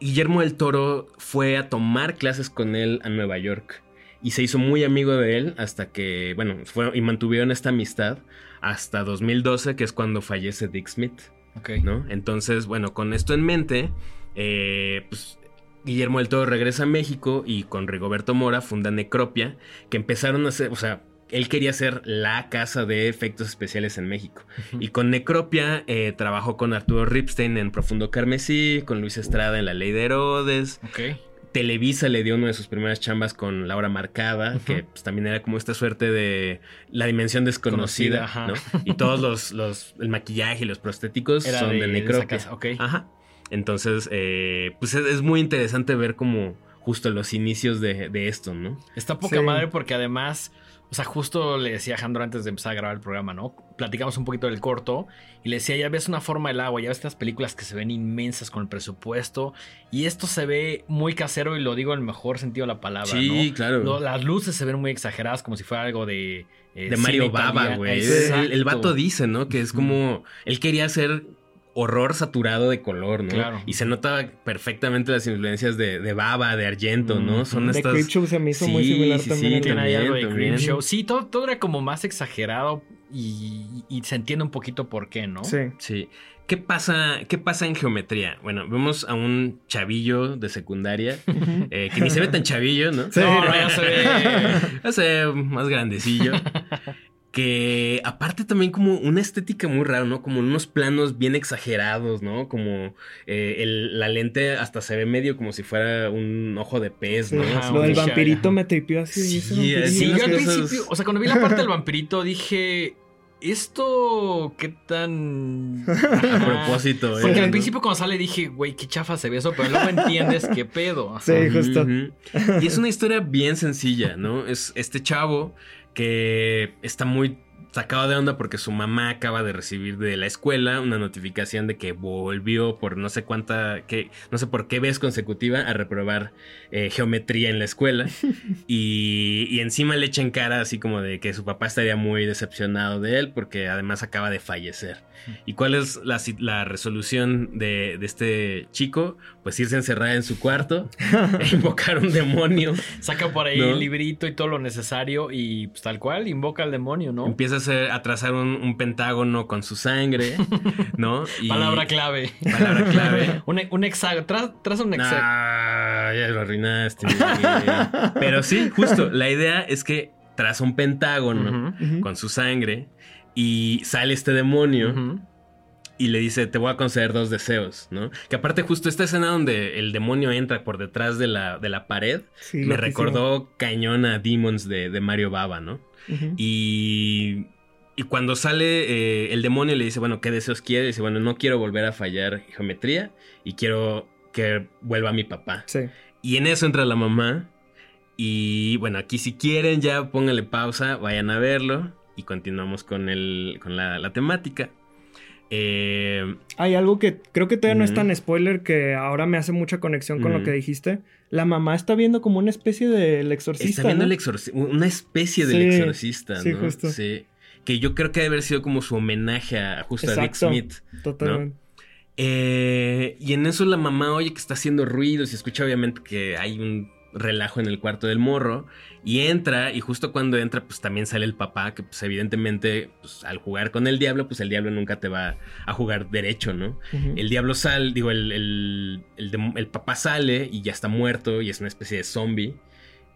Guillermo 0.00 0.40
del 0.40 0.56
Toro 0.56 1.06
fue 1.18 1.56
a 1.56 1.68
tomar 1.68 2.16
clases 2.16 2.50
con 2.50 2.74
él 2.74 3.00
a 3.04 3.08
Nueva 3.10 3.38
York 3.38 3.85
y 4.22 4.32
se 4.32 4.42
hizo 4.42 4.58
muy 4.58 4.84
amigo 4.84 5.16
de 5.16 5.36
él 5.36 5.54
hasta 5.56 5.90
que, 5.90 6.32
bueno, 6.36 6.56
fue, 6.64 6.90
y 6.94 7.00
mantuvieron 7.00 7.50
esta 7.50 7.68
amistad 7.70 8.18
hasta 8.60 9.04
2012, 9.04 9.76
que 9.76 9.84
es 9.84 9.92
cuando 9.92 10.22
fallece 10.22 10.68
Dick 10.68 10.88
Smith. 10.88 11.20
Ok. 11.56 11.70
¿No? 11.82 12.04
Entonces, 12.08 12.66
bueno, 12.66 12.92
con 12.92 13.12
esto 13.12 13.34
en 13.34 13.44
mente, 13.44 13.90
eh, 14.34 15.06
pues 15.08 15.38
Guillermo 15.84 16.18
del 16.18 16.28
Toro 16.28 16.46
regresa 16.46 16.82
a 16.82 16.86
México 16.86 17.44
y 17.46 17.62
con 17.62 17.88
Rigoberto 17.88 18.34
Mora 18.34 18.60
funda 18.60 18.90
Necropia, 18.90 19.56
que 19.88 19.96
empezaron 19.96 20.44
a 20.46 20.48
hacer, 20.48 20.70
o 20.72 20.76
sea, 20.76 21.02
él 21.30 21.48
quería 21.48 21.72
ser 21.72 22.02
la 22.04 22.48
casa 22.50 22.84
de 22.84 23.08
efectos 23.08 23.48
especiales 23.48 23.98
en 23.98 24.08
México. 24.08 24.46
Y 24.78 24.88
con 24.88 25.10
Necropia 25.10 25.84
eh, 25.86 26.12
trabajó 26.16 26.56
con 26.56 26.72
Arturo 26.72 27.04
Ripstein 27.04 27.56
en 27.58 27.70
Profundo 27.70 28.10
Carmesí, 28.10 28.82
con 28.84 29.00
Luis 29.00 29.16
Estrada 29.16 29.58
en 29.58 29.64
La 29.64 29.74
Ley 29.74 29.92
de 29.92 30.04
Herodes. 30.04 30.80
Ok. 30.84 31.16
Televisa 31.56 32.10
le 32.10 32.22
dio 32.22 32.34
una 32.34 32.48
de 32.48 32.52
sus 32.52 32.66
primeras 32.66 33.00
chambas 33.00 33.32
con 33.32 33.66
La 33.66 33.76
Hora 33.76 33.88
Marcada, 33.88 34.58
que 34.66 34.82
pues, 34.82 35.02
también 35.02 35.26
era 35.26 35.40
como 35.40 35.56
esta 35.56 35.72
suerte 35.72 36.10
de 36.10 36.60
la 36.90 37.06
dimensión 37.06 37.46
desconocida, 37.46 38.30
¿no? 38.46 38.52
Y 38.84 38.92
todos 38.92 39.20
los, 39.20 39.52
los, 39.52 39.94
el 39.98 40.10
maquillaje 40.10 40.64
y 40.64 40.66
los 40.66 40.78
prostéticos 40.78 41.44
son 41.44 41.78
de, 41.78 41.86
Necropia. 41.86 42.38
Ajá. 42.78 43.08
Entonces, 43.48 44.06
eh, 44.12 44.76
pues 44.80 44.92
es, 44.92 45.22
muy 45.22 45.40
interesante 45.40 45.94
ver 45.94 46.14
como 46.14 46.58
justo 46.80 47.08
los 47.08 47.32
inicios 47.32 47.80
de, 47.80 48.28
esto, 48.28 48.52
¿no? 48.52 48.78
Está 48.94 49.18
poca 49.18 49.40
madre 49.40 49.68
porque 49.68 49.94
además 49.94 50.52
O 50.88 50.94
sea, 50.94 51.04
justo 51.04 51.58
le 51.58 51.72
decía 51.72 51.96
a 51.96 51.98
Jandro 51.98 52.22
antes 52.22 52.44
de 52.44 52.50
empezar 52.50 52.72
a 52.72 52.74
grabar 52.76 52.96
el 52.96 53.00
programa, 53.00 53.34
¿no? 53.34 53.56
Platicamos 53.76 54.16
un 54.18 54.24
poquito 54.24 54.46
del 54.46 54.60
corto 54.60 55.08
y 55.42 55.48
le 55.48 55.56
decía, 55.56 55.76
ya 55.76 55.88
ves 55.88 56.08
una 56.08 56.20
forma 56.20 56.50
del 56.50 56.60
agua, 56.60 56.80
ya 56.80 56.88
ves 56.88 56.98
estas 56.98 57.16
películas 57.16 57.56
que 57.56 57.64
se 57.64 57.74
ven 57.74 57.90
inmensas 57.90 58.50
con 58.50 58.62
el 58.62 58.68
presupuesto 58.68 59.52
y 59.90 60.04
esto 60.04 60.28
se 60.28 60.46
ve 60.46 60.84
muy 60.86 61.14
casero 61.14 61.56
y 61.56 61.60
lo 61.60 61.74
digo 61.74 61.92
en 61.92 62.00
el 62.00 62.04
mejor 62.04 62.38
sentido 62.38 62.66
de 62.66 62.74
la 62.74 62.80
palabra, 62.80 63.10
sí, 63.10 63.52
claro. 63.54 63.98
las 63.98 64.22
luces 64.22 64.54
se 64.54 64.64
ven 64.64 64.76
muy 64.76 64.92
exageradas 64.92 65.42
como 65.42 65.56
si 65.56 65.64
fuera 65.64 65.84
algo 65.84 66.06
de... 66.06 66.46
Eh, 66.76 66.90
de 66.90 66.96
Mario 66.98 67.30
Baba, 67.30 67.76
güey. 67.76 68.04
El, 68.04 68.52
el, 68.52 68.64
vato 68.64 68.92
dice, 68.92 69.26
¿no? 69.26 69.48
Que 69.48 69.60
es 69.60 69.72
como... 69.72 70.24
Él 70.44 70.60
quería 70.60 70.84
hacer 70.84 71.24
horror 71.78 72.14
saturado 72.14 72.70
de 72.70 72.80
color, 72.80 73.22
¿no? 73.22 73.28
Claro. 73.28 73.60
Y 73.66 73.74
se 73.74 73.84
nota 73.84 74.30
perfectamente 74.44 75.12
las 75.12 75.26
influencias 75.26 75.76
de, 75.76 76.00
de 76.00 76.12
Baba, 76.14 76.56
de 76.56 76.66
Argento, 76.66 77.20
¿no? 77.20 77.44
Son 77.44 77.66
de 77.66 77.72
estas... 77.72 77.92
Creepshow 77.92 78.26
se 78.26 78.38
me 78.38 78.50
hizo 78.50 78.66
muy 78.66 78.82
similar 78.82 79.20
sí, 79.20 79.28
también. 79.28 79.62
Sí, 79.62 79.68
también, 79.68 80.00
algo 80.00 80.14
de 80.14 80.26
Creepshow. 80.26 80.80
Sí, 80.80 81.04
todo, 81.04 81.26
todo, 81.26 81.44
era 81.44 81.58
como 81.58 81.82
más 81.82 82.04
exagerado 82.04 82.82
y, 83.12 83.84
y, 83.90 84.02
se 84.04 84.16
entiende 84.16 84.42
un 84.42 84.50
poquito 84.50 84.88
por 84.88 85.10
qué, 85.10 85.26
¿no? 85.26 85.44
Sí. 85.44 85.58
Sí. 85.76 86.08
¿Qué 86.46 86.56
pasa, 86.56 87.20
¿Qué 87.28 87.38
pasa 87.38 87.66
en 87.66 87.74
geometría? 87.74 88.38
Bueno, 88.42 88.68
vemos 88.68 89.04
a 89.04 89.14
un 89.14 89.60
chavillo 89.66 90.36
de 90.36 90.48
secundaria, 90.48 91.18
eh, 91.70 91.90
que 91.92 92.00
ni 92.00 92.08
se 92.08 92.20
ve 92.20 92.28
tan 92.28 92.42
chavillo, 92.42 92.90
¿no? 92.90 93.12
Sí, 93.12 93.20
no, 93.20 93.44
ya 93.44 93.68
se 93.68 93.80
ve... 93.82 94.04
ya 94.84 94.92
se 94.92 95.02
ve 95.02 95.32
más 95.32 95.68
grandecillo 95.68 96.32
que 97.36 98.00
aparte 98.02 98.46
también 98.46 98.72
como 98.72 98.94
una 98.94 99.20
estética 99.20 99.68
muy 99.68 99.84
rara, 99.84 100.06
¿no? 100.06 100.22
Como 100.22 100.40
unos 100.40 100.66
planos 100.66 101.18
bien 101.18 101.34
exagerados, 101.34 102.22
¿no? 102.22 102.48
Como 102.48 102.94
eh, 103.26 103.62
la 103.92 104.08
lente 104.08 104.52
hasta 104.52 104.80
se 104.80 104.96
ve 104.96 105.04
medio 105.04 105.36
como 105.36 105.52
si 105.52 105.62
fuera 105.62 106.08
un 106.08 106.56
ojo 106.56 106.80
de 106.80 106.90
pez, 106.90 107.34
¿no? 107.34 107.42
lo 107.74 107.82
del 107.82 107.92
vampirito 107.92 108.52
me 108.52 108.64
tripió 108.64 109.02
así. 109.02 109.42
Sí, 109.42 109.74
sí 109.86 110.14
yo 110.16 110.24
al 110.24 110.30
principio, 110.30 110.86
o 110.88 110.96
sea, 110.96 111.04
cuando 111.04 111.20
vi 111.20 111.28
la 111.28 111.38
parte 111.38 111.56
del 111.56 111.68
vampirito 111.68 112.22
dije... 112.22 112.96
¿Esto 113.38 114.54
qué 114.56 114.70
tan 114.70 115.84
a 115.86 116.44
propósito? 116.64 117.18
Porque 117.20 117.38
al 117.38 117.50
principio 117.50 117.82
cuando 117.82 117.96
sale 117.96 118.16
dije, 118.16 118.46
güey, 118.46 118.74
qué 118.74 118.86
chafa 118.86 119.18
se 119.18 119.28
ve 119.28 119.36
eso, 119.36 119.52
pero 119.54 119.68
luego 119.68 119.90
entiendes 119.90 120.48
qué 120.54 120.64
pedo. 120.64 121.20
Sí, 121.20 121.34
justo. 121.52 121.86
Y 122.62 122.66
es 122.66 122.78
una 122.78 122.88
historia 122.88 123.20
bien 123.20 123.58
sencilla, 123.58 124.16
¿no? 124.16 124.46
Es 124.46 124.72
este 124.74 125.02
chavo 125.02 125.54
que 125.96 126.74
está 126.82 127.06
muy 127.06 127.38
sacado 127.76 128.08
de 128.08 128.16
onda 128.16 128.38
porque 128.38 128.56
su 128.56 128.72
mamá 128.72 129.10
acaba 129.10 129.42
de 129.42 129.52
recibir 129.52 129.98
de 129.98 130.16
la 130.16 130.24
escuela 130.24 130.80
una 130.80 130.96
notificación 130.96 131.66
de 131.66 131.76
que 131.76 131.92
volvió 131.92 132.78
por 132.78 132.96
no 132.96 133.10
sé 133.10 133.22
cuánta, 133.22 133.82
que, 133.86 134.10
no 134.30 134.38
sé 134.38 134.46
por 134.46 134.66
qué 134.66 134.80
vez 134.80 134.98
consecutiva 134.98 135.60
a 135.60 135.74
reprobar 135.74 136.32
eh, 136.70 136.88
geometría 136.88 137.50
en 137.50 137.58
la 137.58 137.66
escuela. 137.66 138.06
y, 138.66 139.46
y, 139.50 139.60
encima 139.60 139.94
le 139.96 140.06
echan 140.06 140.30
cara 140.30 140.62
así 140.62 140.78
como 140.78 141.02
de 141.02 141.20
que 141.20 141.34
su 141.34 141.44
papá 141.44 141.66
estaría 141.66 141.96
muy 141.96 142.24
decepcionado 142.24 142.98
de 142.98 143.18
él 143.18 143.32
porque 143.32 143.68
además 143.68 144.02
acaba 144.02 144.30
de 144.30 144.40
fallecer. 144.40 145.04
¿Y 145.44 145.54
cuál 145.54 145.74
es 145.74 146.00
la, 146.04 146.20
la 146.38 146.64
resolución 146.64 147.58
de, 147.58 147.96
de, 147.98 148.06
este 148.06 148.68
chico? 148.70 149.16
Pues 149.42 149.58
irse 149.60 149.74
a 149.74 149.78
encerrar 149.78 150.14
en 150.14 150.22
su 150.22 150.38
cuarto, 150.38 150.88
e 151.40 151.54
invocar 151.54 151.98
un 151.98 152.12
demonio. 152.12 152.74
Saca 153.00 153.32
por 153.32 153.46
ahí 153.46 153.60
el 153.60 153.78
librito 153.78 154.26
y 154.26 154.34
todo 154.34 154.48
lo 154.48 154.58
necesario 154.58 155.28
y 155.30 155.68
pues, 155.68 155.82
tal 155.82 155.98
cual 155.98 156.28
invoca 156.28 156.62
al 156.62 156.70
demonio, 156.70 157.12
¿no? 157.12 157.26
Hacer, 157.70 157.90
a 157.90 158.02
trazar 158.02 158.34
un, 158.34 158.76
pentágono 158.76 159.46
con 159.46 159.62
su 159.62 159.76
sangre, 159.76 160.36
¿no? 160.96 161.24
palabra 161.48 161.86
clave. 161.86 162.32
Palabra 162.42 162.84
clave. 162.84 163.42
un, 163.46 163.60
un 163.70 163.84
hexágono. 163.84 164.26
traza 164.26 164.84
un 164.84 164.94
hexágono. 164.94 165.22
Ah, 165.22 166.12
ya 166.14 166.28
lo 166.28 166.40
arruinaste. 166.40 167.06
Pero 168.20 168.42
sí, 168.42 168.70
justo. 168.70 169.10
La 169.10 169.30
idea 169.30 169.60
es 169.60 169.84
que 169.84 170.12
traza 170.36 170.64
un 170.64 170.76
pentágono 170.76 171.74
con 172.00 172.16
su 172.16 172.28
sangre 172.28 172.88
y 173.34 173.82
sale 173.84 174.14
este 174.14 174.32
demonio. 174.32 175.20
Y 175.98 176.08
le 176.08 176.18
dice, 176.18 176.46
te 176.46 176.58
voy 176.58 176.70
a 176.70 176.76
conceder 176.76 177.14
dos 177.14 177.30
deseos, 177.30 177.88
¿no? 177.90 178.10
Que 178.28 178.36
aparte 178.36 178.60
justo 178.60 178.90
esta 178.90 179.04
escena 179.04 179.28
donde 179.28 179.78
el 179.78 179.92
demonio 179.92 180.30
entra 180.30 180.62
por 180.62 180.76
detrás 180.76 181.16
de 181.18 181.26
la, 181.26 181.58
de 181.58 181.70
la 181.70 181.86
pared, 181.86 182.20
me 182.52 182.76
recordó 182.76 183.50
cañón 183.56 184.04
a 184.04 184.18
Demons 184.18 184.68
de, 184.68 184.90
de 184.90 185.00
Mario 185.00 185.30
Baba, 185.30 185.60
¿no? 185.60 185.80
Y 186.36 187.46
y 187.96 188.02
cuando 188.02 188.36
sale 188.36 188.84
eh, 188.84 189.32
el 189.32 189.40
demonio 189.40 189.74
le 189.74 189.84
dice, 189.84 189.98
bueno, 190.00 190.20
¿qué 190.20 190.30
deseos 190.30 190.60
quiere? 190.60 190.86
dice, 190.86 191.00
bueno, 191.00 191.18
no 191.18 191.36
quiero 191.36 191.58
volver 191.58 191.86
a 191.86 191.92
fallar 191.92 192.42
geometría 192.50 193.10
y 193.42 193.54
quiero 193.54 194.06
que 194.34 194.66
vuelva 194.82 195.14
mi 195.14 195.24
papá. 195.24 195.64
Sí. 195.66 195.80
Y 196.20 196.36
en 196.36 196.46
eso 196.46 196.66
entra 196.66 196.84
la 196.84 196.94
mamá. 196.94 197.48
Y 198.18 198.76
bueno, 198.78 198.98
aquí 198.98 199.16
si 199.16 199.32
quieren 199.32 199.80
ya 199.80 200.10
pónganle 200.10 200.42
pausa, 200.42 200.96
vayan 200.96 201.30
a 201.30 201.38
verlo 201.38 201.92
y 202.16 202.24
continuamos 202.24 202.84
con, 202.84 203.08
el, 203.08 203.58
con 203.62 203.76
la, 203.76 204.12
temática. 204.12 204.70
Eh, 205.48 206.36
Hay 206.58 206.74
algo 206.74 206.98
que 206.98 207.20
creo 207.32 207.48
que 207.48 207.56
todavía 207.56 207.78
no 207.78 207.84
es 207.84 207.94
tan 207.94 208.14
spoiler 208.14 208.62
que 208.62 208.94
ahora 208.94 209.26
me 209.26 209.38
hace 209.38 209.52
mucha 209.52 209.80
conexión 209.80 210.20
con 210.20 210.32
lo 210.32 210.42
que 210.42 210.50
dijiste. 210.50 210.98
La 211.30 211.44
mamá 211.44 211.74
está 211.74 211.94
viendo 211.94 212.20
como 212.20 212.40
una 212.40 212.50
especie 212.50 212.88
del 212.88 213.32
exorcista. 213.32 213.82
Está 213.82 213.88
viendo 213.88 214.04
el 214.04 214.12
exorcista, 214.12 214.58
una 214.58 214.86
especie 214.86 215.46
del 215.46 215.62
exorcista, 215.62 216.40
sí, 216.40 216.52
Justo. 216.52 216.90
Sí, 216.90 217.26
que 217.66 217.78
yo 217.80 217.94
creo 217.94 218.12
que 218.12 218.20
debe 218.20 218.34
haber 218.34 218.42
sido 218.42 218.62
como 218.62 218.80
su 218.80 218.96
homenaje 218.96 219.58
a 219.58 219.82
justo 219.82 220.10
a 220.10 220.14
Dick 220.14 220.34
Smith. 220.34 220.74
Totalmente. 221.02 221.58
Eh, 222.16 223.18
y 223.20 223.34
en 223.34 223.44
eso 223.44 223.66
la 223.66 223.76
mamá 223.76 224.12
oye 224.12 224.32
que 224.32 224.38
está 224.38 224.54
haciendo 224.54 224.86
ruido 224.86 225.24
y 225.24 225.26
escucha 225.26 225.64
obviamente 225.64 226.00
que 226.02 226.38
hay 226.38 226.58
un 226.58 226.90
relajo 227.12 227.60
en 227.60 227.66
el 227.66 227.78
cuarto 227.78 228.06
del 228.06 228.18
morro 228.18 228.66
y 229.04 229.20
entra 229.20 229.72
y 229.72 229.80
justo 229.80 230.12
cuando 230.12 230.38
entra 230.38 230.64
pues 230.64 230.80
también 230.80 231.06
sale 231.06 231.24
el 231.24 231.34
papá 231.34 231.74
que 231.74 231.82
pues 231.82 232.02
evidentemente 232.02 232.90
pues, 233.00 233.24
al 233.24 233.38
jugar 233.38 233.70
con 233.70 233.86
el 233.86 233.98
diablo 233.98 234.28
pues 234.28 234.40
el 234.40 234.48
diablo 234.48 234.70
nunca 234.70 235.00
te 235.00 235.08
va 235.08 235.36
a 235.66 235.72
jugar 235.72 236.10
derecho, 236.10 236.54
¿no? 236.54 236.78
El 236.92 237.28
diablo 237.28 237.54
sale, 237.54 237.92
digo, 237.92 238.10
el, 238.10 238.32
el, 238.32 239.04
el, 239.16 239.66
papá 239.66 239.94
sale 239.94 240.48
y 240.50 240.62
ya 240.62 240.72
está 240.72 240.88
muerto 240.88 241.42
y 241.42 241.50
es 241.50 241.60
una 241.60 241.68
especie 241.68 241.98
de 241.98 242.04
zombie 242.04 242.54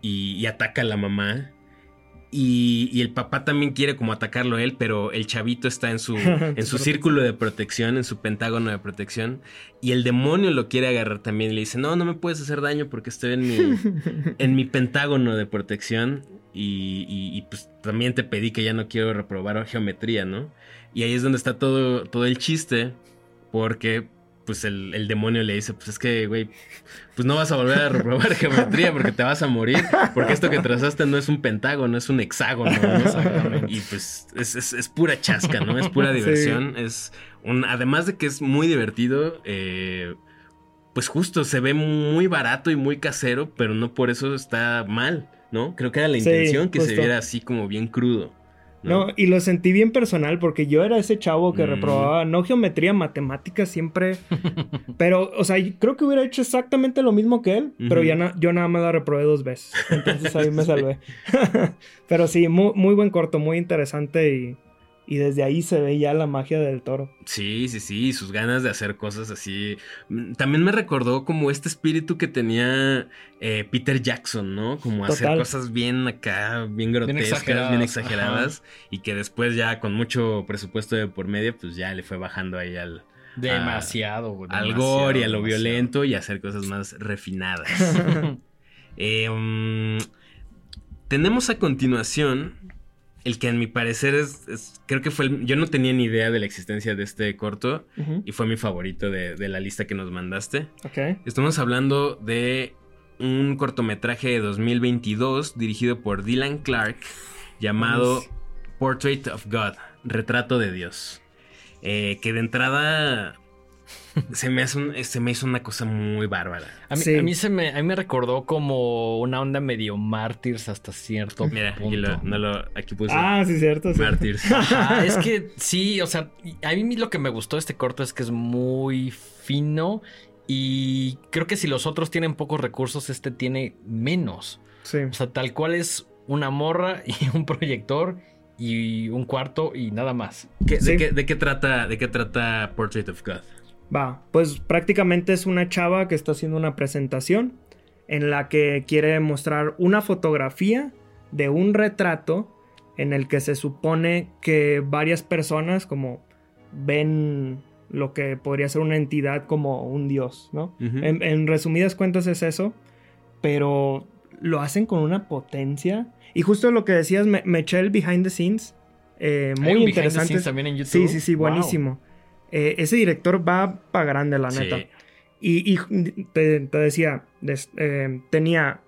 y, 0.02 0.32
y 0.32 0.46
ataca 0.46 0.82
a 0.82 0.84
la 0.84 0.96
mamá 0.96 1.52
y, 2.32 3.00
el 3.00 3.10
papá 3.10 3.44
también 3.44 3.72
quiere 3.72 3.96
como 3.96 4.12
atacarlo 4.12 4.56
a 4.56 4.62
él, 4.62 4.76
pero 4.78 5.10
el 5.10 5.26
chavito 5.26 5.66
está 5.66 5.90
en 5.90 5.98
su, 5.98 6.16
en 6.16 6.64
su 6.64 6.78
círculo 6.78 7.22
de 7.22 7.32
protección, 7.32 7.96
en 7.96 8.04
su 8.04 8.18
pentágono 8.18 8.70
de 8.70 8.78
protección. 8.78 9.40
Y 9.80 9.92
el 9.92 10.04
demonio 10.04 10.50
lo 10.52 10.68
quiere 10.68 10.88
agarrar 10.88 11.20
también. 11.20 11.50
Y 11.50 11.54
le 11.54 11.60
dice, 11.60 11.78
no, 11.78 11.96
no 11.96 12.04
me 12.04 12.14
puedes 12.14 12.40
hacer 12.40 12.60
daño 12.60 12.88
porque 12.88 13.10
estoy 13.10 13.32
en 13.32 13.40
mi, 13.40 13.56
en 14.38 14.54
mi 14.54 14.64
pentágono 14.64 15.36
de 15.36 15.46
protección. 15.46 16.24
Y, 16.52 17.06
y, 17.08 17.42
pues 17.42 17.68
también 17.82 18.14
te 18.14 18.24
pedí 18.24 18.50
que 18.50 18.64
ya 18.64 18.72
no 18.72 18.88
quiero 18.88 19.12
reprobar 19.12 19.64
geometría, 19.66 20.24
¿no? 20.24 20.52
Y 20.94 21.04
ahí 21.04 21.14
es 21.14 21.22
donde 21.22 21.38
está 21.38 21.58
todo, 21.58 22.04
todo 22.04 22.26
el 22.26 22.38
chiste. 22.38 22.92
Porque 23.50 24.08
pues 24.50 24.64
el, 24.64 25.06
demonio 25.06 25.44
le 25.44 25.54
dice, 25.54 25.74
pues 25.74 25.86
es 25.86 25.98
que, 26.00 26.26
güey, 26.26 26.50
pues 27.14 27.24
no 27.24 27.36
vas 27.36 27.52
a 27.52 27.56
volver 27.56 27.78
a 27.78 27.88
reprobar 27.88 28.34
geometría 28.34 28.92
porque 28.92 29.12
te 29.12 29.22
vas 29.22 29.42
a 29.42 29.46
morir, 29.46 29.78
porque 30.12 30.32
esto 30.32 30.50
que 30.50 30.58
trazaste 30.58 31.06
no 31.06 31.16
es 31.16 31.28
un 31.28 31.40
pentágono, 31.40 31.96
es 31.96 32.08
un 32.08 32.18
hexágono, 32.18 32.72
Y 33.68 33.78
pues 33.78 34.26
es, 34.34 34.88
pura 34.88 35.20
chasca, 35.20 35.60
¿no? 35.60 35.78
Es 35.78 35.88
pura 35.88 36.12
diversión, 36.12 36.76
es 36.76 37.12
un, 37.44 37.64
además 37.64 38.06
de 38.06 38.16
que 38.16 38.26
es 38.26 38.42
muy 38.42 38.66
divertido, 38.66 39.40
eh, 39.44 40.16
pues 40.94 41.06
justo 41.06 41.44
se 41.44 41.60
ve 41.60 41.72
muy 41.72 42.26
barato 42.26 42.72
y 42.72 42.76
muy 42.76 42.98
casero, 42.98 43.54
pero 43.54 43.72
no 43.72 43.94
por 43.94 44.10
eso 44.10 44.34
está 44.34 44.84
mal, 44.88 45.30
¿no? 45.52 45.76
Creo 45.76 45.92
que 45.92 46.00
era 46.00 46.08
la 46.08 46.18
intención 46.18 46.70
que 46.70 46.80
se 46.80 46.96
viera 46.96 47.18
así 47.18 47.40
como 47.40 47.68
bien 47.68 47.86
crudo. 47.86 48.34
¿No? 48.82 49.08
y 49.16 49.26
lo 49.26 49.40
sentí 49.40 49.72
bien 49.72 49.92
personal 49.92 50.38
porque 50.38 50.66
yo 50.66 50.84
era 50.84 50.98
ese 50.98 51.18
chavo 51.18 51.52
que 51.52 51.64
mm. 51.64 51.68
reprobaba, 51.68 52.24
no 52.24 52.42
geometría, 52.44 52.92
matemáticas 52.92 53.68
siempre. 53.68 54.16
pero, 54.96 55.30
o 55.36 55.44
sea, 55.44 55.56
creo 55.78 55.96
que 55.96 56.04
hubiera 56.04 56.24
hecho 56.24 56.42
exactamente 56.42 57.02
lo 57.02 57.12
mismo 57.12 57.42
que 57.42 57.58
él, 57.58 57.72
pero 57.88 58.02
ya 58.02 58.34
yo 58.38 58.52
nada 58.52 58.68
más 58.68 58.82
la 58.82 58.92
reprobé 58.92 59.24
dos 59.24 59.44
veces. 59.44 59.72
Entonces 59.90 60.34
ahí 60.36 60.50
me 60.50 60.62
salvé. 60.64 60.98
pero 62.08 62.26
sí, 62.26 62.48
muy, 62.48 62.72
muy 62.74 62.94
buen 62.94 63.10
corto, 63.10 63.38
muy 63.38 63.58
interesante 63.58 64.34
y 64.34 64.56
y 65.06 65.16
desde 65.16 65.42
ahí 65.42 65.62
se 65.62 65.80
ve 65.80 65.98
ya 65.98 66.14
la 66.14 66.26
magia 66.26 66.60
del 66.60 66.82
toro. 66.82 67.10
Sí, 67.24 67.68
sí, 67.68 67.80
sí, 67.80 68.12
sus 68.12 68.30
ganas 68.30 68.62
de 68.62 68.70
hacer 68.70 68.96
cosas 68.96 69.30
así. 69.30 69.76
Mm, 70.08 70.34
también 70.34 70.62
me 70.62 70.72
recordó 70.72 71.24
como 71.24 71.50
este 71.50 71.68
espíritu 71.68 72.16
que 72.16 72.28
tenía 72.28 73.08
eh, 73.40 73.66
Peter 73.70 74.00
Jackson, 74.00 74.54
¿no? 74.54 74.78
Como 74.78 75.04
hacer 75.04 75.36
cosas 75.36 75.72
bien 75.72 76.06
acá, 76.06 76.66
bien 76.70 76.92
grotescas, 76.92 77.70
bien 77.70 77.82
exageradas. 77.82 78.62
y 78.90 78.98
que 79.00 79.14
después 79.14 79.56
ya 79.56 79.80
con 79.80 79.94
mucho 79.94 80.44
presupuesto 80.46 80.94
de 80.94 81.08
por 81.08 81.26
medio, 81.26 81.56
pues 81.56 81.74
ya 81.74 81.92
le 81.92 82.02
fue 82.02 82.16
bajando 82.16 82.58
ahí 82.58 82.76
al... 82.76 83.02
Demasiado, 83.36 84.32
güey. 84.32 84.50
Al 84.52 84.74
gore 84.74 85.20
y 85.20 85.22
a 85.22 85.28
lo 85.28 85.42
violento 85.42 86.04
y 86.04 86.14
hacer 86.14 86.40
cosas 86.40 86.66
más 86.66 86.96
refinadas. 86.98 87.68
Em, 88.96 89.98
tenemos 91.08 91.48
a 91.48 91.58
continuación 91.58 92.54
el 93.24 93.38
que 93.38 93.48
en 93.48 93.58
mi 93.58 93.66
parecer 93.66 94.14
es, 94.14 94.80
creo 94.86 95.02
que 95.02 95.10
fue 95.10 95.26
el, 95.26 95.46
yo 95.46 95.56
no 95.56 95.66
tenía 95.66 95.92
ni 95.92 96.04
idea 96.04 96.30
de 96.30 96.38
la 96.38 96.46
existencia 96.46 96.94
de 96.94 97.02
este 97.02 97.36
corto 97.36 97.86
y 98.24 98.32
fue 98.32 98.46
mi 98.46 98.56
favorito 98.56 99.10
de, 99.10 99.48
la 99.48 99.60
lista 99.60 99.86
que 99.86 99.94
nos 99.94 100.10
mandaste. 100.10 100.68
Estamos 101.26 101.58
hablando 101.58 102.16
de 102.16 102.74
un 103.18 103.56
cortometraje 103.56 104.28
de 104.28 104.38
2022 104.38 105.58
dirigido 105.58 106.00
por 106.00 106.24
Dylan 106.24 106.58
Clark 106.58 106.96
llamado 107.60 108.22
Portrait 108.78 109.26
of 109.28 109.46
God, 109.46 109.74
Retrato 110.04 110.58
de 110.58 110.72
Dios. 110.72 111.22
Eh, 111.82 112.18
que 112.20 112.32
de 112.32 112.40
entrada 112.40 113.40
se 114.32 114.50
me, 114.50 114.62
hace 114.62 115.04
se 115.04 115.20
me 115.20 115.30
hizo 115.30 115.46
una 115.46 115.62
cosa 115.62 115.84
muy 115.84 116.26
bárbara. 116.26 116.66
A 116.88 116.96
mí, 116.96 117.34
se 117.34 117.48
me, 117.48 117.70
a 117.70 117.74
mí 117.76 117.82
me 117.82 117.96
recordó 117.96 118.44
como 118.44 119.20
una 119.20 119.40
onda 119.40 119.60
medio 119.60 119.96
mártires 119.96 120.68
hasta 120.68 120.92
cierto 120.92 121.46
Mira, 121.48 121.74
punto. 121.76 122.20
no 122.22 122.38
lo, 122.38 122.64
aquí 122.74 122.94
puse. 122.94 123.14
Ah, 123.14 123.42
sí, 123.46 123.58
cierto. 123.58 123.92
Mártires. 123.96 124.42
es 125.04 125.16
que 125.18 125.50
sí, 125.56 126.00
o 126.00 126.06
sea, 126.06 126.30
a 126.62 126.74
mí 126.74 126.96
lo 126.96 127.10
que 127.10 127.18
me 127.18 127.28
gustó 127.28 127.56
de 127.56 127.60
este 127.60 127.74
corto 127.74 128.02
es 128.02 128.12
que 128.12 128.22
es 128.22 128.30
muy 128.30 129.10
fino 129.10 130.02
y 130.46 131.18
creo 131.30 131.46
que 131.46 131.56
si 131.56 131.68
los 131.68 131.86
otros 131.86 132.10
tienen 132.10 132.34
pocos 132.34 132.60
recursos, 132.60 133.08
este 133.08 133.30
tiene 133.30 133.76
menos. 133.86 134.60
Sí. 134.82 134.98
O 134.98 135.12
sea, 135.12 135.28
tal 135.28 135.52
cual 135.54 135.74
es 135.74 136.08
una 136.26 136.50
morra 136.50 137.02
y 137.06 137.36
un 137.36 137.46
proyector 137.46 138.16
y 138.58 139.08
un 139.08 139.24
cuarto 139.24 139.72
y 139.74 139.90
nada 139.90 140.12
más. 140.12 140.48
de, 140.58 141.24
qué, 141.26 141.36
trata, 141.36 141.86
¿De 141.86 141.98
qué 141.98 142.08
trata 142.08 142.72
Portrait 142.76 143.08
of 143.08 143.22
God? 143.24 143.40
Va, 143.94 144.22
pues 144.30 144.60
prácticamente 144.60 145.32
es 145.32 145.46
una 145.46 145.68
chava 145.68 146.08
que 146.08 146.14
está 146.14 146.32
haciendo 146.32 146.56
una 146.56 146.76
presentación 146.76 147.54
en 148.08 148.30
la 148.30 148.48
que 148.48 148.84
quiere 148.86 149.18
mostrar 149.20 149.74
una 149.78 150.00
fotografía 150.00 150.92
de 151.32 151.48
un 151.48 151.74
retrato 151.74 152.56
en 152.96 153.12
el 153.12 153.28
que 153.28 153.40
se 153.40 153.54
supone 153.54 154.28
que 154.40 154.82
varias 154.84 155.22
personas 155.22 155.86
como 155.86 156.20
ven 156.72 157.62
lo 157.88 158.12
que 158.12 158.36
podría 158.36 158.68
ser 158.68 158.82
una 158.82 158.96
entidad 158.96 159.46
como 159.46 159.82
un 159.84 160.06
dios, 160.08 160.50
¿no? 160.52 160.76
en, 160.80 161.46
resumidas 161.46 161.94
cuentas 161.94 162.26
es 162.26 162.42
eso, 162.42 162.72
pero 163.40 164.06
lo 164.40 164.60
hacen 164.60 164.86
con 164.86 165.00
una 165.00 165.28
potencia. 165.28 166.08
Y 166.34 166.42
justo 166.42 166.70
lo 166.70 166.84
que 166.84 166.92
decías, 166.92 167.26
me, 167.26 167.42
eché 167.58 167.80
el 167.80 167.90
behind 167.90 168.24
the 168.24 168.30
scenes. 168.30 168.74
Eh, 169.18 169.54
muy 169.60 169.84
interesante. 169.84 170.40
también 170.40 170.68
en 170.68 170.76
YouTube. 170.76 170.90
Sí, 170.90 171.08
sí, 171.08 171.20
sí, 171.20 171.34
buenísimo. 171.34 171.98
Eh, 172.52 172.76
ese 172.78 172.96
director 172.96 173.46
va 173.46 173.80
para 173.90 174.04
grande, 174.04 174.38
la 174.38 174.50
neta. 174.50 174.78
Y, 175.40 175.78
te, 176.32 176.60
decía, 176.60 177.24
eh, 177.76 178.20
tenía 178.30 178.80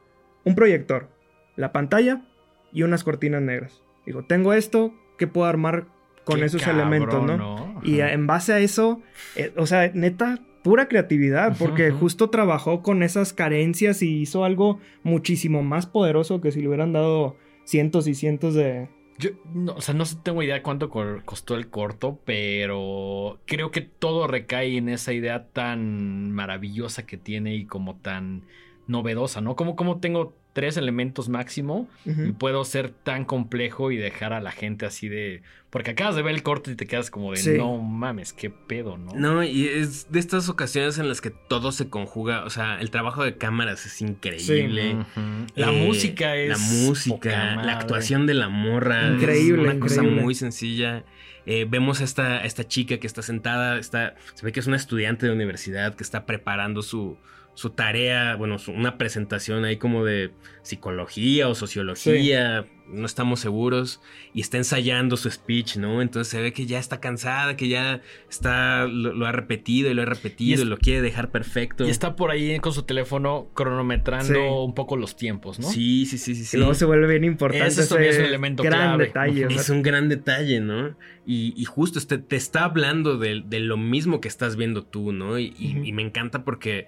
un 0.44 0.54
proyector, 0.54 1.08
la 1.56 1.72
pantalla 1.72 2.24
y 2.72 2.82
unas 2.82 3.04
cortinas 3.04 3.40
negras. 3.40 3.82
Digo, 4.04 4.24
tengo 4.24 4.52
esto, 4.52 4.92
¿qué 5.16 5.26
puedo 5.26 5.46
armar 5.46 5.86
con 6.24 6.42
esos 6.42 6.66
elementos, 6.66 7.24
no? 7.24 7.80
Y 7.82 8.00
en 8.00 8.26
base 8.26 8.52
a 8.52 8.58
eso, 8.58 9.00
eh, 9.34 9.52
o 9.56 9.66
sea, 9.66 9.90
neta, 9.94 10.40
pura 10.62 10.88
creatividad, 10.88 11.56
porque 11.58 11.90
justo 11.90 12.30
trabajó 12.30 12.82
con 12.82 13.02
esas 13.02 13.32
carencias 13.32 14.02
y 14.02 14.20
hizo 14.20 14.44
algo 14.44 14.78
muchísimo 15.02 15.62
más 15.62 15.86
poderoso 15.86 16.40
que 16.40 16.52
si 16.52 16.60
le 16.60 16.68
hubieran 16.68 16.92
dado 16.92 17.36
cientos 17.64 18.06
y 18.06 18.14
cientos 18.14 18.54
de, 18.54 18.88
yo, 19.18 19.30
no, 19.54 19.74
o 19.74 19.80
sea, 19.80 19.94
no 19.94 20.04
tengo 20.22 20.42
idea 20.42 20.62
cuánto 20.62 20.90
costó 21.24 21.54
el 21.54 21.68
corto, 21.68 22.20
pero 22.24 23.40
creo 23.46 23.70
que 23.70 23.80
todo 23.80 24.26
recae 24.26 24.76
en 24.76 24.88
esa 24.88 25.12
idea 25.12 25.48
tan 25.48 26.32
maravillosa 26.32 27.06
que 27.06 27.16
tiene 27.16 27.54
y 27.54 27.66
como 27.66 27.96
tan 27.96 28.44
novedosa, 28.87 29.41
¿no? 29.41 29.57
Como, 29.57 29.76
como 29.76 30.01
tengo 30.01 30.35
tres 30.53 30.76
elementos 30.76 31.28
máximo 31.28 31.89
y 32.05 32.33
puedo 32.33 32.64
ser 32.64 32.91
tan 32.91 33.24
complejo 33.24 33.91
y 33.91 33.97
dejar 33.97 34.33
a 34.33 34.41
la 34.41 34.53
gente 34.53 34.85
así 34.85 35.09
de... 35.09 35.43
Porque 35.70 35.93
acabas 35.93 36.14
de 36.14 36.22
ver 36.22 36.35
el 36.35 36.43
corte 36.43 36.72
y 36.72 36.74
te 36.74 36.87
quedas 36.87 37.11
como 37.11 37.33
de 37.33 37.57
no 37.57 37.78
mames, 37.78 38.35
qué 38.35 38.51
pedo, 38.51 38.99
¿no? 38.99 39.14
No, 39.14 39.43
y 39.43 39.66
es 39.66 40.12
de 40.12 40.18
estas 40.18 40.51
ocasiones 40.51 40.99
en 40.99 41.09
las 41.09 41.22
que 41.22 41.30
todo 41.30 41.72
se 41.72 41.89
conjuga, 41.89 42.45
o 42.45 42.51
sea, 42.51 42.78
el 42.80 42.91
trabajo 42.91 43.24
de 43.24 43.39
cámaras 43.39 43.87
es 43.87 44.03
increíble. 44.03 45.07
La 45.55 45.72
eh, 45.72 45.87
música 45.87 46.37
es... 46.37 46.51
La 46.51 46.59
música, 46.59 47.57
la 47.57 47.72
actuación 47.78 48.26
de 48.26 48.35
la 48.35 48.51
morra. 48.51 49.09
Increíble. 49.09 49.62
una 49.62 49.80
cosa 49.80 50.03
muy 50.03 50.35
sencilla. 50.35 51.05
Eh, 51.47 51.66
vemos 51.68 52.03
a 52.03 52.05
esta, 52.05 52.45
esta 52.45 52.68
chica 52.68 52.99
que 52.99 53.07
está 53.07 53.22
sentada, 53.22 53.78
está, 53.78 54.14
se 54.35 54.45
ve 54.45 54.53
que 54.53 54.61
es 54.61 54.66
una 54.66 54.76
estudiante 54.76 55.26
de 55.26 55.33
universidad 55.33 55.95
que 55.95 56.05
está 56.05 56.26
preparando 56.26 56.83
su, 56.83 57.16
su 57.55 57.70
tarea, 57.70 58.36
bueno, 58.36 58.57
una 58.68 58.96
presentación 58.96 59.64
ahí 59.64 59.76
como 59.76 60.05
de 60.05 60.30
psicología 60.62 61.48
o 61.48 61.55
sociología, 61.55 62.66
no 62.88 63.07
estamos 63.07 63.40
seguros, 63.40 64.00
y 64.32 64.40
está 64.40 64.59
ensayando 64.59 65.16
su 65.16 65.30
speech, 65.30 65.76
¿no? 65.76 66.03
Entonces 66.03 66.30
se 66.30 66.40
ve 66.40 66.53
que 66.53 66.66
ya 66.66 66.78
está 66.78 67.00
cansada, 67.00 67.57
que 67.57 67.68
ya 67.68 68.00
está, 68.30 68.86
lo, 68.86 69.26
ha 69.26 69.32
repetido 69.32 69.90
y 69.90 69.94
lo 69.94 70.03
ha 70.03 70.07
repetido 70.07 70.62
y, 70.62 70.64
lo 70.64 70.78
quiere 70.78 71.03
dejar 71.03 71.30
perfecto. 71.30 71.86
Y 71.86 71.90
está 71.90 72.16
por 72.16 72.30
ahí 72.30 72.59
con 72.61 72.72
su 72.72 72.84
teléfono 72.84 73.48
cronometrando 73.55 74.62
un 74.64 74.74
poco 74.74 74.96
los 74.96 75.16
tiempos, 75.16 75.59
¿no? 75.59 75.68
Sí, 75.68 76.07
sí, 76.07 76.18
sí, 76.18 76.34
sí. 76.34 76.44
sí. 76.44 76.57
Y 76.57 76.59
luego 76.59 76.74
se 76.74 76.84
vuelve 76.84 77.07
bien 77.07 77.24
importante. 77.24 77.66
Ese, 77.68 77.82
es 77.82 77.92
un 77.92 78.24
elemento 78.24 78.62
gran 78.62 78.98
detalle. 78.98 79.46
Es 79.50 79.68
un 79.68 79.82
gran 79.82 80.09
detalle, 80.09 80.61
¿no? 80.61 80.96
Y, 81.26 81.64
justo 81.64 81.98
este, 81.98 82.18
te 82.18 82.36
está 82.36 82.64
hablando 82.64 83.18
de, 83.18 83.42
lo 83.61 83.76
mismo 83.76 84.20
que 84.20 84.28
estás 84.28 84.57
viendo 84.57 84.84
tú, 84.84 85.12
¿no? 85.12 85.38
y 85.38 85.92
me 85.92 86.03
encanta 86.03 86.44
porque 86.44 86.86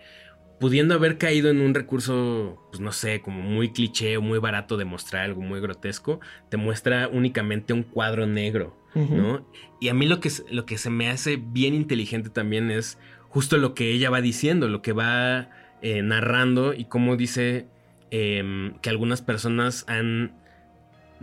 pudiendo 0.64 0.94
haber 0.94 1.18
caído 1.18 1.50
en 1.50 1.60
un 1.60 1.74
recurso, 1.74 2.56
pues 2.70 2.80
no 2.80 2.90
sé, 2.90 3.20
como 3.20 3.42
muy 3.42 3.72
cliché 3.72 4.16
o 4.16 4.22
muy 4.22 4.38
barato 4.38 4.78
de 4.78 4.86
mostrar 4.86 5.24
algo 5.24 5.42
muy 5.42 5.60
grotesco, 5.60 6.20
te 6.48 6.56
muestra 6.56 7.06
únicamente 7.06 7.74
un 7.74 7.82
cuadro 7.82 8.26
negro, 8.26 8.74
¿no? 8.94 9.46
Y 9.78 9.90
a 9.90 9.94
mí 9.94 10.06
lo 10.06 10.20
que, 10.20 10.30
lo 10.50 10.64
que 10.64 10.78
se 10.78 10.88
me 10.88 11.10
hace 11.10 11.36
bien 11.36 11.74
inteligente 11.74 12.30
también 12.30 12.70
es 12.70 12.98
justo 13.28 13.58
lo 13.58 13.74
que 13.74 13.90
ella 13.90 14.08
va 14.08 14.22
diciendo, 14.22 14.70
lo 14.70 14.80
que 14.80 14.94
va 14.94 15.50
eh, 15.82 16.00
narrando 16.00 16.72
y 16.72 16.86
cómo 16.86 17.18
dice 17.18 17.66
em, 18.10 18.78
que 18.78 18.88
algunas 18.88 19.20
personas 19.20 19.84
han 19.86 20.32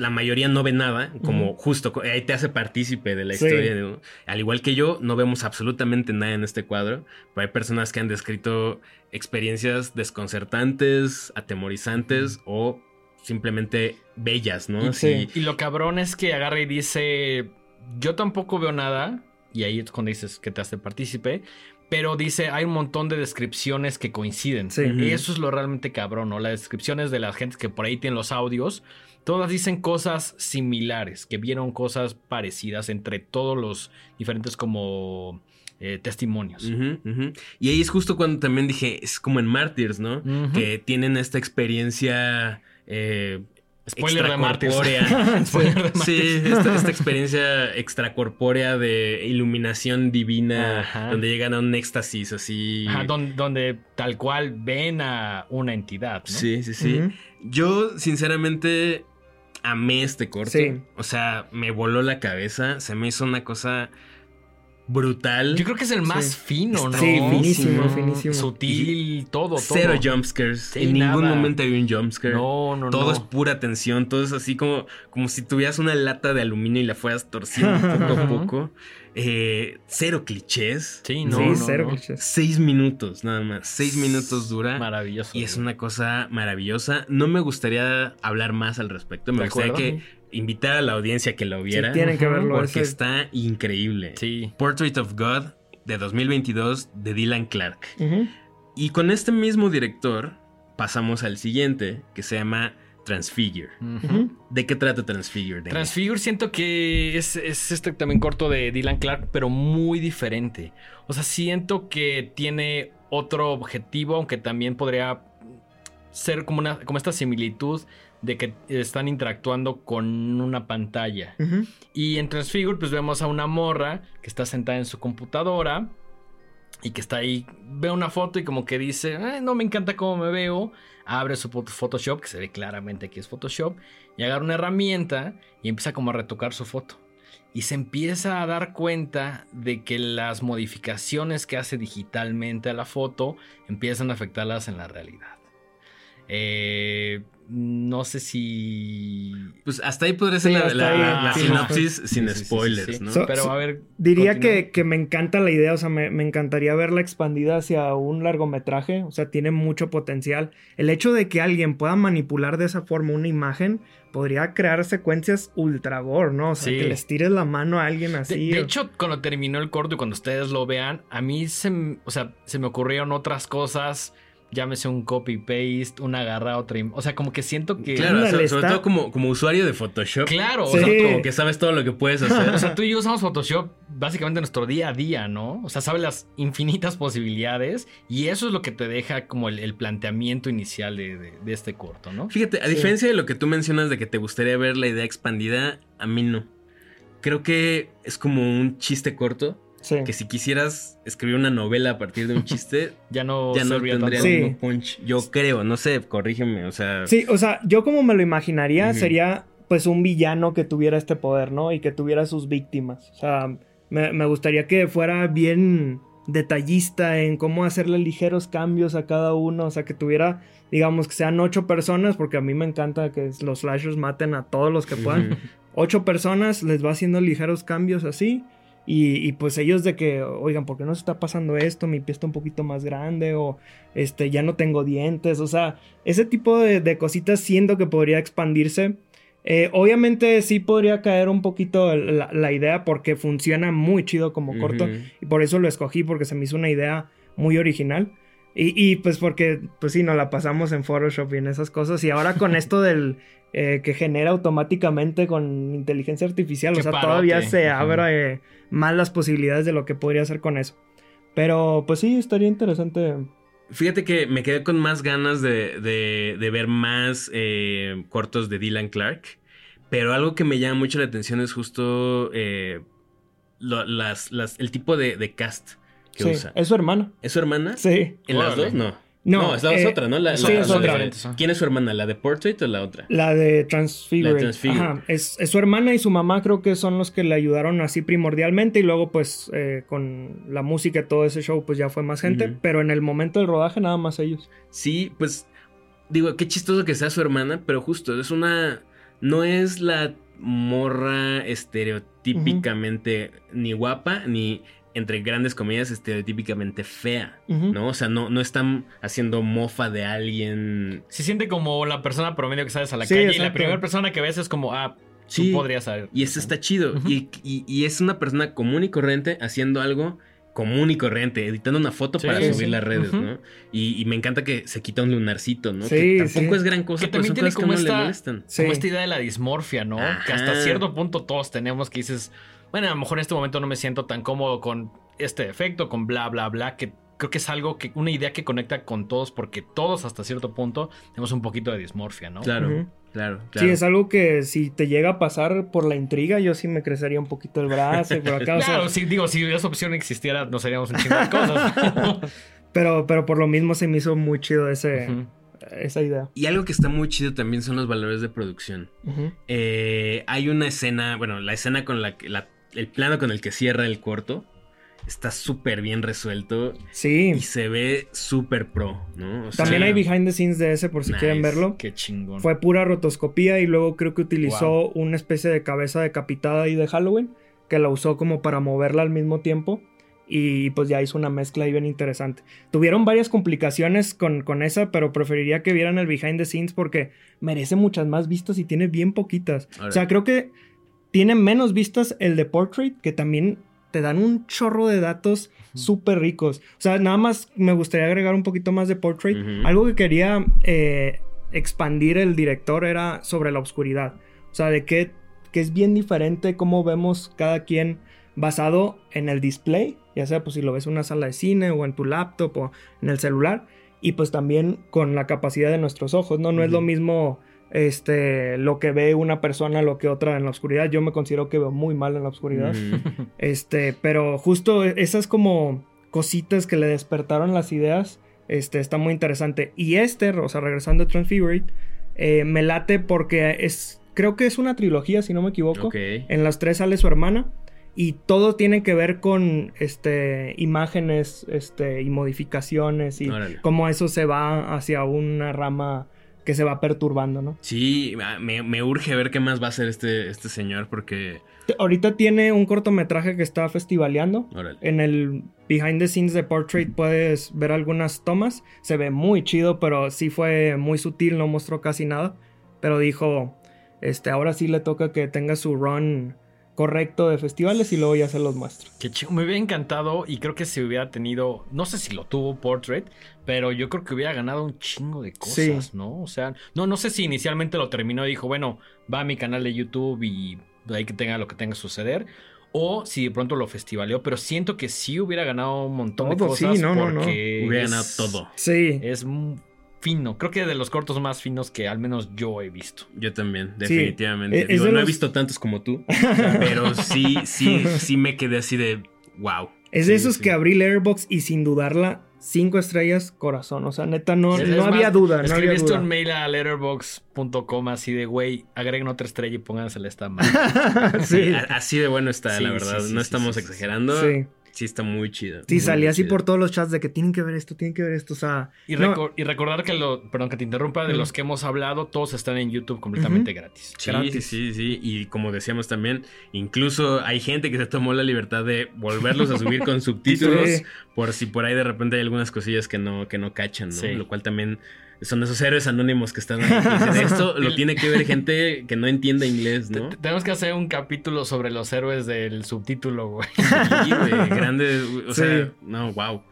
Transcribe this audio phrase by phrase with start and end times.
[0.02, 4.00] la mayoría no ve nada, como justo ahí te hace partícipe de la historia.
[4.26, 8.00] Al igual que yo, no vemos absolutamente nada en este cuadro, pero hay personas que
[8.00, 8.82] han descrito
[9.12, 12.82] experiencias desconcertantes, atemorizantes o
[13.22, 14.92] simplemente bellas, ¿no?
[14.92, 15.30] Sí.
[15.36, 17.52] Y lo cabrón es que agarra y dice,
[18.00, 19.24] yo tampoco veo nada,
[19.54, 21.44] y ahí es cuando dices que te hace partícipe,
[21.92, 24.72] pero dice, hay un montón de descripciones que coinciden.
[24.72, 24.84] Sí.
[24.96, 26.40] Y eso es lo realmente cabrón, ¿no?
[26.40, 28.82] Las descripciones de la gente que por ahí tienen los audios
[29.26, 35.42] todas dicen cosas similares, que vieron cosas parecidas entre todos los diferentes como
[35.82, 36.72] eh, testimonios.
[37.60, 40.24] Y ahí es justo cuando también dije, es como en Martyrs, ¿no?
[40.54, 42.62] Que tienen esta experiencia...
[42.88, 43.42] Eh,
[43.90, 44.38] Spoiler de
[46.06, 52.86] sí, esta, experiencia extracorpórea de iluminación divina, donde llegan a un éxtasis así.
[53.08, 56.20] donde, tal cual ven a una entidad.
[56.20, 56.28] ¿no?
[56.28, 57.02] Sí, sí, sí.
[57.44, 59.04] Yo, sinceramente,
[59.64, 60.82] amé este corte.
[60.96, 62.80] O sea, me voló la cabeza.
[62.80, 63.90] Se me hizo una cosa
[64.92, 65.56] brutal.
[65.56, 66.98] Yo creo que es el más fino, ¿no?
[66.98, 68.34] Sí, finísimo, finísimo.
[68.34, 69.60] Sutil, todo, todo.
[69.60, 70.76] Cero jumpscares.
[70.76, 72.34] en ningún momento hay un jumpscare.
[72.34, 74.10] No, no, todo es pura tensión.
[74.10, 77.80] Todo es así como, como si tuvieras una lata de aluminio y la fueras torciendo
[78.08, 78.72] poco a poco.
[79.14, 81.02] Eh, cero clichés.
[81.04, 82.24] Sí, no, cero clichés.
[82.24, 83.68] Seis minutos, nada más.
[83.68, 84.80] Seis minutos dura.
[84.80, 85.32] Maravilloso.
[85.34, 87.06] Y es una cosa maravillosa.
[87.10, 89.34] No me gustaría hablar más al respecto.
[89.34, 90.02] Me gustaría que
[90.32, 91.92] invitar a la audiencia que lo viera.
[91.92, 92.56] tienen que verlo.
[92.56, 94.14] Porque está increíble.
[94.18, 94.54] Sí.
[94.58, 95.54] Portrait of God
[95.86, 97.80] de 2022 de Dylan Clark.
[98.76, 100.34] Y con este mismo director
[100.78, 102.74] pasamos al siguiente que se llama
[103.06, 103.70] Transfigure.
[104.50, 105.62] ¿De qué trata Transfigure?
[105.64, 110.72] Transfigure siento que es, es este también corto de Dylan Clark, pero muy diferente.
[111.08, 115.22] O sea, siento que tiene otro objetivo, aunque también podría
[116.12, 117.82] ser como, una, como esta similitud
[118.22, 121.36] de que están interactuando con una pantalla.
[121.94, 125.90] Y en Transfigure pues vemos a una morra que está sentada en su computadora
[126.84, 130.18] y que está ahí, ve una foto y como que dice, no me encanta cómo
[130.18, 130.72] me veo,
[131.06, 133.78] abre su Photoshop, que se ve claramente que es Photoshop,
[134.18, 137.00] y agarra una herramienta y empieza como a retocar su foto.
[137.54, 142.86] Y se empieza a dar cuenta de que las modificaciones que hace digitalmente a la
[142.86, 143.36] foto
[143.68, 145.38] empiezan a afectarlas en la realidad.
[146.30, 149.34] Eh, no sé si.
[149.66, 153.12] Pues hasta ahí podría ser la, sinopsis sin spoilers, ¿no?
[153.28, 153.82] Pero a ver.
[153.98, 159.04] Diría que, me encanta la idea, o sea, me, encantaría verla expandida hacia un largometraje,
[159.04, 160.52] o sea, tiene mucho potencial.
[160.78, 163.82] El hecho de que alguien pueda manipular de esa forma una imagen
[164.14, 166.52] podría crear secuencias ultra gore, ¿no?
[166.52, 168.52] O sea, que les tires la mano a alguien así.
[168.52, 172.12] De, hecho, cuando terminó el corto y cuando ustedes lo vean, a mí se, o
[172.12, 174.14] sea, se me ocurrieron otras cosas
[174.52, 176.80] llámese un copy-paste, una agarra otra.
[176.94, 177.96] O sea, como que siento que.
[177.96, 180.28] Claro, sobre, todo como, como usuario de Photoshop.
[180.28, 182.54] Claro, o sea, como que sabes todo lo que puedes hacer.
[182.54, 185.62] o sea, tú y yo usamos Photoshop básicamente en nuestro día a día, ¿no?
[185.64, 189.72] O sea, sabes las infinitas posibilidades y eso es lo que te deja como el,
[189.76, 192.30] planteamiento inicial de, este corto, ¿no?
[192.30, 195.04] Fíjate, a diferencia de lo que tú mencionas de que te gustaría ver la idea
[195.04, 196.46] expandida, a mí no.
[197.22, 202.28] Creo que es como un chiste corto que si quisieras escribir una novela a partir
[202.28, 205.04] de un chiste, ya no, ya no tendría el punch.
[205.04, 207.08] Yo creo, no sé, corrígeme, o sea.
[207.08, 211.16] Sí, o sea, yo como me lo imaginaría sería pues un villano que tuviera este
[211.16, 211.72] poder, ¿no?
[211.72, 213.10] Y que tuviera sus víctimas.
[213.12, 213.56] O sea,
[213.90, 219.72] me, gustaría que fuera bien detallista en cómo hacerle ligeros cambios a cada uno, o
[219.72, 223.60] sea, que tuviera, digamos, que sean ocho personas, porque a mí me encanta que los
[223.60, 225.38] slashers maten a todos los que puedan.
[225.74, 228.44] Ocho personas, les va haciendo ligeros cambios así.
[228.86, 231.88] Y, pues ellos de que, oigan, ¿por qué no se está pasando esto?
[231.88, 233.58] Mi pie está un poquito más grande o
[233.94, 235.40] este, ya no tengo dientes.
[235.40, 238.96] O sea, ese tipo de, cositas siento que podría expandirse.
[239.44, 244.90] Eh, obviamente sí podría caer un poquito la, idea porque funciona muy chido como corto.
[245.22, 248.12] Y por eso lo escogí porque se me hizo una idea muy original.
[248.56, 252.04] Y, y, pues porque, pues sí, nos la pasamos en Photoshop y en esas cosas.
[252.04, 253.18] Y ahora con esto del
[253.54, 258.40] eh, que genera automáticamente con inteligencia artificial, o sea, todavía se abre
[258.72, 260.76] más las posibilidades de lo que podría hacer con eso.
[261.36, 263.16] Pero pues sí, estaría interesante.
[263.70, 268.90] Fíjate que me quedé con más ganas de, de, ver más eh, cortos de Dylan
[268.90, 269.22] Clark.
[269.90, 272.82] Pero algo que me llama mucho la atención es justo eh,
[273.60, 275.74] las, las, el tipo de, de cast
[276.16, 276.52] que usa.
[276.56, 277.12] Es su hermana.
[277.22, 277.78] ¿Es su hermana?
[277.78, 278.18] Sí.
[278.28, 278.74] ¿En las dos?
[278.74, 278.96] No.
[279.24, 280.18] No, esa es eh, otra, ¿no?
[280.18, 280.98] La, sí, es otra.
[281.38, 281.94] ¿Quién es su hermana?
[281.94, 283.06] ¿La de Portrait o la otra?
[283.08, 284.50] La de Transfigure.
[284.70, 285.04] Ajá.
[285.08, 288.80] Es, su hermana y su mamá creo que son los que le ayudaron así primordialmente
[288.80, 292.22] y luego pues eh, con la música y todo ese show pues ya fue más
[292.22, 294.50] gente, pero en el momento del rodaje nada más ellos.
[294.72, 295.48] Sí, pues
[296.10, 298.82] digo, qué chistoso que sea su hermana, pero justo es una...
[299.22, 304.64] No es la morra estereotípicamente ni guapa ni
[304.94, 307.88] entre grandes comedias estereotípicamente fea, ¿no?
[307.88, 311.04] O sea, no, no están haciendo mofa de alguien.
[311.10, 314.12] Se siente como la persona promedio que sales a la calle y la primera persona
[314.12, 316.10] que ves es como, ah, sí, tú podrías saber.
[316.14, 316.94] Y eso está chido.
[317.06, 320.20] y, es una persona común y corriente haciendo algo
[320.54, 323.40] común y corriente, editando una foto para subir las redes, ¿no?
[323.72, 325.88] Y, me encanta que se quita un lunarcito, ¿no?
[325.88, 328.12] que tampoco es gran cosa, que también tiene como, esta,
[328.58, 329.98] como esta idea de la dismorfia, ¿no?
[330.26, 332.32] Que hasta cierto punto todos tenemos que dices
[332.72, 335.90] bueno, a lo mejor en este momento no me siento tan cómodo con este efecto,
[335.90, 339.08] con bla, bla, bla, que creo que es algo que, una idea que conecta con
[339.08, 342.42] todos, porque todos hasta cierto punto tenemos un poquito de dismorfia, ¿no?
[342.42, 342.88] Claro.
[343.14, 346.70] Claro, Sí, es algo que si te llega a pasar por la intriga, yo sí
[346.70, 348.58] me crecería un poquito el brazo por acá.
[348.60, 351.74] claro, sí, digo, si esa opción existiera, nos haríamos un chingo de cosas.
[352.72, 355.10] pero, pero por lo mismo se me hizo muy chido ese,
[355.72, 356.30] esa idea.
[356.34, 358.90] Y algo que está muy chido también son los valores de producción.
[359.50, 363.42] Eh, hay una escena, bueno, la escena con la que la el plano con el
[363.42, 364.46] que cierra el corto
[365.08, 366.74] está súper bien resuelto.
[366.92, 367.32] Sí.
[367.36, 369.50] Y se ve súper pro, ¿no?
[369.56, 371.76] También hay behind the scenes de ese por si quieren verlo.
[371.78, 372.40] Qué chingón.
[372.42, 376.88] Fue pura rotoscopía y luego creo que utilizó una especie de cabeza decapitada ahí de
[376.88, 377.32] Halloween
[377.68, 379.82] que la usó como para moverla al mismo tiempo.
[380.34, 382.44] Y pues ya hizo una mezcla ahí bien interesante.
[382.72, 387.12] Tuvieron varias complicaciones con, con esa, pero preferiría que vieran el behind the scenes porque
[387.42, 389.68] merece muchas más vistas y tiene bien poquitas.
[389.86, 390.52] O sea, creo que
[391.12, 393.60] tiene menos vistas el de Portrait, que también
[393.92, 396.62] te dan un chorro de datos súper ricos.
[396.78, 399.38] O sea, nada más me gustaría agregar un poquito más de Portrait.
[399.66, 401.20] Algo que quería eh,
[401.52, 404.16] expandir el director era sobre la oscuridad.
[404.52, 405.12] O sea, de que,
[405.52, 408.00] que es bien diferente cómo vemos cada quien
[408.36, 411.72] basado en el display, ya sea pues si lo ves en una sala de cine
[411.72, 413.68] o en tu laptop o en el celular,
[414.00, 416.52] y pues también con la capacidad de nuestros ojos, ¿no?
[416.52, 417.40] No es lo mismo
[417.72, 420.90] este, lo que ve una persona, lo que otra en la oscuridad.
[420.90, 422.74] Yo me considero que veo muy mal en la oscuridad.
[423.38, 429.74] Este, pero justo esas como cositas que le despertaron las ideas, este, está muy interesante.
[429.76, 431.74] Y este, o sea, regresando a Transfigurate,
[432.16, 435.90] eh, me late porque es, creo que es una trilogía, si no me equivoco.
[435.94, 437.52] En las tres sale su hermana.
[437.96, 443.30] Y todo tiene que ver con este, imágenes este, y modificaciones y
[443.62, 446.08] cómo eso se va hacia una rama
[446.46, 447.58] que se va perturbando, ¿no?
[447.62, 451.42] Sí, me, urge ver qué más va a hacer este, este señor porque...
[451.80, 454.50] Ahorita tiene un cortometraje que está festivaleando.
[454.82, 458.64] En el behind the scenes de Portrait puedes ver algunas tomas.
[458.82, 462.36] Se ve muy chido, pero sí fue muy sutil, no mostró casi nada.
[462.82, 463.56] Pero dijo,
[464.02, 466.36] este, ahora sí le toca que tenga su run
[466.76, 468.92] correcto de festivales y luego ya se los muestro.
[469.00, 472.26] Qué chido, me hubiera encantado y creo que si hubiera tenido, no sé si lo
[472.26, 473.06] tuvo Portrait,
[473.46, 476.22] pero yo creo que hubiera ganado un chingo de cosas, ¿no?
[476.22, 478.80] O sea, no, no sé si inicialmente lo terminó y dijo, bueno,
[479.14, 481.80] va a mi canal de YouTube y de ahí que tenga lo que tenga que
[481.80, 482.26] suceder.
[482.74, 486.38] O si de pronto lo festivaleó, pero siento que sí hubiera ganado un montón de
[486.38, 486.76] cosas.
[486.78, 487.24] Sí, no, no, no.
[487.24, 488.48] Hubiera ganado todo.
[488.56, 488.98] Sí.
[489.04, 489.26] Es
[490.02, 490.38] fino.
[490.38, 493.04] Creo que de los cortos más finos que al menos yo he visto.
[493.16, 494.68] Yo también, definitivamente.
[494.78, 496.04] No he visto tantos como tú,
[496.60, 499.04] pero sí, sí, sí me quedé así de
[499.38, 499.70] wow.
[499.92, 503.86] Es de esos que abrí Letterboxd y sin dudarla, cinco estrellas, corazón.
[503.86, 505.44] O sea, neta, no, no había duda.
[505.44, 506.00] No había duda.
[506.00, 510.46] un mail a letterbox.com así de, güey, agreguen otra estrella y póngansela esta mal.
[511.24, 511.54] sí.
[511.70, 513.02] Así de bueno está, la verdad.
[513.10, 514.20] no estamos exagerando.
[514.22, 515.62] Sí sí está muy chido.
[515.68, 518.04] Sí, salía así por todos los chats de que tienen que ver esto, tienen que
[518.04, 518.72] ver esto, o sea...
[518.88, 522.58] Y, recordar que, lo, perdón que te interrumpa, de los que hemos hablado, todos están
[522.58, 523.94] en YouTube completamente gratis.
[523.98, 528.24] Sí, sí, sí, sí, y como decíamos también, incluso hay gente que se tomó la
[528.24, 530.84] libertad de volverlos a subir con subtítulos,
[531.16, 534.08] por si por ahí de repente hay algunas cosillas que no, que no cachan, ¿no?
[534.14, 534.80] Lo cual también
[535.22, 537.22] son esos héroes anónimos que están ahí.
[537.24, 540.10] esto lo tiene que ver gente que no entienda inglés, ¿no?
[540.10, 543.48] Tenemos que hacer un capítulo sobre los héroes del subtítulo, güey.
[543.56, 546.44] Sí, güey, grande, o sea, no, wow.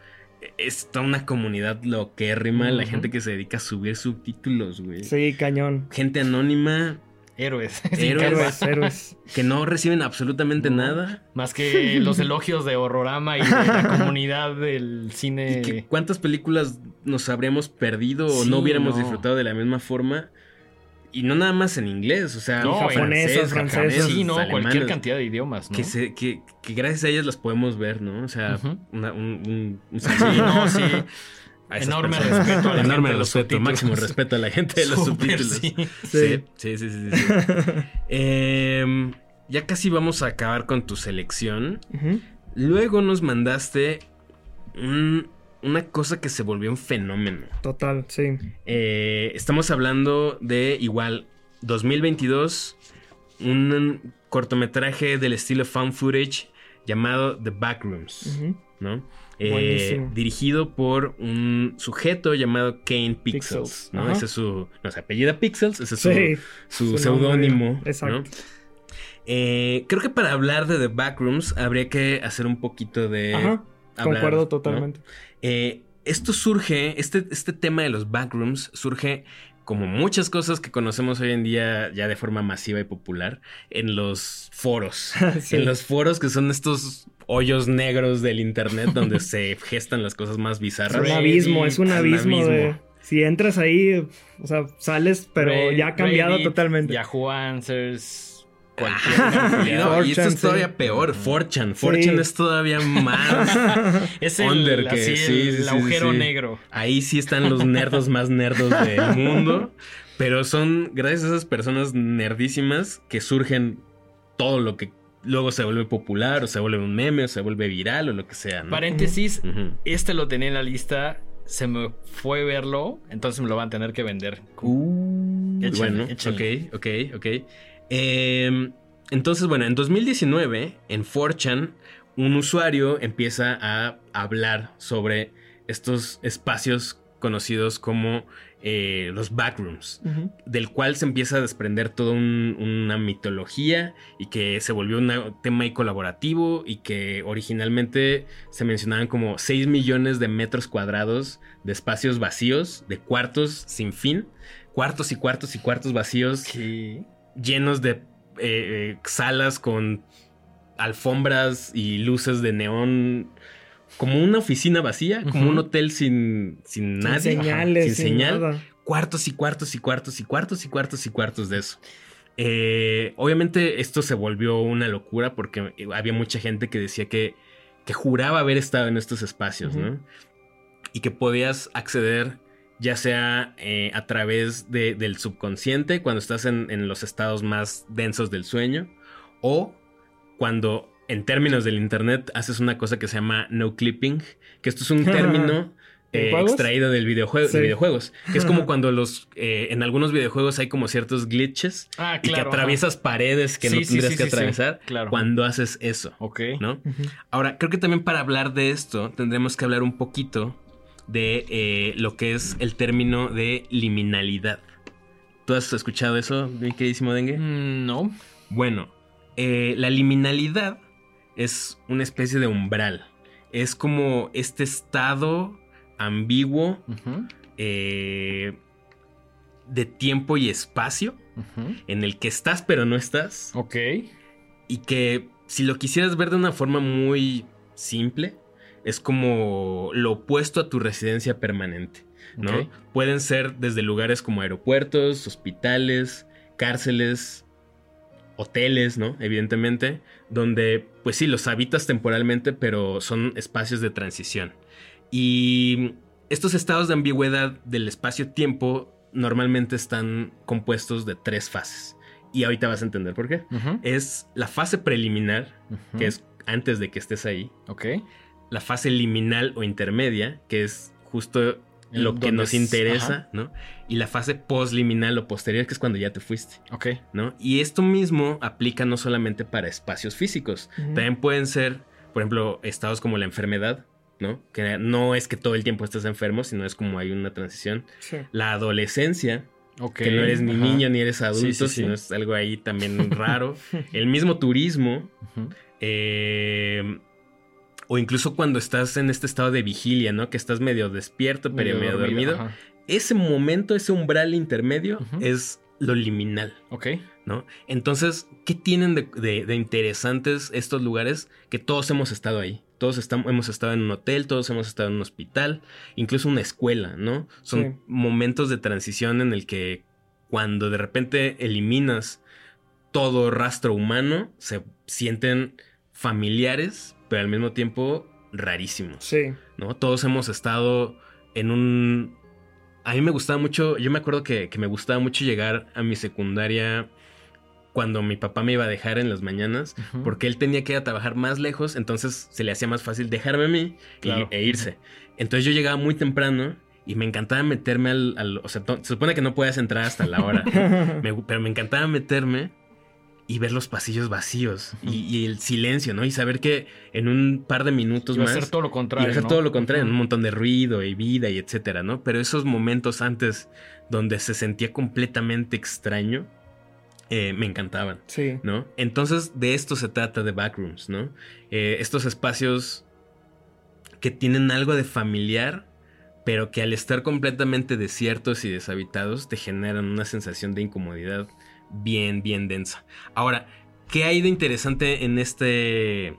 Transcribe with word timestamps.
Es 0.57 0.89
toda 0.89 1.05
una 1.05 1.25
comunidad 1.25 1.83
loquérrima, 1.83 2.71
la 2.71 2.85
gente 2.85 3.09
que 3.09 3.19
se 3.19 3.31
dedica 3.31 3.57
a 3.57 3.59
subir 3.59 3.95
subtítulos, 3.95 4.81
güey. 4.81 5.03
Sí, 5.03 5.35
cañón. 5.37 5.87
Gente 5.91 6.21
anónima 6.21 6.99
Héroes. 7.39 7.81
Héroes, 7.91 8.61
héroes. 8.61 9.17
Que 9.33 9.43
no 9.43 9.65
reciben 9.65 10.01
absolutamente 10.01 10.69
nada. 10.69 11.23
Más 11.33 11.53
que 11.53 11.97
los 12.01 12.19
elogios 12.19 12.65
de 12.65 12.75
Horrorama 12.75 13.37
y 13.37 13.41
de 13.41 13.49
la 13.49 13.97
comunidad 13.97 14.55
del 14.55 15.11
cine. 15.13 15.85
¿Cuántas 15.87 16.19
películas 16.19 16.79
nos 17.09 17.27
habríamos 17.29 17.69
perdido 17.69 18.27
o 18.27 18.45
no 18.45 18.59
hubiéramos 18.59 18.95
disfrutado 18.95 19.35
de 19.35 19.43
la 19.43 19.53
misma 19.53 19.79
forma? 19.79 20.29
Y 21.11 21.23
no 21.23 21.35
nada 21.35 21.53
más 21.53 21.77
en 21.77 21.87
inglés, 21.87 22.35
o 22.35 22.39
sea, 22.39 22.63
no, 22.63 22.75
japonesas, 22.75 23.49
francesas, 23.49 24.05
sí, 24.05 24.23
no, 24.23 24.37
cualquier 24.49 24.85
cantidad 24.85 25.15
de 25.15 25.23
idiomas, 25.23 25.71
¿no? 25.71 25.75
Que, 25.75 25.83
se, 25.83 26.13
que, 26.13 26.41
que, 26.61 26.73
gracias 26.75 27.03
a 27.03 27.07
ellas 27.09 27.25
las 27.25 27.35
podemos 27.35 27.79
ver, 27.79 27.99
¿no? 27.99 28.23
O 28.23 28.27
sea, 28.27 28.59
un, 28.63 29.05
un, 29.05 29.79
un, 29.91 29.99
sí, 29.99 30.09
no, 30.37 30.67
sí. 30.67 30.83
Enorme 31.71 32.19
respeto. 32.19 32.71
A 32.71 32.79
Enorme 32.79 33.13
respeto, 33.13 33.59
máximo 33.59 33.95
respeto 33.95 34.35
a 34.35 34.39
la 34.39 34.49
gente 34.49 34.81
de 34.81 34.87
los 34.87 35.05
subtítulos. 35.05 35.53
Sí, 35.53 35.75
sí, 36.03 36.43
sí, 36.55 36.77
sí. 36.77 37.09
sí, 37.11 37.33
em, 38.07 39.13
ya 39.49 39.65
casi 39.65 39.89
vamos 39.89 40.21
a 40.23 40.27
acabar 40.27 40.65
con 40.65 40.85
tu 40.85 40.95
selección. 40.95 41.79
Luego 42.55 43.01
nos 43.01 43.21
mandaste 43.21 43.99
una 45.61 45.87
cosa 45.87 46.21
que 46.21 46.29
se 46.29 46.43
volvió 46.43 46.69
un 46.69 46.77
fenómeno. 46.77 47.47
Total, 47.61 48.05
sí. 48.07 48.37
Eh, 48.65 49.31
estamos 49.35 49.71
hablando 49.71 50.37
de 50.41 50.77
igual 50.79 51.27
2022, 51.61 52.77
un 53.41 54.13
cortometraje 54.29 55.17
del 55.17 55.33
estilo 55.33 55.65
found 55.65 55.93
footage 55.93 56.49
llamado 56.85 57.37
The 57.37 57.49
Backrooms, 57.49 58.39
¿no? 58.79 59.03
Eh, 59.41 60.05
dirigido 60.13 60.75
por 60.75 61.15
un 61.17 61.75
sujeto 61.77 62.33
llamado 62.33 62.81
Kane 62.83 63.17
Pixels, 63.23 63.89
¿no? 63.93 64.11
Ese 64.11 64.25
es 64.25 64.31
su, 64.31 64.67
no 64.83 64.91
se 64.91 64.99
apellida 64.99 65.39
Pixels, 65.39 65.79
ese 65.79 65.95
es 66.33 66.39
su, 66.67 66.97
seudónimo, 66.97 67.81
Exacto. 67.85 68.29
Eh, 69.31 69.85
creo 69.87 70.01
que 70.01 70.09
para 70.09 70.31
hablar 70.31 70.65
de 70.65 70.79
The 70.79 70.87
Backrooms 70.87 71.55
habría 71.55 71.87
que 71.87 72.19
hacer 72.23 72.47
un 72.47 72.59
poquito 72.59 73.07
de... 73.07 73.35
Ajá, 73.35 73.63
concuerdo 74.03 74.47
totalmente. 74.47 75.01
Eh, 75.41 75.81
esto 76.05 76.33
surge, 76.33 76.99
este, 76.99 77.25
este 77.31 77.53
tema 77.53 77.83
de 77.83 77.89
los 77.89 78.09
Backrooms 78.09 78.71
surge 78.73 79.25
como 79.69 79.85
muchas 79.85 80.31
cosas 80.31 80.59
que 80.59 80.71
conocemos 80.71 81.19
hoy 81.19 81.31
en 81.31 81.43
día 81.43 81.91
ya 81.93 82.07
de 82.07 82.15
forma 82.15 82.41
masiva 82.41 82.79
y 82.79 82.85
popular, 82.85 83.39
en 83.69 83.95
los 83.95 84.49
foros. 84.51 85.13
En 85.51 85.65
los 85.65 85.83
foros 85.83 86.19
que 86.19 86.29
son 86.29 86.49
estos 86.49 87.07
hoyos 87.27 87.67
negros 87.67 88.23
del 88.23 88.39
internet 88.39 88.89
donde 88.95 89.19
se 89.19 89.57
gestan 89.63 90.01
las 90.01 90.15
cosas 90.15 90.39
más 90.39 90.59
bizarras. 90.59 91.03
Es 91.03 91.11
un 91.11 91.15
abismo, 91.15 91.65
es 91.67 91.77
un 91.77 91.91
abismo, 91.91 92.43
de... 92.47 92.75
Si 93.01 93.21
entras 93.21 93.59
ahí, 93.59 94.07
o 94.41 94.47
sea, 94.47 94.65
sales, 94.79 95.29
pero 95.33 95.71
ya 95.71 95.89
ha 95.89 95.95
cambiado 95.95 96.41
totalmente. 96.41 96.93
Yahoo 96.93 97.29
Answers... 97.29 98.28
Cualquier 98.79 100.07
y 100.07 100.11
esto 100.11 100.27
es 100.27 100.41
todavía 100.41 100.77
peor. 100.77 101.13
Forchan. 101.13 101.75
Forchan 101.75 102.19
es 102.19 102.33
todavía 102.33 102.79
más. 102.79 103.49
es 104.21 104.39
el, 104.39 104.87
que, 104.89 105.49
el, 105.49 105.69
agujero 105.69 106.13
negro. 106.13 106.59
Ahí 106.71 107.01
sí 107.01 107.19
están 107.19 107.49
los 107.49 107.65
nerdos 107.65 108.09
más 108.09 108.29
nerdos 108.29 108.69
del 108.85 109.15
mundo. 109.17 109.71
Pero 110.17 110.43
son 110.43 110.91
gracias 110.93 111.23
a 111.23 111.27
esas 111.27 111.45
personas 111.45 111.93
nerdísimas 111.93 113.01
que 113.07 113.21
surgen 113.21 113.79
todo 114.37 114.59
lo 114.59 114.75
que 114.75 114.91
luego 115.23 115.51
se 115.51 115.63
vuelve 115.63 115.85
popular 115.85 116.43
o 116.43 116.47
se 116.47 116.59
vuelve 116.59 116.79
un 116.79 116.95
meme 116.95 117.25
o 117.25 117.27
se 117.27 117.41
vuelve 117.41 117.67
viral 117.67 118.09
o 118.09 118.13
lo 118.13 118.27
que 118.27 118.35
sea. 118.35 118.65
Paréntesis, 118.69 119.41
este 119.85 120.13
lo 120.13 120.27
tenía 120.27 120.49
en 120.49 120.53
la 120.53 120.63
lista, 120.63 121.21
se 121.45 121.67
me 121.67 121.91
fue 122.03 122.43
verlo, 122.43 122.99
entonces 123.09 123.41
me 123.41 123.49
lo 123.49 123.55
van 123.55 123.67
a 123.67 123.69
tener 123.69 123.93
que 123.93 124.03
vender. 124.03 124.41
Uh, 124.61 125.59
bueno, 125.77 126.03
ok, 126.03 126.73
ok, 126.73 126.87
ok. 127.15 127.25
Em, 127.89 128.73
entonces, 129.11 129.47
bueno, 129.47 129.65
en 129.65 129.75
2019, 129.75 130.77
en 130.87 131.03
4chan, 131.03 131.71
un 132.15 132.35
usuario 132.35 132.99
empieza 133.01 133.57
a 133.61 133.99
hablar 134.13 134.73
sobre 134.77 135.31
estos 135.67 136.19
espacios 136.23 137.01
conocidos 137.19 137.79
como 137.79 138.25
eh, 138.61 139.11
los 139.13 139.35
backrooms, 139.35 140.01
del 140.45 140.69
cual 140.69 140.95
se 140.95 141.05
empieza 141.05 141.37
a 141.37 141.41
desprender 141.41 141.87
toda 141.87 142.11
una 142.11 142.97
mitología 142.97 143.93
y 144.17 144.25
que 144.25 144.59
se 144.59 144.73
volvió 144.73 144.97
un 144.97 145.35
tema 145.41 145.63
colaborativo 145.73 146.63
y 146.65 146.77
que 146.77 147.23
originalmente 147.23 148.25
se 148.49 148.65
mencionaban 148.65 149.07
como 149.07 149.37
6 149.37 149.67
millones 149.67 150.19
de 150.19 150.27
metros 150.27 150.67
cuadrados 150.67 151.39
de 151.63 151.71
espacios 151.71 152.19
vacíos, 152.19 152.83
de 152.89 152.99
cuartos 152.99 153.63
sin 153.67 153.93
fin, 153.93 154.27
cuartos 154.73 155.11
y 155.11 155.15
cuartos 155.15 155.55
y 155.55 155.59
cuartos 155.59 155.93
vacíos 155.93 156.43
llenos 157.35 157.81
de 157.81 157.91
eh, 157.91 158.01
eh, 158.39 158.97
salas 159.03 159.59
con 159.59 160.03
alfombras 160.77 161.71
y 161.73 161.99
luces 161.99 162.41
de 162.41 162.53
neón 162.53 163.29
como 163.97 164.23
una 164.23 164.37
oficina 164.37 164.81
vacía, 164.81 165.23
como 165.23 165.49
un 165.49 165.57
hotel 165.57 165.91
sin, 165.91 166.59
sin, 166.63 166.99
nadie, 166.99 167.41
sin 167.83 167.95
señal. 167.95 168.61
cuartos 168.83 169.27
y 169.27 169.31
cuartos 169.31 169.75
y 169.75 169.79
cuartos 169.79 170.19
y 170.19 170.23
cuartos 170.23 170.63
y 170.63 170.69
cuartos 170.69 171.05
y 171.05 171.09
cuartos 171.09 171.49
de 171.49 171.57
eso. 171.57 171.79
Eh, 172.37 173.13
obviamente 173.17 173.81
esto 173.81 174.01
se 174.01 174.13
volvió 174.13 174.61
una 174.61 174.87
locura 174.87 175.35
porque 175.35 175.73
había 175.93 176.13
mucha 176.13 176.39
gente 176.39 176.69
que 176.69 176.79
decía 176.79 177.09
que, 177.09 177.35
que 177.85 177.93
juraba 177.93 178.39
haber 178.39 178.57
estado 178.57 178.87
en 178.87 178.95
estos 178.95 179.21
espacios, 179.21 179.75
¿no? 179.75 179.99
Y 180.93 181.01
que 181.01 181.11
podías 181.11 181.69
acceder 181.73 182.37
ya 182.79 182.95
sea 182.95 183.53
eh, 183.57 183.91
a 183.93 184.05
través 184.05 184.71
del 184.71 185.17
subconsciente, 185.17 186.01
cuando 186.01 186.19
estás 186.19 186.45
en, 186.45 186.87
los 186.87 187.03
estados 187.03 187.43
más 187.43 187.85
densos 187.89 188.31
del 188.31 188.45
sueño, 188.45 188.89
o 189.41 189.75
cuando 190.37 190.89
en 191.07 191.25
términos 191.25 191.63
del 191.63 191.75
Internet 191.75 192.31
haces 192.33 192.59
una 192.59 192.77
cosa 192.77 192.97
que 192.97 193.07
se 193.07 193.15
llama 193.15 193.47
no 193.49 193.75
clipping, 193.75 194.21
que 194.61 194.69
esto 194.69 194.83
es 194.83 194.91
un 194.91 195.05
término 195.05 195.73
eh, 196.13 196.31
extraído 196.39 196.89
del 196.89 197.05
videojuego, 197.05 197.49
de 197.49 197.61
videojuegos. 197.61 198.13
Que 198.31 198.37
es 198.37 198.45
como 198.45 198.65
cuando 198.65 198.91
los 198.91 199.27
eh, 199.35 199.67
en 199.71 199.83
algunos 199.83 200.13
videojuegos 200.13 200.57
hay 200.59 200.67
como 200.67 200.87
ciertos 200.87 201.27
glitches 201.27 201.89
ah, 201.97 202.19
y 202.23 202.31
que 202.31 202.39
atraviesas 202.39 202.95
paredes 202.95 203.57
que 203.57 203.69
no 203.69 203.81
tendrías 203.81 204.15
que 204.15 204.23
atravesar 204.23 204.79
cuando 205.09 205.43
haces 205.43 205.77
eso. 205.81 206.13
Ok. 206.19 206.41
¿No? 206.61 206.81
Ahora, 207.29 207.57
creo 207.57 207.69
que 207.69 207.77
también 207.77 208.03
para 208.03 208.21
hablar 208.21 208.53
de 208.53 208.71
esto 208.71 209.11
tendremos 209.11 209.57
que 209.57 209.65
hablar 209.65 209.83
un 209.83 209.97
poquito 209.97 210.55
de 211.11 211.45
eh, 211.49 211.93
lo 211.97 212.15
que 212.15 212.33
es 212.33 212.55
el 212.59 212.75
término 212.75 213.29
de 213.29 213.65
liminalidad. 213.69 214.59
¿Tú 215.45 215.55
has 215.55 215.73
escuchado 215.73 216.17
eso, 216.17 216.47
mi 216.47 216.71
queridísimo 216.71 217.13
Dengue? 217.13 217.37
Mm, 217.37 217.85
no. 217.85 218.11
Bueno, 218.49 218.89
la 219.35 219.89
liminalidad 219.89 220.79
es 221.35 221.79
una 221.87 222.03
especie 222.03 222.39
de 222.39 222.47
umbral. 222.47 223.07
Es 223.51 223.75
como 223.75 224.29
este 224.33 224.63
estado 224.63 225.57
ambiguo 225.97 226.79
eh, 227.57 228.57
de 229.67 229.85
tiempo 229.85 230.37
y 230.37 230.49
espacio 230.49 231.15
en 231.87 232.03
el 232.03 232.17
que 232.19 232.27
estás 232.27 232.61
pero 232.61 232.85
no 232.85 232.95
estás. 232.95 233.51
Ok. 233.55 233.75
Y 234.67 234.77
que 234.77 235.29
si 235.47 235.63
lo 235.63 235.77
quisieras 235.77 236.17
ver 236.17 236.29
de 236.29 236.35
una 236.35 236.51
forma 236.51 236.79
muy 236.79 237.45
simple, 237.73 238.35
es 238.83 238.99
como 238.99 239.91
lo 239.93 240.11
opuesto 240.11 240.59
a 240.59 240.69
tu 240.69 240.79
residencia 240.79 241.39
permanente. 241.39 242.05
¿no? 242.37 242.69
Pueden 242.93 243.19
ser 243.19 243.55
desde 243.55 243.81
lugares 243.81 244.21
como 244.21 244.41
aeropuertos, 244.41 245.27
hospitales, 245.27 246.25
cárceles, 246.57 247.45
hoteles, 248.35 248.97
¿no? 248.97 249.17
Evidentemente, 249.19 250.01
donde, 250.29 250.87
pues 251.03 251.17
sí, 251.17 251.27
los 251.27 251.47
habitas 251.47 251.87
temporalmente, 251.87 252.53
pero 252.53 253.01
son 253.01 253.33
espacios 253.35 253.81
de 253.81 253.89
transición. 253.89 254.53
Y 255.11 255.95
estos 256.29 256.53
estados 256.53 256.87
de 256.87 256.93
ambigüedad 256.93 257.59
del 257.65 257.87
espacio-tiempo 257.87 258.93
normalmente 259.11 259.75
están 259.75 260.33
compuestos 260.45 261.05
de 261.05 261.15
tres 261.15 261.49
fases. 261.49 261.95
Y 262.31 262.43
ahorita 262.43 262.67
vas 262.67 262.81
a 262.81 262.85
entender 262.85 263.15
por 263.15 263.27
qué. 263.27 263.43
Es 263.81 264.27
la 264.35 264.47
fase 264.47 264.77
preliminar, 264.77 265.47
que 265.97 266.05
es 266.05 266.23
antes 266.45 266.79
de 266.79 266.91
que 266.91 266.99
estés 266.99 267.25
ahí. 267.25 267.51
Ok. 267.67 267.85
La 268.49 268.61
fase 268.61 268.89
liminal 268.89 269.53
o 269.55 269.63
intermedia, 269.63 270.41
que 270.47 270.63
es 270.63 270.93
justo 271.05 271.59
lo 271.91 272.15
que 272.15 272.31
nos 272.31 272.53
interesa, 272.53 273.29
¿no? 273.33 273.51
Y 273.87 273.95
la 273.95 274.07
fase 274.07 274.35
postliminal 274.35 275.17
o 275.17 275.27
posterior, 275.27 275.65
que 275.65 275.73
es 275.73 275.79
cuando 275.79 275.97
ya 275.97 276.11
te 276.11 276.19
fuiste. 276.19 276.57
Ok. 276.71 276.87
¿No? 277.13 277.35
Y 277.39 277.61
esto 277.61 277.81
mismo 277.81 278.37
aplica 278.41 278.85
no 278.85 278.97
solamente 278.97 279.45
para 279.45 279.67
espacios 279.67 280.15
físicos, 280.15 280.69
también 280.75 281.15
pueden 281.15 281.47
ser, 281.47 281.79
por 282.13 282.21
ejemplo, 282.21 282.59
estados 282.63 283.01
como 283.01 283.17
la 283.17 283.25
enfermedad, 283.25 283.85
¿no? 284.19 284.41
Que 284.53 284.77
no 284.77 285.15
es 285.15 285.27
que 285.27 285.37
todo 285.37 285.55
el 285.55 285.63
tiempo 285.63 285.85
estés 285.85 286.05
enfermo, 286.05 286.43
sino 286.43 286.65
es 286.65 286.75
como 286.75 286.99
hay 286.99 287.11
una 287.11 287.33
transición. 287.33 287.85
La 288.31 288.51
adolescencia, 288.51 289.45
que 289.95 290.11
no 290.11 290.21
eres 290.21 290.41
ni 290.41 290.53
niño 290.53 290.89
ni 290.89 290.99
eres 290.99 291.21
adulto, 291.21 291.67
sino 291.67 291.93
es 291.93 292.11
algo 292.11 292.33
ahí 292.33 292.57
también 292.57 293.11
raro. 293.11 293.55
el 293.93 294.05
mismo 294.05 294.37
turismo. 294.37 295.09
Eh, 295.81 296.99
o 297.91 297.97
incluso 297.97 298.35
cuando 298.35 298.59
estás 298.59 298.97
en 298.97 299.09
este 299.09 299.25
estado 299.25 299.49
de 299.49 299.63
vigilia, 299.63 300.13
¿no? 300.13 300.29
Que 300.29 300.37
estás 300.37 300.59
medio 300.59 300.89
despierto, 300.89 301.55
pero 301.55 301.75
medio, 301.79 301.97
dormido. 301.97 302.37
Ese 302.87 303.15
momento, 303.15 303.75
ese 303.75 303.91
umbral 303.91 304.35
intermedio 304.35 304.99
es 305.21 305.59
lo 305.79 305.95
liminal. 305.95 306.53
Ok. 306.69 306.85
¿No? 307.25 307.47
Entonces, 307.67 308.27
¿qué 308.45 308.53
tienen 308.53 308.93
de, 308.93 309.55
interesantes 309.55 310.51
estos 310.53 310.83
lugares? 310.83 311.31
Que 311.49 311.57
todos 311.57 311.89
hemos 311.89 312.11
estado 312.11 312.39
ahí. 312.39 312.61
Todos 312.77 312.99
estamos, 312.99 313.25
hemos 313.25 313.49
estado 313.49 313.73
en 313.73 313.81
un 313.81 313.89
hotel, 313.89 314.27
todos 314.27 314.47
hemos 314.51 314.67
estado 314.67 314.89
en 314.89 314.95
un 314.95 315.01
hospital, 315.01 315.63
incluso 315.95 316.29
una 316.29 316.41
escuela, 316.41 316.95
¿no? 316.95 317.27
Son 317.41 317.81
momentos 317.87 318.49
de 318.49 318.57
transición 318.57 319.19
en 319.19 319.33
el 319.33 319.47
que 319.47 319.83
cuando 320.29 320.69
de 320.69 320.77
repente 320.77 321.43
eliminas 321.43 322.21
todo 322.91 323.31
rastro 323.31 323.73
humano, 323.73 324.31
se 324.37 324.63
sienten 324.85 325.55
familiares, 325.91 326.95
pero 327.09 327.21
al 327.21 327.27
mismo 327.27 327.51
tiempo 327.51 328.07
rarísimos. 328.31 329.03
Sí. 329.03 329.33
¿No? 329.57 329.75
Todos 329.75 330.03
hemos 330.03 330.29
estado 330.29 330.95
en 331.35 331.51
un... 331.51 332.17
A 332.83 332.93
mí 332.93 333.01
me 333.01 333.11
gustaba 333.11 333.37
mucho, 333.37 333.77
yo 333.77 333.91
me 333.91 333.99
acuerdo 333.99 334.23
que, 334.23 334.49
me 334.57 334.67
gustaba 334.67 334.99
mucho 334.99 335.25
llegar 335.25 335.67
a 335.75 335.83
mi 335.83 335.95
secundaria 335.95 336.89
cuando 337.73 338.01
mi 338.01 338.15
papá 338.15 338.41
me 338.41 338.53
iba 338.53 338.63
a 338.63 338.67
dejar 338.67 338.97
en 338.97 339.09
las 339.09 339.21
mañanas, 339.21 339.75
porque 340.03 340.27
él 340.27 340.37
tenía 340.37 340.63
que 340.63 340.73
ir 340.73 340.77
a 340.79 340.83
trabajar 340.83 341.15
más 341.15 341.37
lejos, 341.37 341.75
entonces 341.75 342.27
se 342.31 342.43
le 342.43 342.51
hacía 342.51 342.67
más 342.67 342.81
fácil 342.81 343.09
dejarme 343.09 343.45
a 343.45 343.47
mí 343.47 343.77
e 344.31 344.43
irse. 344.43 344.77
Entonces 345.17 345.45
yo 345.45 345.51
llegaba 345.51 345.77
muy 345.77 345.93
temprano 345.93 346.55
y 346.85 346.95
me 346.95 347.05
encantaba 347.05 347.43
meterme 347.43 347.91
al... 347.91 348.41
o 348.43 348.49
sea, 348.49 348.63
se 348.65 348.83
supone 348.83 349.13
que 349.13 349.21
no 349.21 349.35
puedes 349.35 349.57
entrar 349.57 349.85
hasta 349.85 350.07
la 350.07 350.23
hora, 350.23 350.43
pero 351.27 351.41
me 351.41 351.49
encantaba 351.49 351.85
meterme 351.85 352.51
y 353.29 353.37
ver 353.37 353.51
los 353.51 353.67
pasillos 353.67 354.09
vacíos 354.09 354.73
y, 354.81 355.23
el 355.27 355.37
silencio, 355.37 355.93
¿no? 355.93 356.03
Y 356.03 356.09
saber 356.09 356.39
que 356.39 356.65
en 356.93 357.07
un 357.07 357.45
par 357.47 357.63
de 357.63 357.71
minutos 357.71 358.17
más... 358.17 358.29
Va 358.29 358.31
a 358.31 358.33
ser 358.33 358.47
todo 358.49 358.61
lo 358.63 358.71
contrario. 358.71 359.07
va 359.07 359.11
a 359.11 359.13
ser 359.13 359.23
todo 359.23 359.43
lo 359.43 359.51
contrario, 359.51 359.85
un 359.85 359.91
montón 359.91 360.23
de 360.23 360.31
ruido 360.31 360.81
y 360.81 360.95
vida 360.95 361.29
y 361.29 361.37
etcétera, 361.37 361.83
¿no? 361.83 362.03
Pero 362.03 362.19
esos 362.19 362.43
momentos 362.43 363.03
antes 363.03 363.47
donde 363.91 364.17
se 364.17 364.33
sentía 364.33 364.73
completamente 364.73 365.55
extraño, 365.55 366.25
eh, 367.11 367.33
me 367.33 367.45
encantaban. 367.45 367.99
Sí. 368.07 368.39
¿No? 368.41 368.65
Entonces, 368.77 369.39
de 369.39 369.53
esto 369.53 369.75
se 369.75 369.89
trata 369.89 370.23
de 370.23 370.31
Backrooms, 370.31 370.89
¿no? 370.89 371.09
Eh, 371.51 371.77
estos 371.79 372.05
espacios 372.05 372.83
que 373.99 374.09
tienen 374.09 374.49
algo 374.49 374.73
de 374.73 374.83
familiar, 374.83 375.67
pero 376.25 376.49
que 376.49 376.63
al 376.63 376.73
estar 376.73 377.03
completamente 377.03 377.77
desiertos 377.77 378.43
y 378.43 378.49
deshabitados 378.49 379.29
te 379.29 379.37
generan 379.37 379.85
una 379.85 380.05
sensación 380.05 380.55
de 380.55 380.63
incomodidad 380.63 381.27
bien, 381.69 382.21
bien 382.21 382.47
densa. 382.47 382.85
Ahora, 383.15 383.47
¿qué 383.89 384.03
hay 384.03 384.21
de 384.21 384.29
interesante 384.29 385.05
en 385.05 385.19
este, 385.19 386.17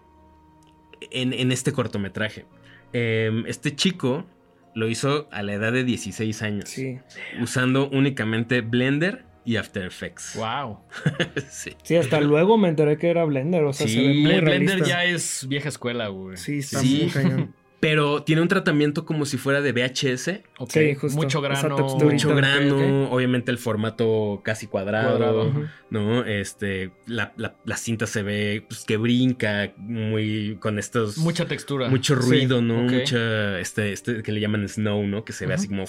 en, 1.11 1.53
este 1.53 1.73
cortometraje? 1.73 2.47
Em, 2.93 3.47
este 3.47 3.75
chico 3.75 4.27
lo 4.75 4.89
hizo 4.89 5.29
a 5.33 5.43
la 5.43 5.55
edad 5.55 5.73
de 5.73 5.85
16 5.85 6.43
años. 6.43 6.69
Sí. 6.69 6.99
Usando 7.41 7.89
únicamente 7.89 8.61
Blender 8.61 9.25
y 9.45 9.57
After 9.57 9.85
Effects. 9.85 10.37
Wow. 10.37 10.81
sí. 11.51 11.73
sí. 11.83 11.97
hasta 11.97 12.21
luego 12.21 12.59
me 12.59 12.69
enteré 12.69 12.97
que 12.99 13.09
era 13.09 13.25
Blender. 13.25 13.65
O 13.65 13.73
sea, 13.73 13.89
sí, 13.89 14.23
Blender 14.23 14.85
ya 14.85 15.05
es 15.05 15.47
vieja 15.49 15.69
escuela, 15.69 16.09
güey. 16.09 16.37
Sí, 16.37 16.59
está 16.59 16.83
muy 16.83 17.09
cañón. 17.09 17.55
Pero 17.81 18.23
tiene 18.25 18.43
un 18.43 18.49
tratamiento 18.49 19.07
como 19.07 19.25
si 19.25 19.39
fuera 19.39 19.63
de 19.63 19.73
VHS. 19.73 20.43
Ok, 20.59 20.77
Mucho 21.13 21.41
grano. 21.41 21.79
Mucho 21.99 22.35
grano. 22.35 23.11
Obviamente 23.11 23.51
el 23.51 23.57
formato 23.57 24.43
casi 24.45 24.67
cuadrado. 24.67 25.51
¿No? 25.89 26.25
Este. 26.25 26.93
La, 27.07 27.33
cinta 27.77 28.07
se 28.07 28.23
ve 28.23 28.65
pues, 28.69 28.85
que 28.85 28.99
brinca. 28.99 29.73
Muy. 29.79 30.59
con 30.61 30.79
estos. 30.79 31.17
Mucha 31.17 31.47
textura. 31.47 31.89
Mucho 31.89 32.15
ruido, 32.15 32.61
¿no? 32.61 32.83
Mucha. 32.83 33.59
Este, 33.59 33.93
este 33.93 34.23
que 34.23 34.33
le 34.33 34.41
llaman 34.41 34.69
snow, 34.69 35.03
¿no? 35.07 35.25
Que 35.25 35.33
se 35.33 35.47
ve 35.47 35.55
así 35.55 35.67
como 35.67 35.85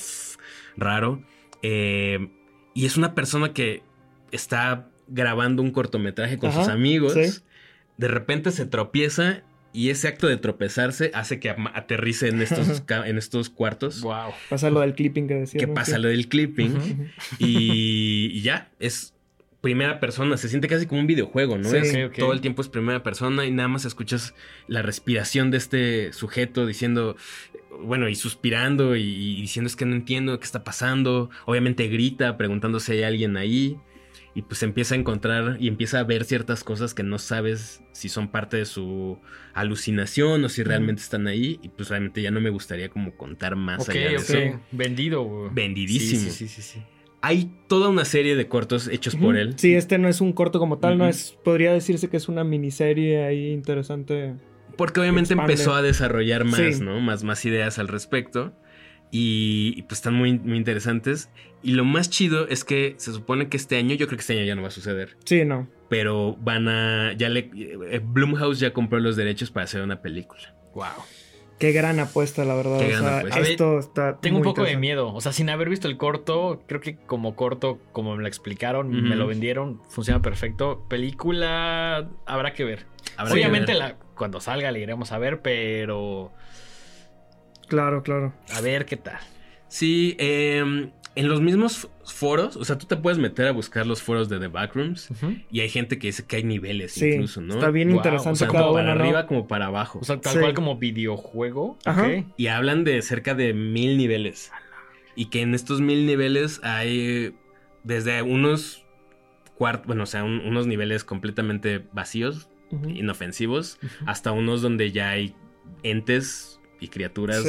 raro. 0.77 1.21
Eh, 1.61 2.29
y 2.73 2.85
es 2.85 2.95
una 2.95 3.13
persona 3.13 3.51
que 3.51 3.83
está 4.31 4.87
grabando 5.07 5.61
un 5.61 5.71
cortometraje 5.71 6.37
con 6.37 6.53
sus 6.53 6.69
amigos. 6.69 7.43
De 7.97 8.07
repente 8.07 8.51
se 8.51 8.65
tropieza 8.65 9.43
y 9.73 9.89
ese 9.89 10.07
acto 10.07 10.27
de 10.27 10.37
tropezarse 10.37 11.11
hace 11.13 11.39
que 11.39 11.49
aterrice 11.49 12.27
en 12.27 12.41
estos, 12.41 12.83
en 13.05 13.17
estos 13.17 13.49
cuartos. 13.49 14.01
Wow. 14.01 14.31
Pasa 14.49 14.69
lo 14.69 14.81
del 14.81 14.93
clipping 14.93 15.27
que 15.27 15.35
decía. 15.35 15.59
Que 15.59 15.67
pasa 15.67 15.97
lo 15.97 16.09
del 16.09 16.27
clipping. 16.27 17.09
y, 17.39 18.41
ya, 18.41 18.69
es 18.79 19.13
primera 19.61 19.99
persona. 19.99 20.35
Se 20.37 20.49
siente 20.49 20.67
casi 20.67 20.87
como 20.87 21.01
un 21.01 21.07
videojuego, 21.07 21.57
¿no? 21.57 21.69
Todo 22.17 22.33
el 22.33 22.41
tiempo 22.41 22.61
es 22.61 22.69
primera 22.69 23.03
persona 23.03 23.45
y 23.45 23.51
nada 23.51 23.69
más 23.69 23.85
escuchas 23.85 24.33
la 24.67 24.81
respiración 24.81 25.51
de 25.51 25.57
este 25.57 26.13
sujeto 26.13 26.65
diciendo, 26.65 27.15
bueno, 27.81 28.09
y 28.09 28.15
suspirando 28.15 28.95
y, 28.95 29.41
diciendo 29.41 29.67
es 29.67 29.75
que 29.75 29.85
no 29.85 29.95
entiendo 29.95 30.37
qué 30.39 30.45
está 30.45 30.63
pasando. 30.63 31.29
Obviamente 31.45 31.87
grita 31.87 32.37
preguntando 32.37 32.79
si 32.79 32.93
hay 32.93 33.03
alguien 33.03 33.37
ahí. 33.37 33.77
Y 34.33 34.43
pues 34.43 34.63
empieza 34.63 34.95
a 34.95 34.97
encontrar 34.97 35.57
y 35.59 35.67
empieza 35.67 35.99
a 35.99 36.03
ver 36.03 36.23
ciertas 36.23 36.63
cosas 36.63 36.93
que 36.93 37.03
no 37.03 37.19
sabes 37.19 37.83
si 37.91 38.07
son 38.07 38.29
parte 38.29 38.57
de 38.57 38.65
su 38.65 39.19
alucinación 39.53 40.43
o 40.45 40.49
si 40.49 40.63
realmente 40.63 41.01
están 41.01 41.27
ahí 41.27 41.59
y 41.61 41.69
pues 41.69 41.89
realmente 41.89 42.21
ya 42.21 42.31
no 42.31 42.39
me 42.39 42.49
gustaría 42.49 42.89
como 42.89 43.15
contar 43.17 43.55
más 43.55 43.89
allá 43.89 44.09
de 44.09 44.15
eso. 44.15 44.37
Vendido. 44.71 45.49
Vendidísimo. 45.51 46.31
Sí, 46.31 46.47
sí, 46.47 46.61
sí, 46.61 46.79
Hay 47.21 47.51
toda 47.67 47.89
una 47.89 48.05
serie 48.05 48.35
de 48.37 48.47
cortos 48.47 48.87
hechos 48.87 49.17
por 49.17 49.35
él. 49.35 49.55
Sí, 49.57 49.75
este 49.75 49.97
no 49.97 50.07
es 50.07 50.21
un 50.21 50.31
corto 50.31 50.59
como 50.59 50.77
tal, 50.77 50.97
no 50.97 51.07
es 51.07 51.37
podría 51.43 51.73
decirse 51.73 52.09
que 52.09 52.17
es 52.17 52.29
una 52.29 52.45
miniserie 52.45 53.23
ahí 53.25 53.51
interesante. 53.51 54.35
Porque 54.77 55.01
obviamente 55.01 55.33
empezó 55.33 55.75
a 55.75 55.81
desarrollar 55.81 56.45
más, 56.45 56.79
¿no? 56.79 57.01
Más 57.01 57.25
más 57.25 57.43
ideas 57.45 57.79
al 57.79 57.89
respecto. 57.89 58.53
Y, 59.11 59.81
pues 59.83 59.99
están 59.99 60.13
muy, 60.13 60.39
muy 60.39 60.57
interesantes. 60.57 61.29
Y 61.61 61.73
lo 61.73 61.83
más 61.83 62.09
chido 62.09 62.47
es 62.47 62.63
que 62.63 62.95
se 62.97 63.11
supone 63.11 63.49
que 63.49 63.57
este 63.57 63.77
año, 63.77 63.93
yo 63.95 64.07
creo 64.07 64.17
que 64.17 64.21
este 64.21 64.33
año 64.33 64.45
ya 64.45 64.55
no 64.55 64.61
va 64.61 64.69
a 64.69 64.71
suceder. 64.71 65.17
Sí, 65.25 65.43
no. 65.43 65.67
Pero 65.89 66.37
van 66.39 66.67
a. 66.69 67.13
Ya 67.13 67.29
le. 67.29 67.51
Eh, 67.53 68.01
Bloomhouse 68.03 68.59
ya 68.59 68.71
compró 68.71 68.99
los 68.99 69.17
derechos 69.17 69.51
para 69.51 69.65
hacer 69.65 69.81
una 69.81 70.01
película. 70.01 70.55
Wow. 70.73 70.85
Qué 71.61 71.73
gran 71.73 71.99
apuesta, 71.99 72.43
la 72.43 72.55
verdad. 72.55 72.79
Qué 72.79 72.95
o 72.95 72.99
sea, 72.99 73.21
esto 73.21 73.77
está. 73.77 74.17
Tengo 74.17 74.37
un 74.37 74.43
poco 74.43 74.63
de 74.63 74.77
miedo. 74.77 75.13
O 75.13 75.21
sea, 75.21 75.31
sin 75.31 75.47
haber 75.51 75.69
visto 75.69 75.87
el 75.87 75.95
corto, 75.95 76.63
creo 76.65 76.81
que 76.81 76.95
como 76.95 77.35
corto, 77.35 77.77
como 77.91 78.15
me 78.15 78.23
lo 78.23 78.27
explicaron, 78.27 78.89
me 78.89 79.15
lo 79.15 79.27
vendieron, 79.27 79.79
funciona 79.87 80.23
perfecto. 80.23 80.83
Película, 80.89 82.09
habrá 82.25 82.53
que 82.53 82.63
ver. 82.63 82.87
Obviamente, 83.19 83.75
La, 83.75 83.97
cuando 84.15 84.41
salga 84.41 84.71
le 84.71 84.79
iremos 84.79 85.11
a 85.11 85.19
ver, 85.19 85.43
pero 85.43 86.31
Claro, 87.71 88.03
claro. 88.03 88.33
A 88.53 88.59
ver 88.59 88.85
qué 88.85 88.97
tal. 88.97 89.17
Sí, 89.69 90.17
em, 90.19 90.91
en 91.15 91.29
los 91.29 91.39
mismos 91.39 91.87
foros, 92.03 92.57
o 92.57 92.65
sea, 92.65 92.77
tú 92.77 92.85
te 92.85 92.97
puedes 92.97 93.17
meter 93.17 93.47
a 93.47 93.53
buscar 93.53 93.87
los 93.87 94.01
foros 94.01 94.27
de 94.27 94.39
The 94.39 94.49
Backrooms 94.49 95.07
y 95.49 95.61
hay 95.61 95.69
gente 95.69 95.97
que 95.97 96.07
dice 96.07 96.25
que 96.25 96.35
hay 96.35 96.43
niveles 96.43 97.01
incluso, 97.01 97.39
¿no? 97.39 97.53
Está 97.53 97.69
bien 97.71 97.91
interesante. 97.91 98.45
como 98.45 98.73
para 98.73 98.91
arriba 98.91 99.25
como 99.25 99.47
para 99.47 99.67
abajo. 99.67 99.99
O 99.99 100.03
sea, 100.03 100.19
tal 100.19 100.41
cual 100.41 100.53
como 100.53 100.79
videojuego. 100.79 101.79
Ajá. 101.85 102.09
Y 102.35 102.47
hablan 102.47 102.83
de 102.83 103.01
cerca 103.03 103.35
de 103.35 103.53
mil 103.53 103.97
niveles. 103.97 104.51
Y 105.15 105.27
que 105.27 105.39
en 105.39 105.55
estos 105.55 105.79
mil 105.79 106.05
niveles 106.05 106.59
hay 106.61 107.33
desde 107.85 108.21
unos 108.21 108.85
cuartos, 109.55 109.87
bueno, 109.87 110.03
o 110.03 110.07
sea, 110.07 110.25
unos 110.25 110.67
niveles 110.67 111.05
completamente 111.05 111.85
vacíos, 111.93 112.49
inofensivos, 112.85 113.79
hasta 114.05 114.33
unos 114.33 114.61
donde 114.61 114.91
ya 114.91 115.11
hay 115.11 115.33
entes 115.83 116.50
y 116.81 116.89
criaturas 116.89 117.45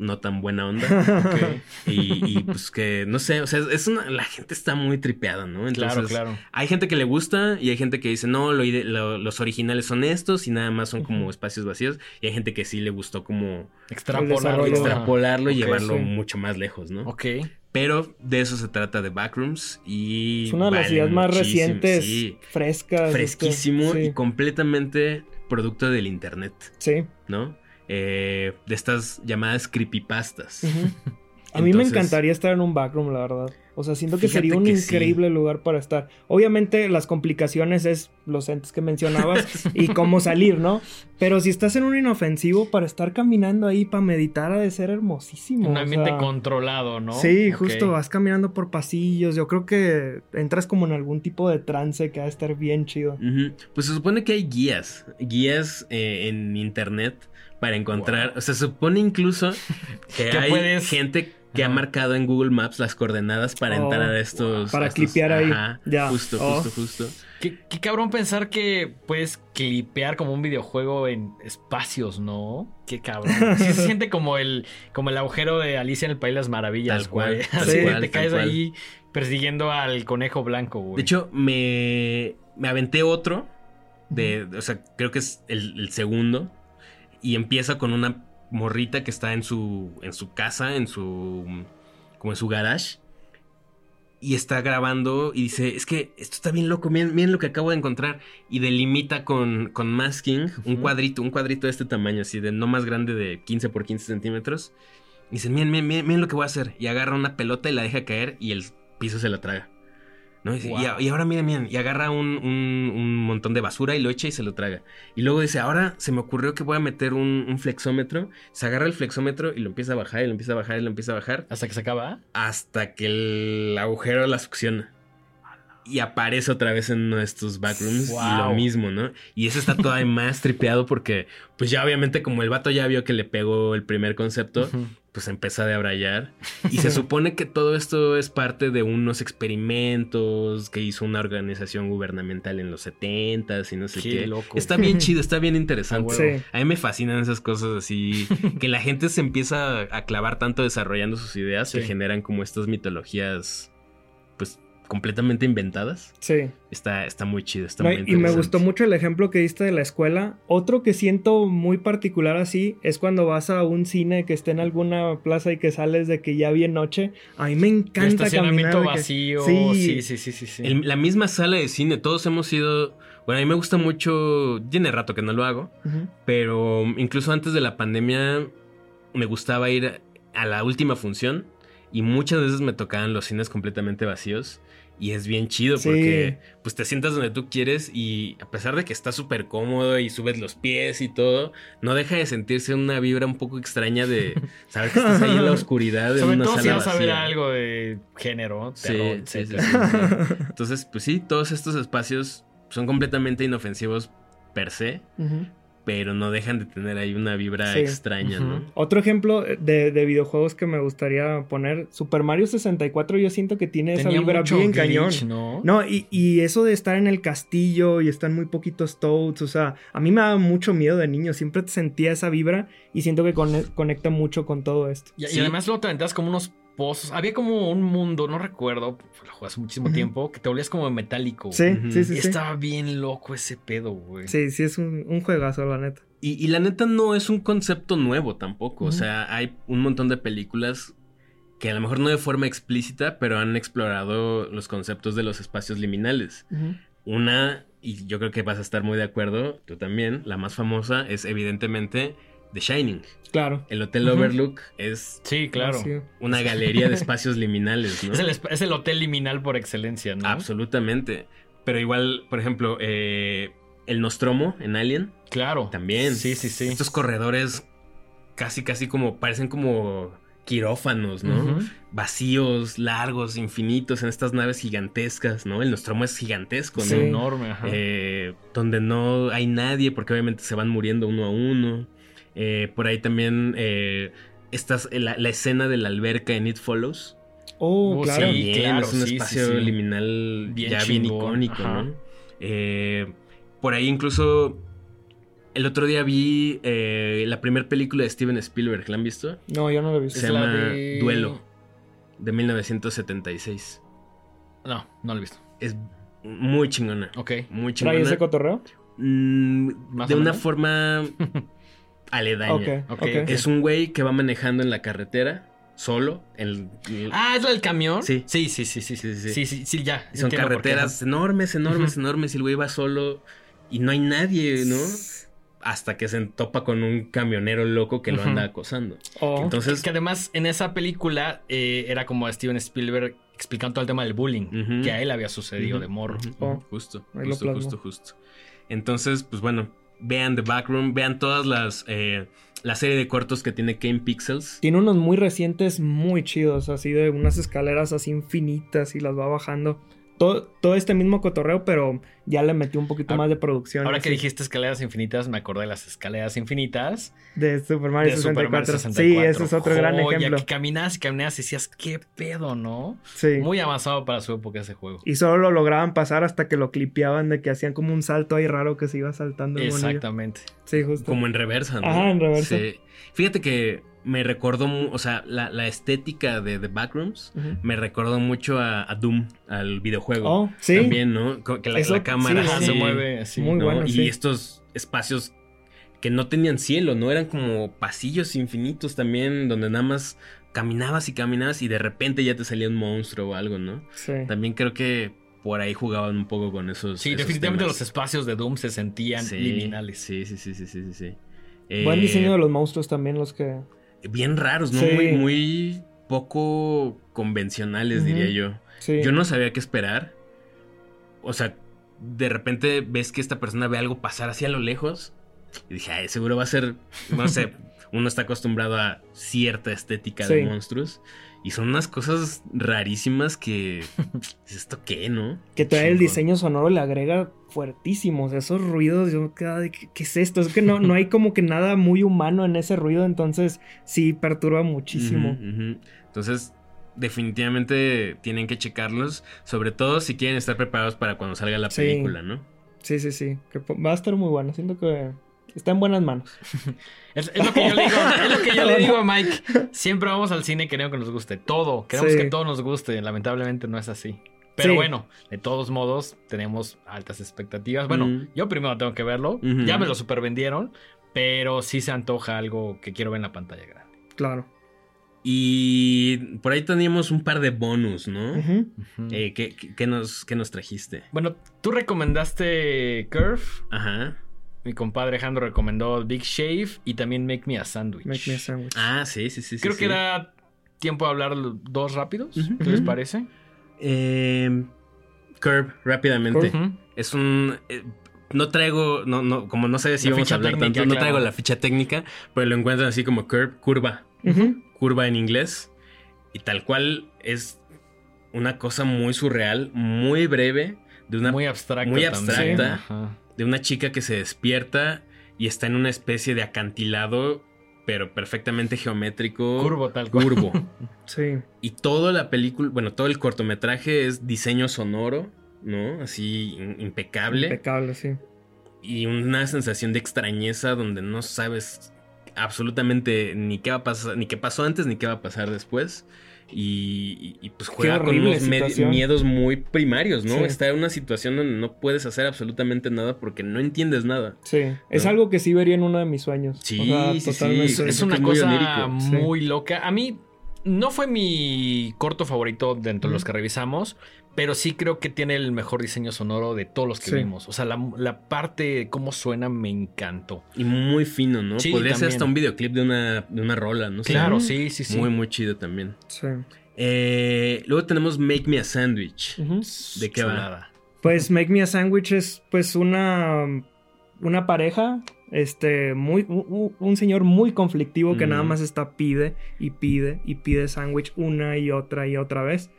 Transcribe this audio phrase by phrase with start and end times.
[0.00, 1.60] no tan buena onda.
[1.86, 5.68] y, pues que, no sé, o sea, es una, la gente está muy tripeada, ¿no?
[5.68, 6.38] Entonces, claro, claro.
[6.52, 10.46] Hay gente que le gusta y hay gente que dice, no, los originales son estos
[10.46, 11.98] y nada más son como espacios vacíos.
[12.22, 16.90] Y hay gente que sí le gustó como extrapolarlo, extrapolarlo y llevarlo mucho más lejos,
[16.90, 17.02] ¿no?
[17.02, 17.26] Ok.
[17.70, 20.46] Pero de eso se trata de Backrooms y...
[20.46, 22.04] Es una de las ideas más recientes,
[22.50, 23.00] frescas.
[23.02, 26.54] Este, Fresquísimo y completamente producto del internet.
[26.78, 27.04] Sí.
[27.28, 27.54] ¿No?
[27.92, 30.64] Eh, de estas llamadas creepypastas.
[31.52, 33.50] A mí me encantaría estar en un backroom, la verdad.
[33.74, 36.08] O sea, siento que sería un increíble lugar para estar.
[36.28, 40.80] Obviamente las complicaciones es los entes que mencionabas y cómo salir, ¿no?
[41.18, 44.90] Pero si estás en un inofensivo, para estar caminando ahí, para meditar, ha de ser
[44.90, 45.68] hermosísimo.
[45.68, 47.14] Un ambiente controlado, ¿no?
[47.14, 49.34] Sí, justo, vas caminando por pasillos.
[49.34, 52.84] Yo creo que entras como en algún tipo de trance que ha de estar bien
[52.84, 53.18] chido.
[53.74, 57.29] Pues se supone que hay guías, guías eh, en internet
[57.60, 58.32] para encontrar.
[58.36, 59.52] O sea, se supone incluso
[60.16, 64.14] que hay gente que ha marcado en Google Maps las coordenadas para entrar a oh,
[64.14, 64.70] estos.
[64.70, 65.50] Para clipear ahí.
[65.84, 66.08] ya.
[66.08, 66.62] Justo, oh.
[66.62, 67.06] justo, justo.
[67.40, 72.68] Qué, cabrón pensar que puedes clipear como un videojuego en espacios, ¿no?
[72.86, 73.34] Qué cabrón.
[73.58, 77.08] se siente como el, como el agujero de Alicia en el País de las Maravillas,
[77.08, 77.40] güey.
[77.52, 78.72] Así te caes ahí
[79.12, 80.96] persiguiendo al conejo blanco, güey.
[80.96, 83.48] De hecho, me, me aventé otro.
[84.08, 86.50] De, o sea, creo que es el segundo
[87.22, 91.64] y empieza con una morrita que está en su, en su casa, en su,
[92.18, 92.98] como en su garage.
[94.22, 97.70] Y está grabando y dice, es que esto está bien loco, miren, lo que acabo
[97.70, 98.20] de encontrar.
[98.50, 102.66] Y delimita con, con masking un cuadrito, un cuadrito de este tamaño, así de no
[102.66, 104.74] más grande de 15 por 15 centímetros.
[105.30, 106.74] Y dice, miren, miren, miren lo que voy a hacer.
[106.78, 108.64] Y agarra una pelota y la deja caer y el
[108.98, 109.70] piso se la traga.
[110.44, 114.42] Y, ahora miren, miren, y agarra un, montón de basura y lo echa y se
[114.42, 114.82] lo traga.
[115.14, 118.30] Y luego dice, ahora se me ocurrió que voy a meter un, flexómetro.
[118.52, 120.82] Se agarra el flexómetro y lo empieza a bajar y lo empieza a bajar y
[120.82, 121.46] lo empieza a bajar.
[121.50, 122.20] ¿Hasta que se acaba?
[122.32, 124.92] Hasta que el agujero la succiona.
[125.84, 129.12] Y aparece otra vez en uno de estos backrooms y lo mismo, ¿no?
[129.34, 131.26] Y eso está todavía más tripeado porque,
[131.56, 134.70] pues ya obviamente como el vato ya vio que le pegó el primer concepto,
[135.12, 136.32] pues empieza a debrayar.
[136.70, 141.88] Y se supone que todo esto es parte de unos experimentos que hizo una organización
[141.88, 144.26] gubernamental en los 70 y no sé qué.
[144.26, 144.56] Loco.
[144.56, 146.44] Está bien chido, está bien interesante.
[146.52, 150.62] A mí me fascinan esas cosas así, que la gente se empieza a clavar tanto
[150.62, 153.72] desarrollando sus ideas que generan como estas mitologías,
[154.90, 156.12] completamente inventadas.
[156.18, 156.50] Sí.
[156.72, 159.70] Está, está muy chido, está muy Y me gustó mucho el ejemplo que diste de
[159.70, 160.36] la escuela.
[160.48, 164.58] Otro que siento muy particular así es cuando vas a un cine que esté en
[164.58, 167.12] alguna plaza y que sales de que ya bien noche.
[167.36, 169.42] A mí me encanta el estacionamiento vacío.
[169.46, 170.46] Sí, sí, sí, sí.
[170.48, 172.98] sí, la misma sala de cine, todos hemos ido...
[173.26, 174.60] Bueno, a mí me gusta mucho...
[174.70, 175.70] Tiene rato que no lo hago,
[176.24, 178.48] pero incluso antes de la pandemia
[179.14, 180.00] me gustaba ir
[180.34, 181.46] a la última función
[181.92, 184.60] y muchas veces me tocaban los cines completamente vacíos
[185.00, 188.84] y es bien chido porque pues te sientas donde tú quieres y a pesar de
[188.84, 193.00] que está súper cómodo y subes los pies y todo, no deja de sentirse una
[193.00, 194.34] vibra un poco extraña de
[194.68, 196.98] saber que estás ahí en la oscuridad de Sobre una todo sala si vas a
[196.98, 199.56] ver algo de género, terror, sí, sí,
[200.48, 204.10] Entonces, pues sí, todos estos espacios son completamente inofensivos
[204.54, 205.00] per se.
[205.84, 208.64] Pero no dejan de tener ahí una vibra extraña, ¿no?
[208.74, 213.94] Otro ejemplo de, videojuegos que me gustaría poner, Super Mario 64 yo siento que tiene
[213.94, 215.10] esa vibra bien cañón.
[215.26, 215.60] ¿no?
[215.64, 219.74] No, y, eso de estar en el castillo y están muy poquitos toads, o sea,
[219.92, 223.34] a mí me daba mucho miedo de niño, siempre sentía esa vibra y siento que
[223.34, 225.12] conecta mucho con todo esto.
[225.16, 229.32] Y, además luego te aventabas como unos pozos, había como un mundo, no recuerdo, lo
[229.34, 231.52] jugué hace muchísimo tiempo, que te volvías como metálico.
[231.52, 232.16] Sí, sí, sí.
[232.16, 234.28] Estaba bien loco ese pedo, güey.
[234.28, 236.00] Sí, sí, es un, un juegazo, la neta.
[236.22, 238.86] Y, la neta no es un concepto nuevo tampoco.
[238.86, 240.94] O sea, hay un montón de películas
[241.58, 245.38] que a lo mejor no de forma explícita, pero han explorado los conceptos de los
[245.38, 246.46] espacios liminales.
[247.04, 250.54] Una, y yo creo que vas a estar muy de acuerdo, tú también, la más
[250.54, 252.16] famosa es evidentemente
[252.52, 253.02] The Shining.
[253.32, 253.64] Claro.
[253.68, 255.20] El Hotel Overlook es.
[255.24, 255.80] Sí, claro.
[256.20, 258.12] Una galería de espacios liminales, ¿no?
[258.50, 260.28] Es el, hotel liminal por excelencia, ¿no?
[260.28, 261.26] Absolutamente.
[261.64, 263.52] Pero igual, por ejemplo, eh,
[263.86, 265.12] el Nostromo en Alien.
[265.30, 265.68] Claro.
[265.70, 266.16] También.
[266.16, 266.68] Sí, sí, sí.
[266.68, 267.64] Estos corredores
[268.34, 270.12] casi, casi como parecen como
[270.44, 271.60] quirófanos, ¿no?
[271.92, 275.62] Vacíos, largos, infinitos en estas naves gigantescas, ¿no?
[275.62, 276.86] El Nostromo es gigantesco, ¿no?
[276.86, 276.94] Sí.
[276.96, 277.68] enorme, ajá.
[277.70, 281.86] Eh, donde no hay nadie porque obviamente se van muriendo uno a uno.
[282.34, 284.12] Eh, por ahí también eh,
[284.92, 287.16] la, escena de la alberca en It Follows.
[287.58, 288.32] Oh, oh claro.
[288.32, 288.86] Sí, claro.
[288.86, 291.94] Es un espacio liminal ya bien icónico, ¿no?
[292.40, 293.12] Eh,
[293.60, 294.58] por ahí incluso
[295.54, 298.88] el otro día vi eh, la primera película de Steven Spielberg.
[298.88, 299.38] ¿La han visto?
[299.54, 300.20] No, yo no la he visto.
[300.20, 301.40] Se llama Duelo,
[302.18, 303.82] de 1976.
[304.64, 305.38] No, no la he visto.
[305.60, 305.76] Es
[306.22, 307.10] muy chingona.
[307.16, 307.32] Ok.
[307.50, 307.98] Muy chingona.
[307.98, 308.62] ¿Trae ese cotorreo?
[308.96, 309.70] Mm,
[310.06, 311.04] de una forma
[312.10, 312.84] aledaña.
[312.88, 315.46] Okay, Es un güey que va manejando en la carretera
[315.80, 316.22] solo.
[317.12, 318.02] Ah, ¿es lo del camión?
[318.02, 318.22] Sí.
[318.26, 318.96] Sí, sí, sí, sí.
[318.96, 320.10] Sí, sí, sí, sí, ya.
[320.14, 322.34] Son carreteras enormes, enormes, enormes.
[322.34, 323.22] Y el güey va solo
[323.70, 324.76] y no hay nadie, ¿no?
[325.62, 328.98] Hasta que se topa con un camionero loco que lo anda acosando.
[329.20, 329.40] Oh.
[329.42, 329.82] Entonces.
[329.82, 334.12] Que además en esa película eh, era como Steven Spielberg explicando todo el tema del
[334.12, 336.18] bullying que a él había sucedido de morro.
[336.40, 336.62] Oh.
[336.68, 338.14] Justo, justo, justo, justo.
[338.68, 339.70] Entonces, pues bueno,
[340.00, 341.84] vean The Backroom, vean todas las.
[341.88, 342.26] Eh,
[342.62, 344.58] la serie de cortos que tiene Kane Pixels.
[344.60, 349.26] Tiene unos muy recientes, muy chidos, así de unas escaleras así infinitas y las va
[349.26, 349.80] bajando
[350.20, 353.86] todo, este mismo cotorreo, pero ya le metió un poquito más de producción.
[353.86, 357.14] Ahora que dijiste escaleras infinitas, me acordé de las escaleras infinitas.
[357.36, 358.78] De Super Mario, 64.
[358.78, 360.36] Sí, ese es otro gran ejemplo.
[360.36, 362.98] que caminas y caminas y decías, qué pedo, ¿no?
[363.14, 363.38] Sí.
[363.38, 364.98] Muy avanzado para su época ese juego.
[365.06, 368.36] Y solo lo lograban pasar hasta que lo clipeaban de que hacían como un salto
[368.36, 369.58] ahí raro que se iba saltando.
[369.58, 370.42] Exactamente.
[370.66, 371.06] Sí, justo.
[371.06, 371.86] Como en reversa, ¿no?
[371.86, 372.58] Ajá, en reversa.
[372.58, 372.78] Sí.
[373.14, 377.32] Fíjate que me recordó, o sea, la, estética de The Backrooms
[377.62, 380.28] me recordó mucho a, Doom, al videojuego.
[380.28, 380.76] Oh, sí.
[380.76, 381.42] También, ¿no?
[381.44, 383.40] Que la, cámara se mueve así.
[383.40, 385.34] Muy bueno, Y estos espacios
[386.00, 387.10] que no tenían cielo, ¿no?
[387.10, 390.16] Eran como pasillos infinitos también, donde nada más
[390.52, 393.82] caminabas y caminabas y de repente ya te salía un monstruo o algo, ¿no?
[393.92, 394.12] Sí.
[394.26, 397.00] También creo que por ahí jugaban un poco con esos.
[397.00, 399.98] Sí, definitivamente los espacios de Doom se sentían liminales.
[399.98, 401.14] Sí, sí, sí, sí, sí, sí.
[401.84, 403.60] Buen diseño de los monstruos también, los que
[404.08, 404.82] bien raros, ¿no?
[404.82, 408.54] Muy, muy poco convencionales, diría yo.
[408.86, 410.12] Yo no sabía qué esperar.
[411.22, 411.54] O sea,
[412.00, 415.12] de repente ves que esta persona ve algo pasar así a lo lejos.
[415.68, 416.74] Y dije, ay, seguro va a ser,
[417.10, 417.52] no sé,
[417.92, 421.00] uno está acostumbrado a cierta estética de monstruos.
[421.42, 423.80] Y son unas cosas rarísimas que.
[424.46, 425.38] ¿Es esto qué, no?
[425.54, 428.32] Que trae el diseño sonoro le agrega fuertísimos.
[428.32, 430.40] Esos ruidos, yo quedaba de ¿qué, es esto?
[430.40, 434.12] Es que no, no hay como que nada muy humano en ese ruido, entonces sí
[434.12, 435.36] perturba muchísimo.
[436.06, 436.52] Entonces,
[436.96, 439.24] definitivamente tienen que checarlos.
[439.44, 442.40] Sobre todo si quieren estar preparados para cuando salga la película, ¿no?
[442.82, 443.38] Sí, sí, sí.
[443.50, 444.52] Que va a estar muy bueno.
[444.52, 445.10] Siento que
[445.54, 446.30] Está en buenas manos.
[447.14, 449.68] es, lo que yo le digo, es lo que yo le digo a Mike.
[449.72, 451.86] Siempre vamos al cine y queremos que nos guste todo.
[451.86, 453.00] Queremos que todo nos guste.
[453.00, 454.20] Lamentablemente no es así.
[454.56, 457.88] Pero bueno, de todos modos, tenemos altas expectativas.
[457.88, 459.40] Bueno, yo primero tengo que verlo.
[459.42, 460.72] Ya me lo supervendieron.
[461.12, 463.98] Pero sí se antoja algo que quiero ver en la pantalla grande.
[464.14, 464.46] Claro.
[465.22, 468.36] Y por ahí teníamos un par de bonus, ¿no?
[469.10, 471.02] Eh, ¿qué, nos, ¿Qué nos trajiste?
[471.12, 473.42] Bueno, tú recomendaste Curve.
[473.70, 474.16] Ajá.
[474.62, 478.04] Mi compadre Alejandro recomendó Big Shave y también Make Me a Sandwich.
[478.04, 478.74] Make Me a Sandwich.
[478.76, 479.58] Ah, sí, sí, sí.
[479.58, 480.34] Creo que era
[480.78, 482.34] tiempo de hablar dos rápidos.
[482.34, 483.24] ¿Qué les parece?
[483.80, 484.64] Eh,
[485.40, 486.52] Curb, rápidamente.
[486.94, 487.58] Es un.
[487.70, 487.84] Eh,
[488.32, 491.32] no traigo, no, no, como no sé si vamos a hablar tanto, no traigo la
[491.32, 492.04] ficha técnica,
[492.34, 494.04] pero lo encuentran así como curb, curva.
[494.78, 495.72] Curva en inglés.
[496.32, 497.60] Y tal cual es
[498.32, 500.76] una cosa muy surreal, muy breve,
[501.08, 501.32] de una.
[501.32, 501.90] Muy abstracta.
[501.90, 505.02] Muy abstracta de una chica que se despierta
[505.38, 507.42] y está en una especie de acantilado,
[507.86, 509.62] pero perfectamente geométrico.
[509.62, 510.24] Curvo, tal cual.
[510.24, 510.52] Curvo.
[511.06, 511.38] Sí.
[511.62, 515.30] Y toda la película, bueno, todo el cortometraje es diseño sonoro,
[515.62, 516.02] ¿no?
[516.02, 517.46] Así impecable.
[517.46, 518.10] Impecable, sí.
[518.82, 521.94] y una sensación de extrañeza donde no sabes
[522.36, 525.50] absolutamente ni qué va a pasar, ni qué pasó antes, ni qué va a pasar
[525.50, 526.06] después.
[526.52, 530.36] Y, y- y, pues juega con unos miedos muy primarios, ¿no?
[530.38, 530.44] Sí.
[530.44, 534.36] Está en una situación donde no puedes hacer absolutamente nada porque no entiendes nada.
[534.42, 534.62] Sí.
[534.90, 536.58] Es algo que sí vería en uno de mis sueños.
[536.62, 537.30] Sí, O sea, sí, sí.
[537.32, 537.68] totalmente.
[537.72, 539.00] Sí, Es una muy cosa onírico.
[539.00, 539.22] Sí.
[539.24, 539.80] muy loca.
[539.86, 540.18] A mí
[540.64, 543.96] no fue mi corto favorito dentro de los que revisamos,
[544.34, 547.16] pero sí creo que tiene el mejor diseño sonoro de todos los que Sí.
[547.16, 547.48] vimos.
[547.48, 550.44] O sea, la, la parte de cómo suena me encantó.
[550.56, 551.58] Y muy fino, ¿no?
[551.60, 554.04] Sí, Podría ser hasta un videoclip de una, de una rola, ¿no?
[554.04, 554.12] sé.
[554.12, 554.96] Claro, sí, sí, sí.
[554.96, 555.94] Muy, muy chido también.
[556.06, 556.26] Sí.
[556.76, 559.36] Eh, luego tenemos Make Me a Sandwich.
[560.00, 560.70] ¿De qué va?
[561.02, 563.44] Pues Make Me a Sandwich es pues una,
[564.20, 569.70] una pareja, este, muy, un, un señor muy conflictivo que nada más está pide y
[569.70, 572.70] pide y pide sándwich una y otra y otra vez.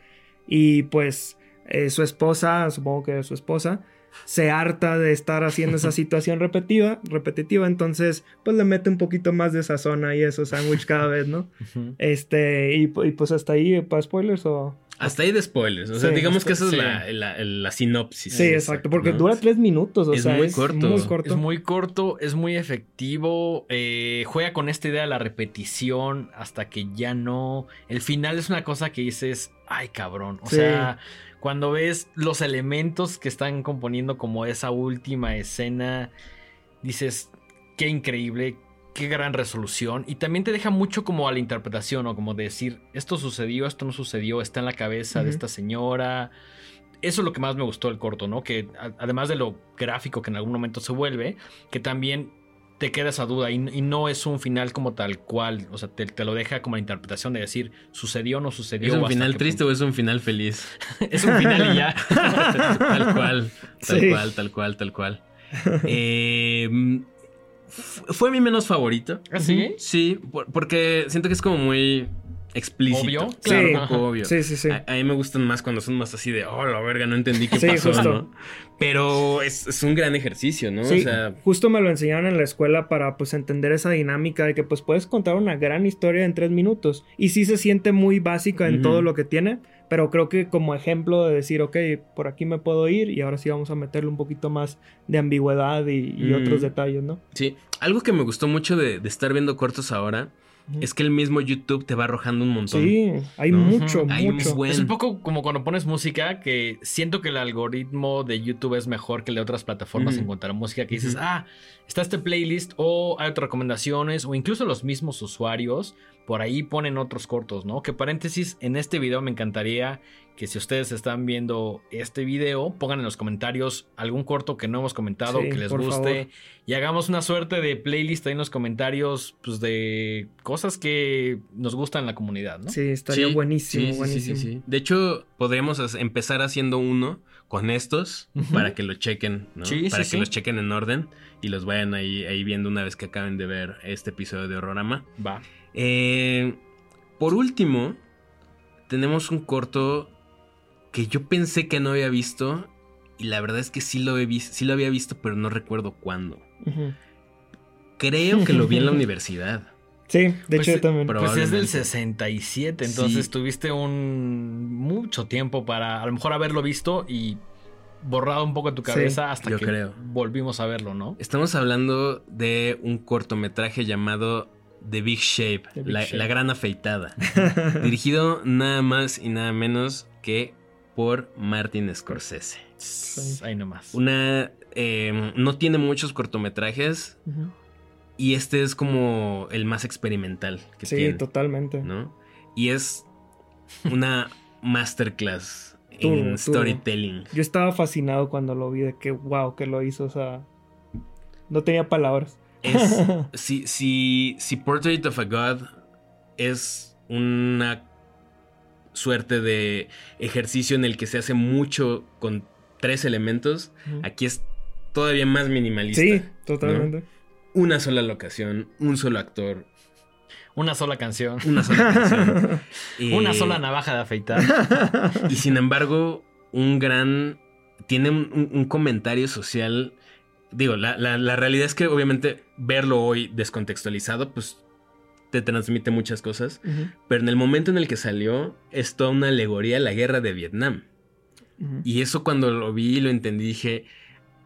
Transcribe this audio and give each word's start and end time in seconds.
Y 0.48 0.84
pues 0.84 1.36
eh, 1.68 1.90
su 1.90 2.02
esposa, 2.02 2.70
supongo 2.70 3.02
que 3.02 3.22
su 3.22 3.34
esposa, 3.34 3.80
se 4.26 4.50
harta 4.50 4.98
de 4.98 5.12
estar 5.12 5.42
haciendo 5.42 5.76
esa 5.78 5.90
situación 5.92 6.38
repetida, 6.38 7.00
repetitiva, 7.04 7.66
entonces 7.66 8.24
pues 8.44 8.56
le 8.56 8.64
mete 8.64 8.90
un 8.90 8.98
poquito 8.98 9.32
más 9.32 9.52
de 9.54 9.62
sazón 9.62 10.04
ahí 10.04 10.22
a 10.22 10.28
esos 10.28 10.50
sándwich 10.50 10.84
cada 10.84 11.06
vez, 11.06 11.26
¿no? 11.28 11.48
Este, 11.98 12.76
y, 12.76 12.84
y, 13.04 13.10
pues 13.12 13.32
hasta 13.32 13.54
ahí, 13.54 13.80
para 13.82 14.02
spoilers 14.02 14.44
o... 14.46 14.76
Hasta 14.98 15.24
ahí 15.24 15.32
de 15.32 15.42
spoilers. 15.42 15.90
O 15.90 15.98
sea, 15.98 16.10
Sí, 16.10 16.14
digamos 16.14 16.44
que 16.44 16.52
esa 16.52 16.66
es 16.66 16.74
la, 16.74 17.10
la- 17.12 17.42
la 17.42 17.70
sinopsis. 17.72 18.34
Sí, 18.36 18.44
exacto, 18.44 18.88
porque 18.88 19.10
¿no? 19.10 19.18
dura 19.18 19.34
tres 19.36 19.56
minutos, 19.56 20.06
o 20.06 20.12
Es 20.12 20.22
sea, 20.22 20.36
muy 20.36 20.46
es 20.46 20.54
corto. 20.54 20.86
muy 20.88 21.00
corto. 21.00 21.30
Es 21.30 21.36
muy 21.36 21.62
corto, 21.62 22.18
es 22.20 22.34
muy 22.36 22.56
efectivo, 22.56 23.66
eh, 23.68 24.22
juega 24.26 24.52
con 24.52 24.68
esta 24.68 24.88
idea 24.88 25.02
de 25.02 25.08
la 25.08 25.18
repetición 25.18 26.30
hasta 26.36 26.68
que 26.68 26.86
ya 26.94 27.14
no. 27.14 27.66
El 27.88 28.00
final 28.00 28.38
es 28.38 28.48
una 28.48 28.62
cosa 28.62 28.92
que 28.92 29.00
dices, 29.02 29.50
ay 29.66 29.88
cabrón. 29.88 30.38
O 30.42 30.48
Sí. 30.48 30.56
sea, 30.56 30.98
cuando 31.42 31.72
ves 31.72 32.08
los 32.14 32.40
elementos 32.40 33.18
que 33.18 33.28
están 33.28 33.64
componiendo 33.64 34.16
como 34.16 34.46
esa 34.46 34.70
última 34.70 35.34
escena, 35.34 36.10
dices, 36.84 37.30
qué 37.76 37.88
increíble, 37.88 38.56
qué 38.94 39.08
gran 39.08 39.32
resolución. 39.32 40.04
Y 40.06 40.14
también 40.14 40.44
te 40.44 40.52
deja 40.52 40.70
mucho 40.70 41.02
como 41.02 41.26
a 41.26 41.32
la 41.32 41.40
interpretación, 41.40 42.06
o 42.06 42.14
como 42.14 42.34
de 42.34 42.44
decir, 42.44 42.80
esto 42.92 43.16
sucedió, 43.16 43.66
esto 43.66 43.84
no 43.84 43.90
sucedió, 43.90 44.40
está 44.40 44.60
en 44.60 44.66
la 44.66 44.72
cabeza 44.72 45.24
de 45.24 45.30
esta 45.30 45.48
señora. 45.48 46.30
Eso 47.00 47.22
es 47.22 47.24
lo 47.24 47.32
que 47.32 47.40
más 47.40 47.56
me 47.56 47.64
gustó 47.64 47.88
del 47.88 47.98
corto, 47.98 48.28
¿no? 48.28 48.44
Que 48.44 48.68
a- 48.78 48.92
además 49.00 49.28
de 49.28 49.34
lo 49.34 49.58
gráfico 49.76 50.22
que 50.22 50.30
en 50.30 50.36
algún 50.36 50.52
momento 50.52 50.78
se 50.78 50.92
vuelve, 50.92 51.36
que 51.72 51.80
también 51.80 52.30
te 52.82 52.90
queda 52.90 53.10
esa 53.10 53.26
duda 53.26 53.48
y, 53.52 53.54
y 53.54 53.80
no 53.80 54.08
es 54.08 54.26
un 54.26 54.40
final 54.40 54.72
como 54.72 54.94
tal 54.94 55.20
cual, 55.20 55.68
o 55.70 55.78
sea, 55.78 55.88
te, 55.88 56.04
te 56.04 56.24
lo 56.24 56.34
deja 56.34 56.62
como 56.62 56.74
la 56.74 56.80
interpretación 56.80 57.32
de 57.32 57.38
decir, 57.38 57.70
sucedió 57.92 58.38
o 58.38 58.40
no 58.40 58.50
sucedió. 58.50 58.88
¿Es 58.88 59.00
un 59.00 59.06
final 59.06 59.36
triste 59.36 59.58
punto. 59.58 59.68
o 59.70 59.72
es 59.72 59.80
un 59.82 59.94
final 59.94 60.18
feliz? 60.18 60.66
es 61.10 61.22
un 61.24 61.36
final 61.38 61.72
y 61.72 61.76
ya. 61.76 61.94
tal 62.78 63.14
cual, 63.14 63.50
tal 63.86 64.00
Sí. 64.00 64.10
cual, 64.10 64.32
tal 64.34 64.50
cual, 64.50 64.76
tal 64.76 64.92
cual. 64.92 65.22
Eh, 65.84 66.68
f- 67.68 68.02
fue 68.08 68.30
mi 68.32 68.40
menos 68.40 68.66
favorito. 68.66 69.20
¿Así? 69.30 69.74
Sí, 69.78 70.18
por- 70.32 70.50
porque 70.50 71.04
siento 71.08 71.28
que 71.28 71.34
es 71.34 71.42
como 71.42 71.58
muy 71.58 72.08
explícito. 72.54 73.02
Obvio, 73.04 73.30
Sí. 73.30 73.36
claro. 73.50 73.66
un 73.68 73.72
poco 73.74 73.84
ajá. 73.84 73.98
obvio. 73.98 74.24
Sí, 74.24 74.42
sí, 74.42 74.56
sí. 74.56 74.70
A, 74.70 74.84
a 74.86 74.92
mí 74.94 75.04
me 75.04 75.14
gustan 75.14 75.42
más 75.46 75.62
cuando 75.62 75.80
son 75.80 75.94
más 75.94 76.12
así 76.14 76.30
de, 76.30 76.44
oh, 76.46 76.66
la 76.66 76.80
verga, 76.80 77.06
no 77.06 77.14
entendí 77.16 77.48
qué 77.48 77.58
Sí, 77.58 77.66
pasó, 77.68 77.92
justo. 77.92 78.12
¿no? 78.12 78.30
Pero 78.78 79.42
es, 79.42 79.66
es 79.66 79.82
un 79.82 79.94
gran 79.94 80.14
ejercicio, 80.16 80.72
¿no? 80.72 80.84
Sí, 80.84 81.00
O 81.00 81.02
sea, 81.02 81.34
justo 81.44 81.70
me 81.70 81.80
lo 81.80 81.88
enseñaron 81.88 82.26
en 82.26 82.36
la 82.36 82.42
escuela 82.42 82.88
para 82.88 83.16
pues 83.16 83.32
entender 83.34 83.70
esa 83.72 83.90
dinámica 83.90 84.44
de 84.44 84.54
que 84.54 84.64
pues 84.64 84.82
puedes 84.82 85.06
contar 85.06 85.36
una 85.36 85.56
gran 85.56 85.86
historia 85.86 86.24
en 86.24 86.34
tres 86.34 86.50
minutos 86.50 87.04
y 87.16 87.28
sí 87.28 87.44
se 87.44 87.56
siente 87.58 87.92
muy 87.92 88.18
básica 88.18 88.66
en 88.68 88.82
todo 88.82 89.00
lo 89.02 89.14
que 89.14 89.22
tiene, 89.24 89.58
pero 89.88 90.10
creo 90.10 90.28
que 90.28 90.48
como 90.48 90.74
ejemplo 90.74 91.26
de 91.28 91.34
decir, 91.34 91.62
ok, 91.62 91.76
por 92.16 92.26
aquí 92.26 92.44
me 92.44 92.58
puedo 92.58 92.88
ir 92.88 93.10
y 93.10 93.20
ahora 93.20 93.38
sí 93.38 93.50
vamos 93.50 93.70
a 93.70 93.74
meterle 93.76 94.08
un 94.10 94.16
poquito 94.16 94.50
más 94.50 94.78
de 95.06 95.18
ambigüedad 95.18 95.86
y, 95.86 96.14
y 96.18 96.32
Mm. 96.32 96.42
otros 96.42 96.60
detalles, 96.62 97.02
¿no? 97.02 97.20
sí. 97.34 97.56
Algo 97.80 98.00
que 98.02 98.12
me 98.12 98.22
gustó 98.22 98.46
mucho 98.46 98.76
de, 98.76 99.00
de 99.00 99.08
estar 99.08 99.32
viendo 99.32 99.56
cortos 99.56 99.90
ahora. 99.90 100.28
Es 100.80 100.94
que 100.94 101.02
el 101.02 101.10
mismo 101.10 101.40
YouTube 101.40 101.84
te 101.84 101.94
va 101.94 102.04
arrojando 102.04 102.44
un 102.44 102.50
montón. 102.50 102.82
Sí, 102.82 103.12
hay 103.36 103.50
¿no? 103.50 103.58
mucho, 103.58 104.06
Hay 104.08 104.28
un 104.28 104.36
mucho. 104.36 104.54
buen- 104.54 104.70
Es 104.70 104.78
un 104.78 104.86
poco 104.86 105.20
como 105.20 105.42
cuando 105.42 105.64
pones 105.64 105.86
música 105.86 106.40
que 106.40 106.78
siento 106.82 107.20
que 107.20 107.28
el 107.30 107.36
algoritmo 107.36 108.24
de 108.24 108.40
YouTube 108.42 108.74
es 108.76 108.86
mejor 108.86 109.24
que 109.24 109.30
el 109.30 109.36
de 109.36 109.40
otras 109.42 109.64
plataformas 109.64 110.16
en 110.16 110.24
encontrar 110.24 110.52
música 110.54 110.86
que 110.86 110.94
dices, 110.94 111.16
ah, 111.18 111.46
está 111.88 112.02
este 112.02 112.18
playlist 112.18 112.72
o 112.76 113.16
hay 113.18 113.30
otras 113.30 113.44
recomendaciones 113.46 114.24
o 114.24 114.34
incluso 114.34 114.64
los 114.64 114.84
mismos 114.84 115.20
usuarios 115.22 115.94
por 116.26 116.40
ahí 116.40 116.62
ponen 116.62 116.98
otros 116.98 117.26
cortos, 117.26 117.64
¿no? 117.66 117.82
Que 117.82 117.92
paréntesis, 117.92 118.56
en 118.60 118.76
este 118.76 119.00
video 119.00 119.20
me 119.22 119.32
encantaría 119.32 120.00
que 120.36 120.46
si 120.46 120.58
ustedes 120.58 120.92
están 120.92 121.26
viendo 121.26 121.82
este 121.90 122.24
video, 122.24 122.74
pongan 122.78 122.98
en 122.98 123.04
los 123.04 123.16
comentarios 123.16 123.86
algún 123.96 124.24
corto 124.24 124.56
que 124.56 124.66
no 124.66 124.78
hemos 124.80 124.94
comentado, 124.94 125.40
Sí, 125.40 125.50
que 125.50 125.56
les 125.56 125.70
guste 125.70 125.90
favor. 126.24 126.26
y 126.66 126.72
hagamos 126.74 127.08
una 127.08 127.22
suerte 127.22 127.60
de 127.60 127.76
playlist 127.76 128.26
ahí 128.26 128.32
en 128.32 128.38
los 128.38 128.50
comentarios, 128.50 129.36
pues 129.44 129.60
de 129.60 130.28
cosas 130.42 130.78
que 130.78 131.38
nos 131.54 131.74
gustan 131.74 132.00
en 132.02 132.06
la 132.06 132.14
comunidad, 132.14 132.58
¿no? 132.60 132.70
Sí, 132.70 132.80
estaría 132.80 133.28
Sí, 133.28 133.34
buenísimo, 133.34 133.86
sí, 133.86 133.92
sí, 133.92 133.98
buenísimo. 133.98 134.36
sí, 134.36 134.42
sí, 134.42 134.52
sí. 134.54 134.62
De 134.66 134.76
hecho, 134.78 135.26
podríamos 135.38 135.94
empezar 135.94 136.40
haciendo 136.42 136.78
uno 136.78 137.20
con 137.46 137.68
estos 137.68 138.30
para 138.52 138.74
que 138.74 138.82
lo 138.82 138.94
chequen, 138.94 139.48
¿no? 139.54 139.66
Sí, 139.66 139.88
para 139.90 140.02
sí, 140.04 140.10
que 140.10 140.16
sí. 140.16 140.18
los 140.18 140.30
chequen 140.30 140.58
en 140.58 140.72
orden 140.72 141.08
y 141.42 141.48
los 141.48 141.66
vayan 141.66 141.92
ahí, 141.92 142.24
ahí 142.24 142.42
viendo 142.44 142.70
una 142.70 142.82
vez 142.82 142.96
que 142.96 143.04
acaben 143.06 143.36
de 143.36 143.44
ver 143.46 143.76
este 143.84 144.10
episodio 144.10 144.48
de 144.48 144.56
Horrorama. 144.56 145.04
Va. 145.24 145.42
Eh, 145.74 146.54
por 147.18 147.34
último, 147.34 147.94
tenemos 148.88 149.30
un 149.30 149.40
corto 149.40 150.08
que 150.92 151.06
yo 151.06 151.24
pensé 151.28 151.68
que 151.68 151.80
no 151.80 151.90
había 151.90 152.08
visto 152.10 152.68
y 153.18 153.24
la 153.24 153.40
verdad 153.40 153.58
es 153.60 153.70
que 153.70 153.80
sí 153.80 153.98
lo, 153.98 154.18
he 154.18 154.26
vis- 154.26 154.50
sí 154.52 154.64
lo 154.64 154.72
había 154.74 154.90
visto, 154.90 155.16
pero 155.20 155.36
no 155.36 155.48
recuerdo 155.50 155.92
cuándo. 155.92 156.38
Creo 157.98 158.44
que 158.44 158.52
lo 158.52 158.66
vi 158.66 158.78
en 158.78 158.86
la 158.86 158.92
universidad. 159.00 159.68
Sí, 160.08 160.18
de 160.18 160.34
Pues, 160.56 160.68
hecho 160.68 160.76
yo 160.76 160.80
también. 160.82 161.06
Pues 161.06 161.18
es 161.22 161.50
del 161.50 161.66
Probablemente. 161.66 161.66
67, 161.68 162.84
entonces 162.84 163.24
Sí. 163.26 163.30
tuviste 163.30 163.72
un 163.72 164.74
mucho 164.74 165.26
tiempo 165.26 165.64
para 165.64 166.02
a 166.02 166.06
lo 166.06 166.12
mejor 166.12 166.32
haberlo 166.34 166.60
visto 166.62 167.06
y 167.08 167.38
borrado 168.02 168.44
un 168.44 168.52
poco 168.52 168.70
de 168.70 168.76
tu 168.76 168.82
Sí, 168.82 168.92
cabeza 168.92 169.30
hasta 169.30 169.48
yo 169.50 169.58
que 169.58 169.64
creo. 169.64 169.94
volvimos 170.04 170.60
a 170.60 170.66
verlo, 170.66 170.92
¿no? 170.92 171.16
Estamos 171.18 171.54
hablando 171.54 172.18
de 172.26 172.78
un 172.82 172.98
cortometraje 172.98 173.84
llamado 173.86 174.50
The 174.90 175.00
Big 175.00 175.20
Shape, 175.20 175.62
The 175.72 175.82
Big 175.82 175.92
la, 175.94 176.02
Shape. 176.04 176.16
la 176.18 176.26
gran 176.26 176.50
afeitada, 176.50 177.14
dirigido 177.82 178.42
nada 178.44 178.82
más 178.82 179.18
y 179.18 179.28
nada 179.28 179.52
menos 179.52 180.08
que 180.20 180.52
por 180.94 181.30
Martin 181.36 181.94
Scorsese. 181.94 182.58
Ahí 183.42 183.54
nomás. 183.54 183.94
Una 183.94 184.52
eh, 184.74 185.32
no 185.36 185.56
tiene 185.58 185.78
muchos 185.78 186.12
cortometrajes 186.12 187.18
y 188.16 188.34
este 188.34 188.62
es 188.62 188.74
como 188.74 189.48
el 189.50 189.64
más 189.64 189.84
experimental 189.84 190.60
que 190.78 190.86
Sí, 190.86 190.96
tiene, 190.96 191.14
totalmente. 191.14 191.82
¿no? 191.82 192.14
Y 192.56 192.70
es 192.70 193.04
una 193.90 194.30
masterclass 194.62 195.76
en 195.90 196.36
storytelling. 196.38 197.24
Yo 197.32 197.42
estaba 197.42 197.72
fascinado 197.72 198.28
cuando 198.28 198.54
lo 198.54 198.70
vi 198.70 198.80
de 198.80 198.96
que 198.98 199.10
wow, 199.10 199.54
que 199.54 199.66
lo 199.66 199.82
hizo, 199.82 200.04
o 200.04 200.10
sea, 200.10 200.44
no 201.48 201.62
tenía 201.62 201.88
palabras. 201.88 202.38
Es, 202.62 203.02
si, 203.34 203.66
si, 203.66 204.36
si 204.38 204.56
Portrait 204.56 205.04
of 205.06 205.18
a 205.18 205.24
God 205.24 205.62
es 206.36 206.96
una 207.08 207.84
suerte 208.92 209.40
de 209.40 209.88
ejercicio 210.18 210.76
en 210.76 210.84
el 210.84 210.96
que 210.96 211.06
se 211.06 211.18
hace 211.18 211.34
mucho 211.34 212.04
con 212.18 212.44
tres 212.80 213.04
elementos, 213.04 213.72
aquí 214.02 214.26
es 214.26 214.42
todavía 214.92 215.26
más 215.26 215.48
minimalista. 215.48 216.02
Sí, 216.02 216.22
totalmente. 216.46 217.04
Una 217.54 217.80
sola 217.80 218.02
locación, 218.02 218.68
un 218.78 218.96
solo 218.96 219.18
actor, 219.18 219.66
Una 220.54 220.74
sola 220.74 220.96
canción. 220.96 221.38
una 221.46 221.62
sola 221.62 221.92
canción. 221.94 222.60
Una 223.14 223.30
Eh, 223.30 223.34
sola 223.34 223.58
navaja 223.58 223.94
de 223.94 224.00
afeitar. 224.00 224.42
Y 225.30 225.36
sin 225.36 225.56
embargo, 225.56 226.24
un 226.52 226.78
gran. 226.78 227.38
Tiene 227.86 228.10
un, 228.10 228.30
un- 228.32 228.50
un 228.52 228.64
comentario 228.66 229.28
social 229.28 229.94
digo, 230.54 230.76
la, 230.76 230.98
la, 230.98 231.34
realidad 231.36 231.64
es 231.64 231.74
que 231.74 231.86
obviamente 231.86 232.44
verlo 232.58 233.02
hoy 233.02 233.30
descontextualizado, 233.34 234.32
pues 234.34 234.58
te 235.32 235.42
transmite 235.42 235.90
muchas 235.90 236.22
cosas. 236.22 236.60
Pero 237.08 237.22
en 237.22 237.28
el 237.28 237.36
momento 237.36 237.70
en 237.70 237.78
el 237.78 237.88
que 237.88 237.96
salió, 237.96 238.54
es 238.70 238.94
toda 238.96 239.10
una 239.10 239.28
alegoría 239.28 239.78
a 239.78 239.80
la 239.80 239.94
guerra 239.94 240.20
de 240.20 240.32
Vietnam. 240.34 240.84
Y 241.84 242.02
eso 242.02 242.22
cuando 242.22 242.50
lo 242.50 242.72
vi 242.72 242.98
y 242.98 243.00
lo 243.00 243.10
entendí, 243.10 243.46
dije. 243.46 243.86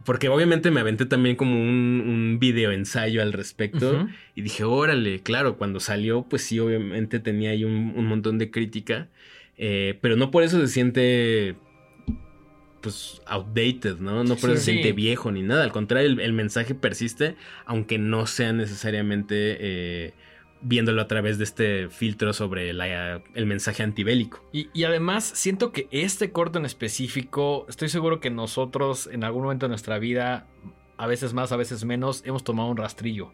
Porque 0.05 0.29
obviamente 0.29 0.71
me 0.71 0.79
aventé 0.79 1.05
también 1.05 1.35
como 1.35 1.61
un, 1.61 2.05
un 2.07 2.39
video 2.39 2.71
ensayo 2.71 3.21
al 3.21 3.33
respecto. 3.33 4.07
Y 4.37 4.43
dije, 4.43 4.63
órale, 4.63 5.21
claro, 5.21 5.59
cuando 5.59 5.81
salió, 5.81 6.23
pues 6.23 6.43
sí, 6.43 6.61
obviamente 6.61 7.19
tenía 7.19 7.51
ahí 7.51 7.65
un, 7.65 7.93
un 7.97 8.07
montón 8.07 8.39
de 8.39 8.51
crítica. 8.53 9.09
Eh, 9.59 9.99
pero 10.01 10.17
no 10.17 10.31
por 10.31 10.45
eso 10.45 10.61
se 10.61 10.69
siente 10.69 11.57
pues 12.81 13.21
outdated, 13.27 13.97
¿no? 13.99 14.23
No 14.23 14.37
por 14.37 14.51
eso 14.51 14.61
se 14.61 14.71
siente 14.71 14.93
viejo 14.93 15.33
ni 15.33 15.43
nada. 15.43 15.65
Al 15.65 15.73
contrario, 15.73 16.21
el, 16.21 16.33
mensaje 16.33 16.77
persiste, 16.77 17.35
aunque 17.65 17.99
no 17.99 18.27
sea 18.27 18.53
necesariamente 18.53 19.57
eh, 19.59 20.15
viéndolo 20.63 21.03
a 21.03 21.07
través 21.07 21.39
de 21.39 21.45
este 21.45 21.89
filtro 21.89 22.33
sobre 22.33 22.71
el 22.71 23.47
mensaje 23.47 23.83
antibélico. 23.83 24.43
Y, 24.53 24.85
además, 24.85 25.25
siento 25.25 25.73
que 25.73 25.89
este 25.91 26.33
corto 26.33 26.59
en 26.59 26.65
específico, 26.65 27.67
estoy 27.69 27.89
seguro 27.89 28.21
que 28.21 28.31
nosotros 28.31 29.09
en 29.13 29.25
algún 29.25 29.45
momento 29.45 29.67
de 29.67 29.71
nuestra 29.71 29.99
vida, 29.99 30.47
a 30.97 31.07
veces 31.07 31.35
más, 31.35 31.53
a 31.53 31.57
veces 31.57 31.85
menos, 31.85 32.23
hemos 32.25 32.45
tomado 32.45 32.71
un 32.71 32.77
rastrillo. 32.77 33.33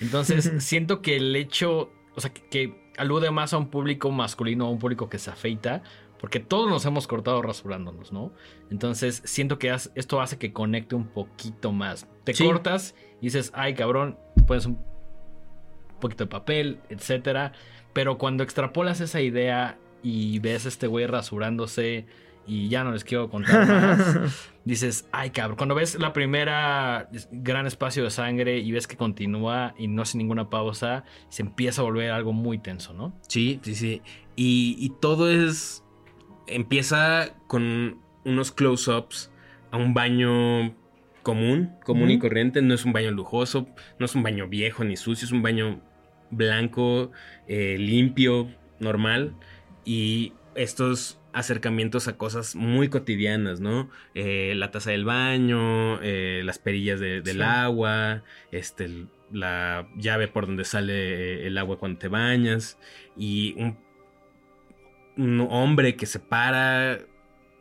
Entonces, 0.00 0.52
siento 0.64 1.02
que 1.02 1.16
el 1.16 1.34
hecho, 1.36 1.90
o 2.14 2.20
sea, 2.20 2.32
que, 2.32 2.80
alude 2.98 3.30
más 3.30 3.52
a 3.54 3.58
un 3.58 3.68
público 3.68 4.10
masculino, 4.10 4.66
a 4.66 4.70
un 4.70 4.78
público 4.78 5.08
que 5.08 5.18
se 5.18 5.30
afeita, 5.30 5.82
porque 6.20 6.38
todos 6.38 6.70
nos 6.70 6.84
hemos 6.86 7.08
cortado 7.08 7.42
rasurándonos, 7.42 8.12
¿no? 8.12 8.32
Entonces 8.70 9.22
siento 9.24 9.58
que 9.58 9.74
esto 9.94 10.20
hace 10.20 10.38
que 10.38 10.52
conecte 10.52 10.94
un 10.94 11.08
poquito 11.08 11.72
más. 11.72 12.06
Te 12.22 12.32
cortas 12.32 12.94
y 13.20 13.24
dices, 13.24 13.50
ay 13.54 13.74
cabrón, 13.74 14.18
pones 14.46 14.66
un 14.66 14.78
poquito 16.02 16.24
de 16.24 16.30
papel, 16.30 16.78
etcétera. 16.90 17.52
Pero 17.94 18.18
cuando 18.18 18.44
extrapolas 18.44 19.00
esa 19.00 19.20
idea 19.20 19.78
y 20.02 20.38
ves 20.40 20.66
a 20.66 20.68
este 20.68 20.86
güey 20.86 21.06
rasurándose 21.06 22.06
y 22.46 22.68
ya 22.68 22.82
no 22.84 22.92
les 22.92 23.04
quiero 23.04 23.30
contar 23.30 23.68
más, 23.68 24.50
dices, 24.64 25.08
ay 25.12 25.30
cabrón, 25.30 25.56
cuando 25.56 25.74
ves 25.74 25.94
la 25.98 26.12
primera 26.12 27.08
gran 27.30 27.66
espacio 27.66 28.02
de 28.02 28.10
sangre 28.10 28.58
y 28.58 28.72
ves 28.72 28.86
que 28.86 28.96
continúa 28.96 29.74
y 29.78 29.86
no 29.86 30.02
hace 30.02 30.18
ninguna 30.18 30.50
pausa, 30.50 31.04
se 31.28 31.42
empieza 31.42 31.82
a 31.82 31.84
volver 31.84 32.10
algo 32.10 32.32
muy 32.32 32.58
tenso, 32.58 32.92
¿no? 32.92 33.14
Sí, 33.28 33.60
sí, 33.62 33.74
sí. 33.74 34.02
Y, 34.36 34.76
y 34.78 34.90
todo 35.00 35.30
es 35.30 35.84
empieza 36.46 37.34
con 37.46 37.98
unos 38.24 38.52
close-ups 38.52 39.30
a 39.70 39.76
un 39.76 39.94
baño 39.94 40.74
común, 41.22 41.72
común 41.84 42.10
y 42.10 42.18
corriente. 42.18 42.62
No 42.62 42.74
es 42.74 42.84
un 42.84 42.92
baño 42.92 43.10
lujoso, 43.10 43.68
no 43.98 44.06
es 44.06 44.14
un 44.14 44.22
baño 44.22 44.48
viejo 44.48 44.84
ni 44.84 44.96
sucio, 44.96 45.24
es 45.24 45.32
un 45.32 45.42
baño 45.42 45.80
blanco, 46.32 47.12
eh, 47.46 47.76
limpio, 47.78 48.48
normal. 48.80 49.34
Y 49.84 50.32
estos 50.56 51.20
acercamientos 51.32 52.08
a 52.08 52.16
cosas 52.16 52.56
muy 52.56 52.88
cotidianas, 52.88 53.60
¿no? 53.60 53.88
Eh, 54.14 54.54
la 54.56 54.70
taza 54.70 54.90
del 54.90 55.04
baño, 55.04 56.02
eh, 56.02 56.42
las 56.44 56.58
perillas 56.58 56.98
del 56.98 57.42
agua, 57.42 58.24
este, 58.50 59.06
la 59.30 59.88
llave 59.96 60.28
por 60.28 60.46
donde 60.46 60.64
sale 60.64 61.46
el 61.46 61.56
agua 61.56 61.78
cuando 61.78 61.98
te 62.00 62.08
bañas 62.08 62.78
y 63.16 63.54
un 63.56 63.78
un 65.16 65.46
hombre 65.50 65.96
que 65.96 66.06
se 66.06 66.18
para 66.18 67.00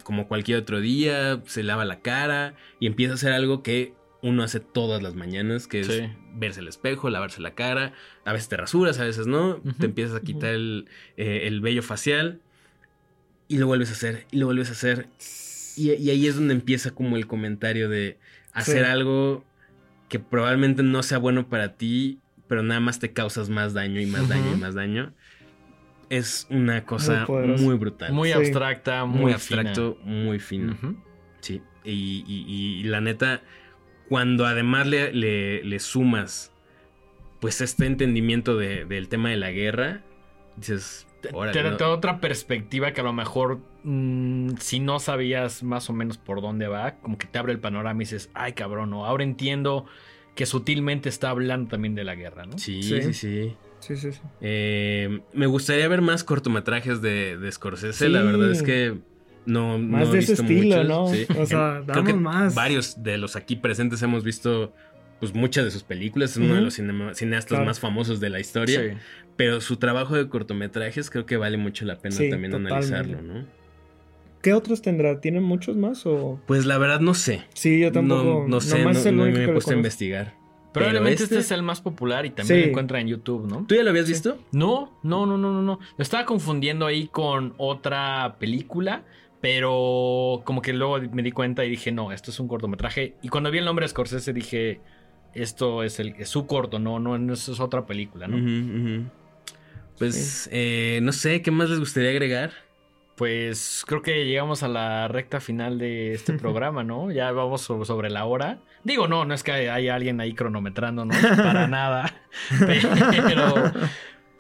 como 0.04 0.28
cualquier 0.28 0.58
otro 0.58 0.80
día, 0.80 1.42
se 1.46 1.64
lava 1.64 1.86
la 1.86 2.00
cara 2.00 2.56
y 2.80 2.88
empieza 2.88 3.14
a 3.14 3.16
hacer 3.16 3.34
algo 3.34 3.62
que 3.62 3.94
uno 4.22 4.44
hace 4.44 4.60
todas 4.60 5.02
las 5.02 5.16
mañanas, 5.16 5.68
que 5.68 5.82
es 5.82 6.04
verse 6.36 6.60
el 6.60 6.68
espejo, 6.68 7.10
lavarse 7.10 7.42
la 7.42 7.56
cara. 7.56 7.94
A 8.26 8.34
veces 8.34 8.50
te 8.50 8.58
rasuras, 8.58 9.00
a 9.00 9.06
veces 9.06 9.28
no. 9.28 9.62
Te 9.80 9.86
empiezas 9.86 10.16
a 10.16 10.22
quitar 10.22 10.52
el, 10.52 10.88
eh, 11.18 11.42
el, 11.46 11.62
vello 11.62 11.82
facial 11.82 12.40
y 13.48 13.58
lo 13.58 13.68
vuelves 13.68 13.90
a 13.90 13.94
hacer, 13.94 14.28
y 14.32 14.38
lo 14.38 14.46
vuelves 14.46 14.70
a 14.70 14.74
hacer. 14.74 15.08
Y, 15.76 15.90
ahí 15.90 16.28
es 16.28 16.36
donde 16.36 16.54
empieza 16.54 16.92
como 16.92 17.18
el 17.18 17.28
comentario 17.28 17.90
de 17.90 18.18
hacer 18.54 18.86
algo 18.86 19.44
que 20.10 20.20
probablemente 20.20 20.84
no 20.84 21.02
sea 21.04 21.18
bueno 21.18 21.48
para 21.48 21.76
ti, 21.76 22.20
pero 22.48 22.64
nada 22.64 22.80
más 22.80 23.00
te 23.00 23.14
causas 23.14 23.50
más 23.50 23.74
daño 23.74 24.02
y 24.02 24.06
más 24.06 24.28
daño 24.28 24.54
y 24.54 24.58
más 24.58 24.76
daño 24.76 25.14
es 26.12 26.46
una 26.50 26.86
cosa 26.86 27.26
muy, 27.26 27.76
brutal. 27.76 28.12
Muy 28.12 28.34
abstracta, 28.34 29.06
muy, 29.06 29.32
abstracto, 29.32 29.98
muy 30.04 30.40
fino. 30.40 30.78
Sí. 31.40 31.62
Y, 31.86 32.84
la 32.84 33.00
neta, 33.00 33.42
cuando 34.12 34.46
además 34.46 34.88
le, 34.88 35.14
le, 35.14 35.80
sumas 35.80 36.52
pues 37.40 37.62
este 37.62 37.86
entendimiento 37.86 38.58
del 38.58 39.08
tema 39.08 39.30
de 39.30 39.38
la 39.38 39.52
guerra, 39.52 40.02
dices. 40.58 41.08
te, 41.22 41.32
da 41.32 41.88
otra 41.88 42.20
perspectiva 42.20 42.92
que 42.92 43.00
a 43.00 43.06
lo 43.06 43.14
mejor 43.14 43.60
mm, 43.86 44.58
si 44.60 44.82
no 44.82 45.00
sabías 45.00 45.64
más 45.64 45.90
o 45.90 45.94
menos 45.94 46.18
por 46.18 46.42
dónde 46.42 46.68
va, 46.68 46.96
como 46.96 47.18
que 47.18 47.26
te 47.26 47.40
abre 47.40 47.54
el 47.54 47.60
panorama 47.60 48.02
y 48.02 48.04
dices, 48.04 48.30
ay 48.34 48.52
cabrón, 48.52 48.90
¿no? 48.90 49.06
ahora 49.06 49.24
entiendo 49.24 49.86
que 50.36 50.46
sutilmente 50.46 51.08
está 51.08 51.30
hablando 51.30 51.70
también 51.70 51.96
de 51.96 52.04
la 52.04 52.16
guerra, 52.16 52.46
¿no? 52.46 52.58
sí, 52.58 52.84
sí. 52.84 53.14
sí. 53.14 53.56
Sí, 53.80 53.96
sí, 53.96 54.12
sí. 54.12 54.20
Eh, 54.42 55.22
me 55.34 55.48
gustaría 55.48 55.88
ver 55.88 56.02
más 56.02 56.24
cortometrajes 56.24 57.02
de, 57.02 57.36
de 57.40 57.52
Scorsese. 57.52 58.10
La 58.10 58.22
verdad 58.22 58.52
es 58.52 58.62
que 58.62 59.00
no, 59.46 59.78
más 59.78 60.12
de 60.12 60.20
ese 60.20 60.34
estilo, 60.34 60.84
¿no? 60.84 61.06
O 61.06 61.46
sea, 61.46 61.82
damos 61.86 62.16
más. 62.16 62.56
Varios 62.56 63.02
de 63.04 63.18
los 63.18 63.36
aquí 63.36 63.56
presentes 63.56 64.02
hemos 64.02 64.24
visto 64.24 64.74
pues 65.20 65.34
muchas 65.36 65.66
de 65.66 65.72
sus 65.72 65.84
películas. 65.84 66.32
Es 66.32 66.38
uno 66.38 66.56
de 66.56 66.62
los 66.62 66.74
cineastas 66.74 67.66
más 67.66 67.80
famosos 67.80 68.20
de 68.20 68.30
la 68.30 68.40
historia. 68.40 68.98
Pero 69.38 69.62
su 69.62 69.78
trabajo 69.78 70.16
de 70.16 70.28
cortometrajes 70.28 71.10
creo 71.10 71.26
que 71.26 71.38
vale 71.38 71.58
mucho 71.58 71.86
la 71.86 71.98
pena 71.98 72.18
también 72.30 72.54
analizarlo, 72.54 73.22
¿no? 73.22 73.46
¿Qué 74.42 74.54
otros 74.54 74.82
tendrá? 74.82 75.22
¿Tienen 75.22 75.44
muchos 75.44 75.78
más 75.78 76.06
o...? 76.08 76.42
Pues 76.48 76.66
la 76.66 76.80
verdad 76.80 77.00
no 77.00 77.14
sé. 77.14 77.44
Sí, 77.54 77.80
yo 77.80 77.92
tampoco. 77.92 78.24
No, 78.24 78.48
no 78.48 78.60
sé, 78.60 78.84
no, 79.12 79.26
me 79.26 79.44
he 79.44 79.48
puesto 79.48 79.72
a 79.72 79.76
investigar. 79.76 80.34
Probablemente 80.74 81.24
este... 81.24 81.38
es 81.38 81.52
el 81.52 81.62
más 81.62 81.82
popular 81.82 82.26
y 82.26 82.32
también 82.32 82.62
lo 82.62 82.68
encuentra 82.68 83.00
en 83.00 83.08
YouTube, 83.08 83.48
¿no? 83.48 83.66
¿Tú 83.68 83.76
ya 83.76 83.84
lo 83.84 83.92
habías 83.92 84.08
visto? 84.08 84.40
No, 84.52 84.98
no, 85.04 85.26
no, 85.26 85.38
no, 85.38 85.52
no, 85.52 85.62
no. 85.62 85.80
Lo 85.98 86.02
estaba 86.02 86.26
confundiendo 86.26 86.88
ahí 86.88 87.08
con 87.08 87.54
otra 87.58 88.38
película, 88.40 89.04
pero 89.42 90.42
como 90.46 90.62
que 90.62 90.72
luego 90.72 91.00
me 91.12 91.24
di 91.24 91.32
cuenta 91.32 91.66
y 91.66 91.70
dije, 91.70 91.92
no, 91.92 92.12
esto 92.12 92.32
es 92.32 92.40
un 92.40 92.48
cortometraje. 92.48 93.16
Y 93.22 93.30
cuando 93.30 93.52
vi 93.52 93.58
el 93.58 93.66
nombre 93.66 93.84
de 93.84 93.90
Scorsese 93.90 94.34
dije, 94.34 94.80
esto 95.34 95.84
es, 95.84 96.00
el, 96.00 96.26
su 96.26 96.46
corto, 96.46 96.80
no, 96.80 97.00
no, 97.00 97.18
no 97.18 97.34
es 97.34 97.60
otra 97.60 97.86
película, 97.86 98.28
¿no? 98.28 99.10
Pues, 99.98 100.50
eh, 100.52 101.00
no 101.02 101.12
sé, 101.12 101.42
¿qué 101.42 101.52
más 101.52 101.70
les 101.70 101.80
gustaría 101.80 102.12
agregar? 102.12 102.52
Pues 103.16 103.84
creo 103.86 104.02
que 104.02 104.26
llegamos 104.26 104.64
a 104.64 104.68
la 104.68 105.08
recta 105.08 105.40
final 105.40 105.78
de 105.78 106.14
este 106.14 106.34
programa, 106.40 106.84
¿no? 106.84 107.12
Ya 107.12 107.32
vamos 107.32 107.62
sobre 107.62 108.10
la 108.10 108.26
hora. 108.26 108.60
Digo, 108.84 109.08
no, 109.08 109.26
no 109.26 109.34
es 109.34 109.44
que 109.44 109.52
haya 109.52 109.94
alguien 109.94 110.20
ahí 110.20 110.34
cronometrando, 110.34 111.06
¿no? 111.06 111.14
Para 111.38 111.68
nada. 111.68 112.14
Pero, 112.60 112.90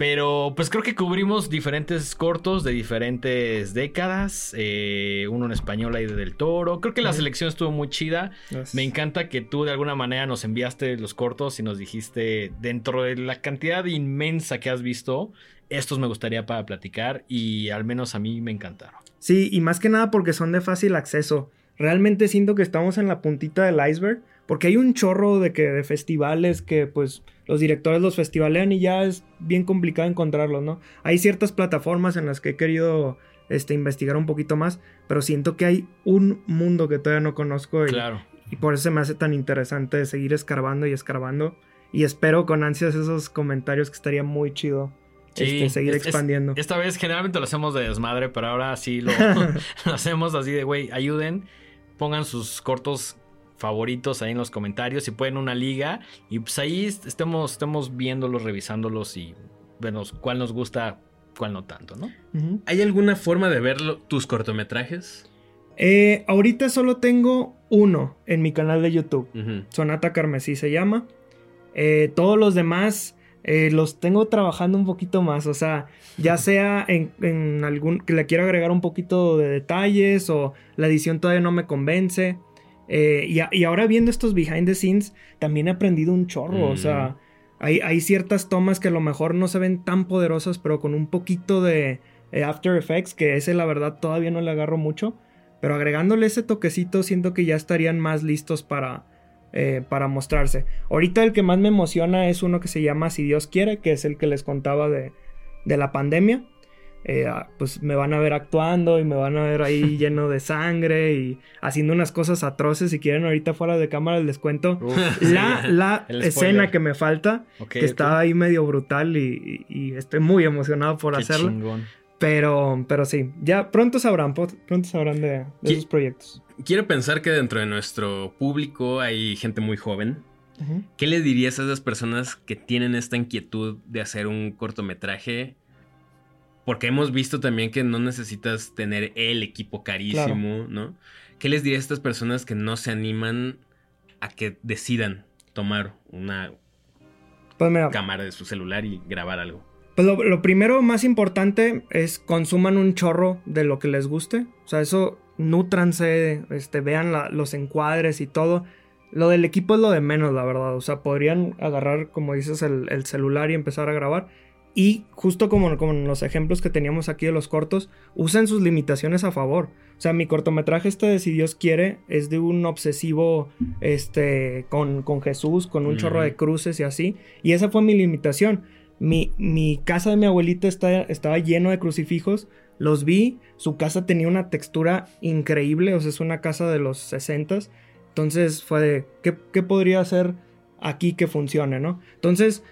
pero 0.01 0.53
pues 0.55 0.71
creo 0.71 0.81
que 0.81 0.95
cubrimos 0.95 1.47
diferentes 1.51 2.15
cortos 2.15 2.63
de 2.63 2.71
diferentes 2.71 3.75
décadas. 3.75 4.51
Eh, 4.57 5.27
uno 5.29 5.45
en 5.45 5.51
español 5.51 5.95
ahí 5.95 6.07
del 6.07 6.35
Toro. 6.35 6.81
Creo 6.81 6.95
que 6.95 7.03
la 7.03 7.13
selección 7.13 7.49
estuvo 7.49 7.69
muy 7.69 7.87
chida. 7.87 8.31
Me 8.73 8.81
encanta 8.81 9.29
que 9.29 9.41
tú 9.41 9.63
de 9.63 9.69
alguna 9.69 9.93
manera 9.93 10.25
nos 10.25 10.43
enviaste 10.43 10.97
los 10.97 11.13
cortos 11.13 11.59
y 11.59 11.61
nos 11.61 11.77
dijiste 11.77 12.51
dentro 12.59 13.03
de 13.03 13.15
la 13.15 13.41
cantidad 13.41 13.85
inmensa 13.85 14.59
que 14.59 14.71
has 14.71 14.81
visto 14.81 15.33
estos 15.69 15.99
me 15.99 16.07
gustaría 16.07 16.47
para 16.47 16.65
platicar 16.65 17.23
y 17.27 17.69
al 17.69 17.85
menos 17.85 18.15
a 18.15 18.19
mí 18.19 18.41
me 18.41 18.49
encantaron. 18.49 18.99
Sí, 19.19 19.49
y 19.51 19.61
más 19.61 19.79
que 19.79 19.89
nada 19.89 20.09
porque 20.09 20.33
son 20.33 20.51
de 20.51 20.61
fácil 20.61 20.95
acceso. 20.95 21.51
Realmente 21.77 22.27
siento 22.27 22.55
que 22.55 22.63
estamos 22.63 22.97
en 22.97 23.07
la 23.07 23.21
puntita 23.21 23.65
del 23.65 23.79
iceberg 23.87 24.23
porque 24.45 24.67
hay 24.67 24.77
un 24.77 24.93
chorro 24.93 25.39
de 25.39 25.53
que 25.53 25.63
de 25.63 25.83
festivales 25.83 26.61
que 26.61 26.87
pues 26.87 27.23
los 27.45 27.59
directores 27.59 28.01
los 28.01 28.15
festivalean 28.15 28.71
y 28.71 28.79
ya 28.79 29.03
es 29.03 29.23
bien 29.39 29.63
complicado 29.63 30.07
encontrarlos, 30.07 30.63
¿no? 30.63 30.79
Hay 31.03 31.17
ciertas 31.17 31.51
plataformas 31.51 32.17
en 32.17 32.25
las 32.25 32.41
que 32.41 32.49
he 32.49 32.55
querido 32.55 33.17
este, 33.49 33.73
investigar 33.73 34.15
un 34.17 34.25
poquito 34.25 34.55
más, 34.55 34.79
pero 35.07 35.21
siento 35.21 35.57
que 35.57 35.65
hay 35.65 35.87
un 36.05 36.41
mundo 36.47 36.87
que 36.87 36.99
todavía 36.99 37.21
no 37.21 37.35
conozco 37.35 37.85
y, 37.85 37.89
claro. 37.89 38.21
y 38.49 38.55
por 38.55 38.73
eso 38.73 38.83
se 38.83 38.91
me 38.91 39.01
hace 39.01 39.15
tan 39.15 39.33
interesante 39.33 40.05
seguir 40.05 40.33
escarbando 40.33 40.87
y 40.87 40.93
escarbando 40.93 41.55
y 41.91 42.03
espero 42.03 42.45
con 42.45 42.63
ansias 42.63 42.95
esos 42.95 43.29
comentarios 43.29 43.89
que 43.89 43.95
estaría 43.95 44.23
muy 44.23 44.53
chido 44.53 44.93
este, 45.35 45.69
seguir 45.69 45.95
expandiendo. 45.95 46.53
esta 46.55 46.77
vez 46.77 46.97
generalmente 46.97 47.39
lo 47.39 47.45
hacemos 47.45 47.73
de 47.73 47.87
desmadre, 47.87 48.29
pero 48.29 48.47
ahora 48.47 48.75
sí 48.75 49.01
lo, 49.01 49.11
hacemos 49.85 50.35
así 50.35 50.51
de, 50.51 50.63
güey, 50.63 50.89
ayuden, 50.91 51.45
pongan 51.97 52.25
sus 52.25 52.61
cortos 52.61 53.17
favoritos 53.61 54.21
ahí 54.21 54.31
en 54.31 54.37
los 54.37 54.51
comentarios, 54.51 55.03
si 55.03 55.11
pueden 55.11 55.37
una 55.37 55.55
liga 55.55 56.01
y 56.29 56.39
pues 56.39 56.57
ahí 56.59 56.85
estemos, 56.85 57.53
estemos 57.53 57.95
viéndolos, 57.95 58.43
revisándolos 58.43 59.15
y 59.15 59.35
vemos 59.79 60.11
cuál 60.11 60.39
nos 60.39 60.51
gusta, 60.51 60.99
cuál 61.37 61.53
no 61.53 61.63
tanto, 61.63 61.95
¿no? 61.95 62.11
¿Hay 62.65 62.81
alguna 62.81 63.15
forma 63.15 63.49
de 63.49 63.59
ver 63.59 63.77
tus 64.07 64.25
cortometrajes? 64.25 65.29
Eh, 65.77 66.25
ahorita 66.27 66.69
solo 66.69 66.97
tengo 66.97 67.55
uno 67.69 68.17
en 68.25 68.41
mi 68.41 68.51
canal 68.51 68.81
de 68.81 68.91
YouTube. 68.91 69.29
Sonata 69.69 70.11
Carmesí 70.11 70.55
se 70.55 70.71
llama. 70.71 71.05
Eh, 71.73 72.11
todos 72.15 72.37
los 72.37 72.55
demás 72.55 73.15
eh, 73.43 73.69
los 73.71 73.99
tengo 73.99 74.27
trabajando 74.27 74.77
un 74.77 74.85
poquito 74.85 75.21
más. 75.21 75.47
O 75.47 75.53
sea, 75.53 75.87
ya 76.17 76.37
sea 76.47 76.85
en, 76.87 77.63
algún 77.63 77.99
que 77.99 78.13
le 78.13 78.25
quiero 78.25 78.43
agregar 78.43 78.71
un 78.71 78.81
poquito 78.81 79.37
de 79.37 79.49
detalles 79.49 80.29
o 80.29 80.53
la 80.75 80.87
edición 80.87 81.19
todavía 81.19 81.41
no 81.41 81.51
me 81.51 81.65
convence. 81.65 82.37
Y, 82.91 83.39
y, 83.51 83.63
ahora 83.63 83.87
viendo 83.87 84.11
estos 84.11 84.33
behind 84.33 84.65
the 84.65 84.75
scenes, 84.75 85.13
también 85.39 85.67
he 85.67 85.71
aprendido 85.71 86.13
un 86.13 86.27
chorro. 86.27 86.69
O 86.69 86.75
sea, 86.77 87.15
hay, 87.59 87.79
hay, 87.79 88.01
ciertas 88.01 88.49
tomas 88.49 88.79
que 88.79 88.89
a 88.89 88.91
lo 88.91 88.99
mejor 88.99 89.33
no 89.33 89.47
se 89.47 89.59
ven 89.59 89.83
tan 89.83 90.05
poderosas, 90.05 90.59
pero 90.59 90.79
con 90.79 90.93
un 90.93 91.07
poquito 91.07 91.63
de 91.63 92.01
After 92.45 92.75
Effects, 92.75 93.13
que 93.13 93.35
ese 93.35 93.53
la 93.53 93.65
verdad 93.65 93.99
todavía 93.99 94.31
no 94.31 94.41
le 94.41 94.51
agarro 94.51 94.77
mucho. 94.77 95.15
Pero 95.61 95.75
agregándole 95.75 96.25
ese 96.25 96.43
toquecito, 96.43 97.03
siento 97.03 97.33
que 97.33 97.45
ya 97.45 97.55
estarían 97.55 97.99
más 97.99 98.23
listos 98.23 98.63
para, 98.63 99.05
eh, 99.53 99.83
para 99.87 100.07
mostrarse. 100.07 100.65
Ahorita 100.89 101.23
el 101.23 101.33
que 101.33 101.43
más 101.43 101.59
me 101.59 101.67
emociona 101.67 102.27
es 102.29 102.41
uno 102.41 102.59
que 102.59 102.67
se 102.67 102.81
llama 102.81 103.11
Si 103.11 103.23
Dios 103.23 103.47
quiere, 103.47 103.77
que 103.77 103.91
es 103.91 104.03
el 104.03 104.17
que 104.17 104.27
les 104.27 104.43
contaba 104.43 104.89
de, 104.89 105.13
de 105.65 105.77
la 105.77 105.91
pandemia. 105.91 106.43
Eh, 107.03 107.25
ah, 107.27 107.49
pues 107.57 107.81
me 107.81 107.95
van 107.95 108.13
a 108.13 108.19
ver 108.19 108.33
actuando 108.33 108.99
y 108.99 109.03
me 109.03 109.15
van 109.15 109.35
a 109.37 109.43
ver 109.43 109.63
ahí 109.63 109.81
lleno 109.97 110.29
de 110.29 110.39
sangre 110.39 111.13
y 111.15 111.39
haciendo 111.61 111.93
unas 111.93 112.11
cosas 112.11 112.43
atroces. 112.43 112.91
Si 112.91 112.99
quieren, 112.99 113.25
ahorita 113.25 113.53
fuera 113.53 113.77
de 113.77 113.89
cámara 113.89 114.19
les 114.19 114.37
cuento 114.37 114.79
la, 115.21 115.67
la 115.67 116.05
escena 116.09 116.69
que 116.69 116.79
me 116.79 116.93
falta, 116.93 117.45
que 117.69 117.85
está 117.85 118.19
ahí 118.19 118.33
medio 118.33 118.65
brutal 118.65 119.17
y, 119.17 119.65
estoy 119.95 120.19
muy 120.19 120.43
emocionado 120.43 120.97
por 120.97 121.15
hacerlo. 121.15 121.79
Pero, 122.19 122.85
pero 122.87 123.05
sí, 123.05 123.31
ya 123.41 123.71
pronto 123.71 123.97
sabrán, 123.97 124.35
pronto 124.35 124.87
sabrán 124.87 125.21
de, 125.21 125.47
esos 125.63 125.87
proyectos. 125.87 126.43
Quiero 126.63 126.85
pensar 126.85 127.23
que 127.23 127.31
dentro 127.31 127.59
de 127.59 127.65
nuestro 127.65 128.35
público 128.37 129.01
hay 129.01 129.35
gente 129.35 129.59
muy 129.59 129.75
joven. 129.77 130.19
¿Qué 130.97 131.07
le 131.07 131.21
dirías 131.21 131.57
a 131.57 131.63
esas 131.63 131.81
personas 131.81 132.35
que 132.35 132.55
tienen 132.55 132.93
esta 132.93 133.17
inquietud 133.17 133.79
de 133.87 134.01
hacer 134.01 134.27
un 134.27 134.51
cortometraje? 134.51 135.55
Porque 136.65 136.87
hemos 136.87 137.11
visto 137.11 137.39
también 137.39 137.71
que 137.71 137.83
no 137.83 137.99
necesitas 137.99 138.75
tener 138.75 139.13
el 139.15 139.43
equipo 139.43 139.83
carísimo, 139.83 140.67
¿no? 140.69 140.95
¿Qué 141.39 141.49
les 141.49 141.63
dirías 141.63 141.79
a 141.79 141.85
estas 141.85 141.99
personas 141.99 142.45
que 142.45 142.53
no 142.53 142.77
se 142.77 142.91
animan 142.91 143.57
a 144.19 144.29
que 144.29 144.57
decidan 144.61 145.25
tomar 145.53 145.95
una 146.11 146.51
pues 147.57 147.71
cámara 147.91 148.23
de 148.23 148.31
su 148.31 148.45
celular 148.45 148.85
y 148.85 149.01
grabar 149.07 149.39
algo? 149.39 149.71
Pues 149.95 150.07
lo, 150.07 150.41
primero 150.41 150.81
más 150.81 151.03
importante 151.03 151.83
es 151.89 152.17
consuman 152.19 152.77
un 152.77 152.93
chorro 152.93 153.39
de 153.45 153.63
lo 153.63 153.77
que 153.77 153.87
les 153.87 154.07
guste. 154.07 154.45
O 154.63 154.67
sea, 154.67 154.81
eso 154.81 155.19
nutranse, 155.37 156.43
este, 156.49 156.79
vean 156.81 157.11
los 157.35 157.53
encuadres 157.53 158.21
y 158.21 158.27
todo. 158.27 158.63
Lo 159.11 159.27
del 159.27 159.43
equipo 159.43 159.75
es 159.75 159.81
lo 159.81 159.91
de 159.91 159.99
menos, 159.99 160.33
la 160.33 160.45
verdad. 160.45 160.75
O 160.75 160.81
sea, 160.81 161.01
podrían 161.03 161.55
agarrar, 161.59 162.09
como 162.09 162.33
dices, 162.33 162.61
el, 162.61 163.05
celular 163.05 163.51
y 163.51 163.55
empezar 163.55 163.89
a 163.89 163.93
grabar. 163.93 164.27
Y 164.73 165.03
justo 165.11 165.49
como, 165.49 165.75
como, 165.77 165.91
en 165.91 166.07
los 166.07 166.23
ejemplos 166.23 166.61
que 166.61 166.69
teníamos 166.69 167.09
aquí 167.09 167.25
de 167.25 167.31
los 167.31 167.47
cortos, 167.47 167.89
usen 168.15 168.47
sus 168.47 168.61
limitaciones 168.61 169.23
a 169.23 169.31
favor. 169.31 169.69
O 169.97 170.01
sea, 170.01 170.13
mi 170.13 170.25
cortometraje 170.25 170.87
este 170.87 171.05
de 171.05 171.19
Si 171.19 171.31
Dios 171.31 171.55
quiere 171.55 171.99
es 172.07 172.29
de 172.29 172.39
un 172.39 172.65
obsesivo 172.65 173.49
este, 173.81 174.65
con, 174.69 175.03
con 175.03 175.21
Jesús, 175.21 175.67
con 175.67 175.85
un 175.85 175.97
chorro 175.97 176.21
de 176.21 176.35
cruces 176.35 176.79
y 176.79 176.83
así. 176.83 177.15
Y 177.43 177.51
esa 177.51 177.69
fue 177.69 177.81
mi 177.81 177.93
limitación. 177.93 178.63
Mi, 179.01 179.81
casa 179.83 180.11
de 180.11 180.17
mi 180.17 180.27
abuelita 180.27 180.67
estaba 180.67 181.37
lleno 181.39 181.71
de 181.71 181.79
crucifijos. 181.79 182.47
Los 182.77 183.03
vi, 183.03 183.39
su 183.57 183.75
casa 183.75 184.05
tenía 184.05 184.27
una 184.27 184.51
textura 184.51 185.07
increíble, 185.21 185.95
o 185.95 185.99
sea, 185.99 186.09
es 186.09 186.19
una 186.19 186.39
casa 186.39 186.69
de 186.69 186.77
los 186.77 186.97
60 186.99 187.59
Entonces 188.09 188.63
fue 188.63 188.81
de, 188.81 189.05
¿qué, 189.23 189.63
podría 189.63 190.01
hacer 190.01 190.35
aquí 190.79 191.13
que 191.13 191.27
funcione, 191.27 191.79
no? 191.79 191.99
Entonces, 192.13 192.63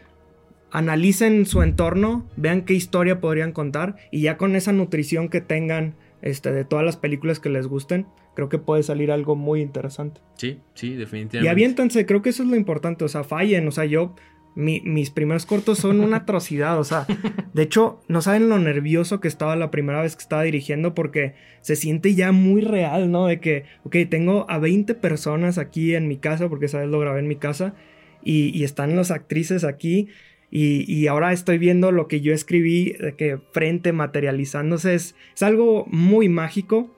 analicen 0.71 1.45
su 1.45 1.61
entorno, 1.61 2.27
vean 2.35 2.63
qué 2.63 2.73
historia 2.73 3.19
podrían 3.19 3.51
contar 3.51 3.95
y 4.11 4.21
ya 4.21 4.37
con 4.37 4.55
esa 4.55 4.71
nutrición 4.71 5.29
que 5.29 5.41
tengan 5.41 5.95
este, 6.21 6.51
de 6.51 6.65
todas 6.65 6.85
las 6.85 6.97
películas 6.97 7.39
que 7.39 7.49
les 7.49 7.67
gusten, 7.67 8.05
creo 8.35 8.49
que 8.49 8.57
puede 8.57 8.83
salir 8.83 9.11
algo 9.11 9.35
muy 9.35 9.61
interesante. 9.61 10.21
Sí, 10.35 10.59
sí, 10.73 10.95
definitivamente. 10.95 11.45
Y 11.45 11.47
aviéntanse, 11.47 12.05
creo 12.05 12.21
que 12.21 12.29
eso 12.29 12.43
es 12.43 12.49
lo 12.49 12.55
importante, 12.55 13.05
o 13.05 13.07
sea, 13.07 13.23
fallen, 13.23 13.67
o 13.67 13.71
sea, 13.71 13.85
yo 13.85 14.15
mis 14.55 15.09
primeros 15.11 15.45
cortos 15.45 15.77
son 15.77 16.01
una 16.01 16.17
atrocidad, 16.23 16.79
o 16.79 16.83
sea, 16.83 17.05
de 17.53 17.63
hecho, 17.63 18.01
no 18.07 18.21
saben 18.21 18.49
lo 18.49 18.59
nervioso 18.59 19.19
que 19.19 19.27
estaba 19.27 19.55
la 19.55 19.71
primera 19.71 20.01
vez 20.01 20.15
que 20.15 20.23
estaba 20.23 20.43
dirigiendo 20.43 20.93
porque 20.93 21.35
se 21.61 21.75
siente 21.75 22.15
ya 22.15 22.31
muy 22.31 22.61
real, 22.61 23.11
¿no? 23.11 23.27
De 23.27 23.39
que, 23.39 23.63
ok, 23.83 23.95
tengo 24.09 24.45
a 24.49 24.57
20 24.57 24.95
personas 24.95 25.57
aquí 25.57 25.95
en 25.95 26.07
mi 26.07 26.17
casa, 26.17 26.49
porque 26.49 26.65
esa 26.65 26.79
vez 26.79 26.89
lo 26.89 26.99
grabé 26.99 27.19
en 27.19 27.27
mi 27.27 27.37
casa, 27.37 27.73
y, 28.21 28.63
están 28.63 28.95
las 28.95 29.11
actrices 29.11 29.63
aquí, 29.63 30.09
y, 30.51 31.07
ahora 31.07 31.31
estoy 31.31 31.57
viendo 31.57 31.91
lo 31.91 32.07
que 32.07 32.21
yo 32.21 32.33
escribí, 32.33 32.95
que 33.17 33.39
frente 33.51 33.93
materializándose, 33.93 34.95
es, 34.95 35.15
es 35.35 35.43
algo 35.43 35.85
muy 35.87 36.29
mágico 36.29 36.89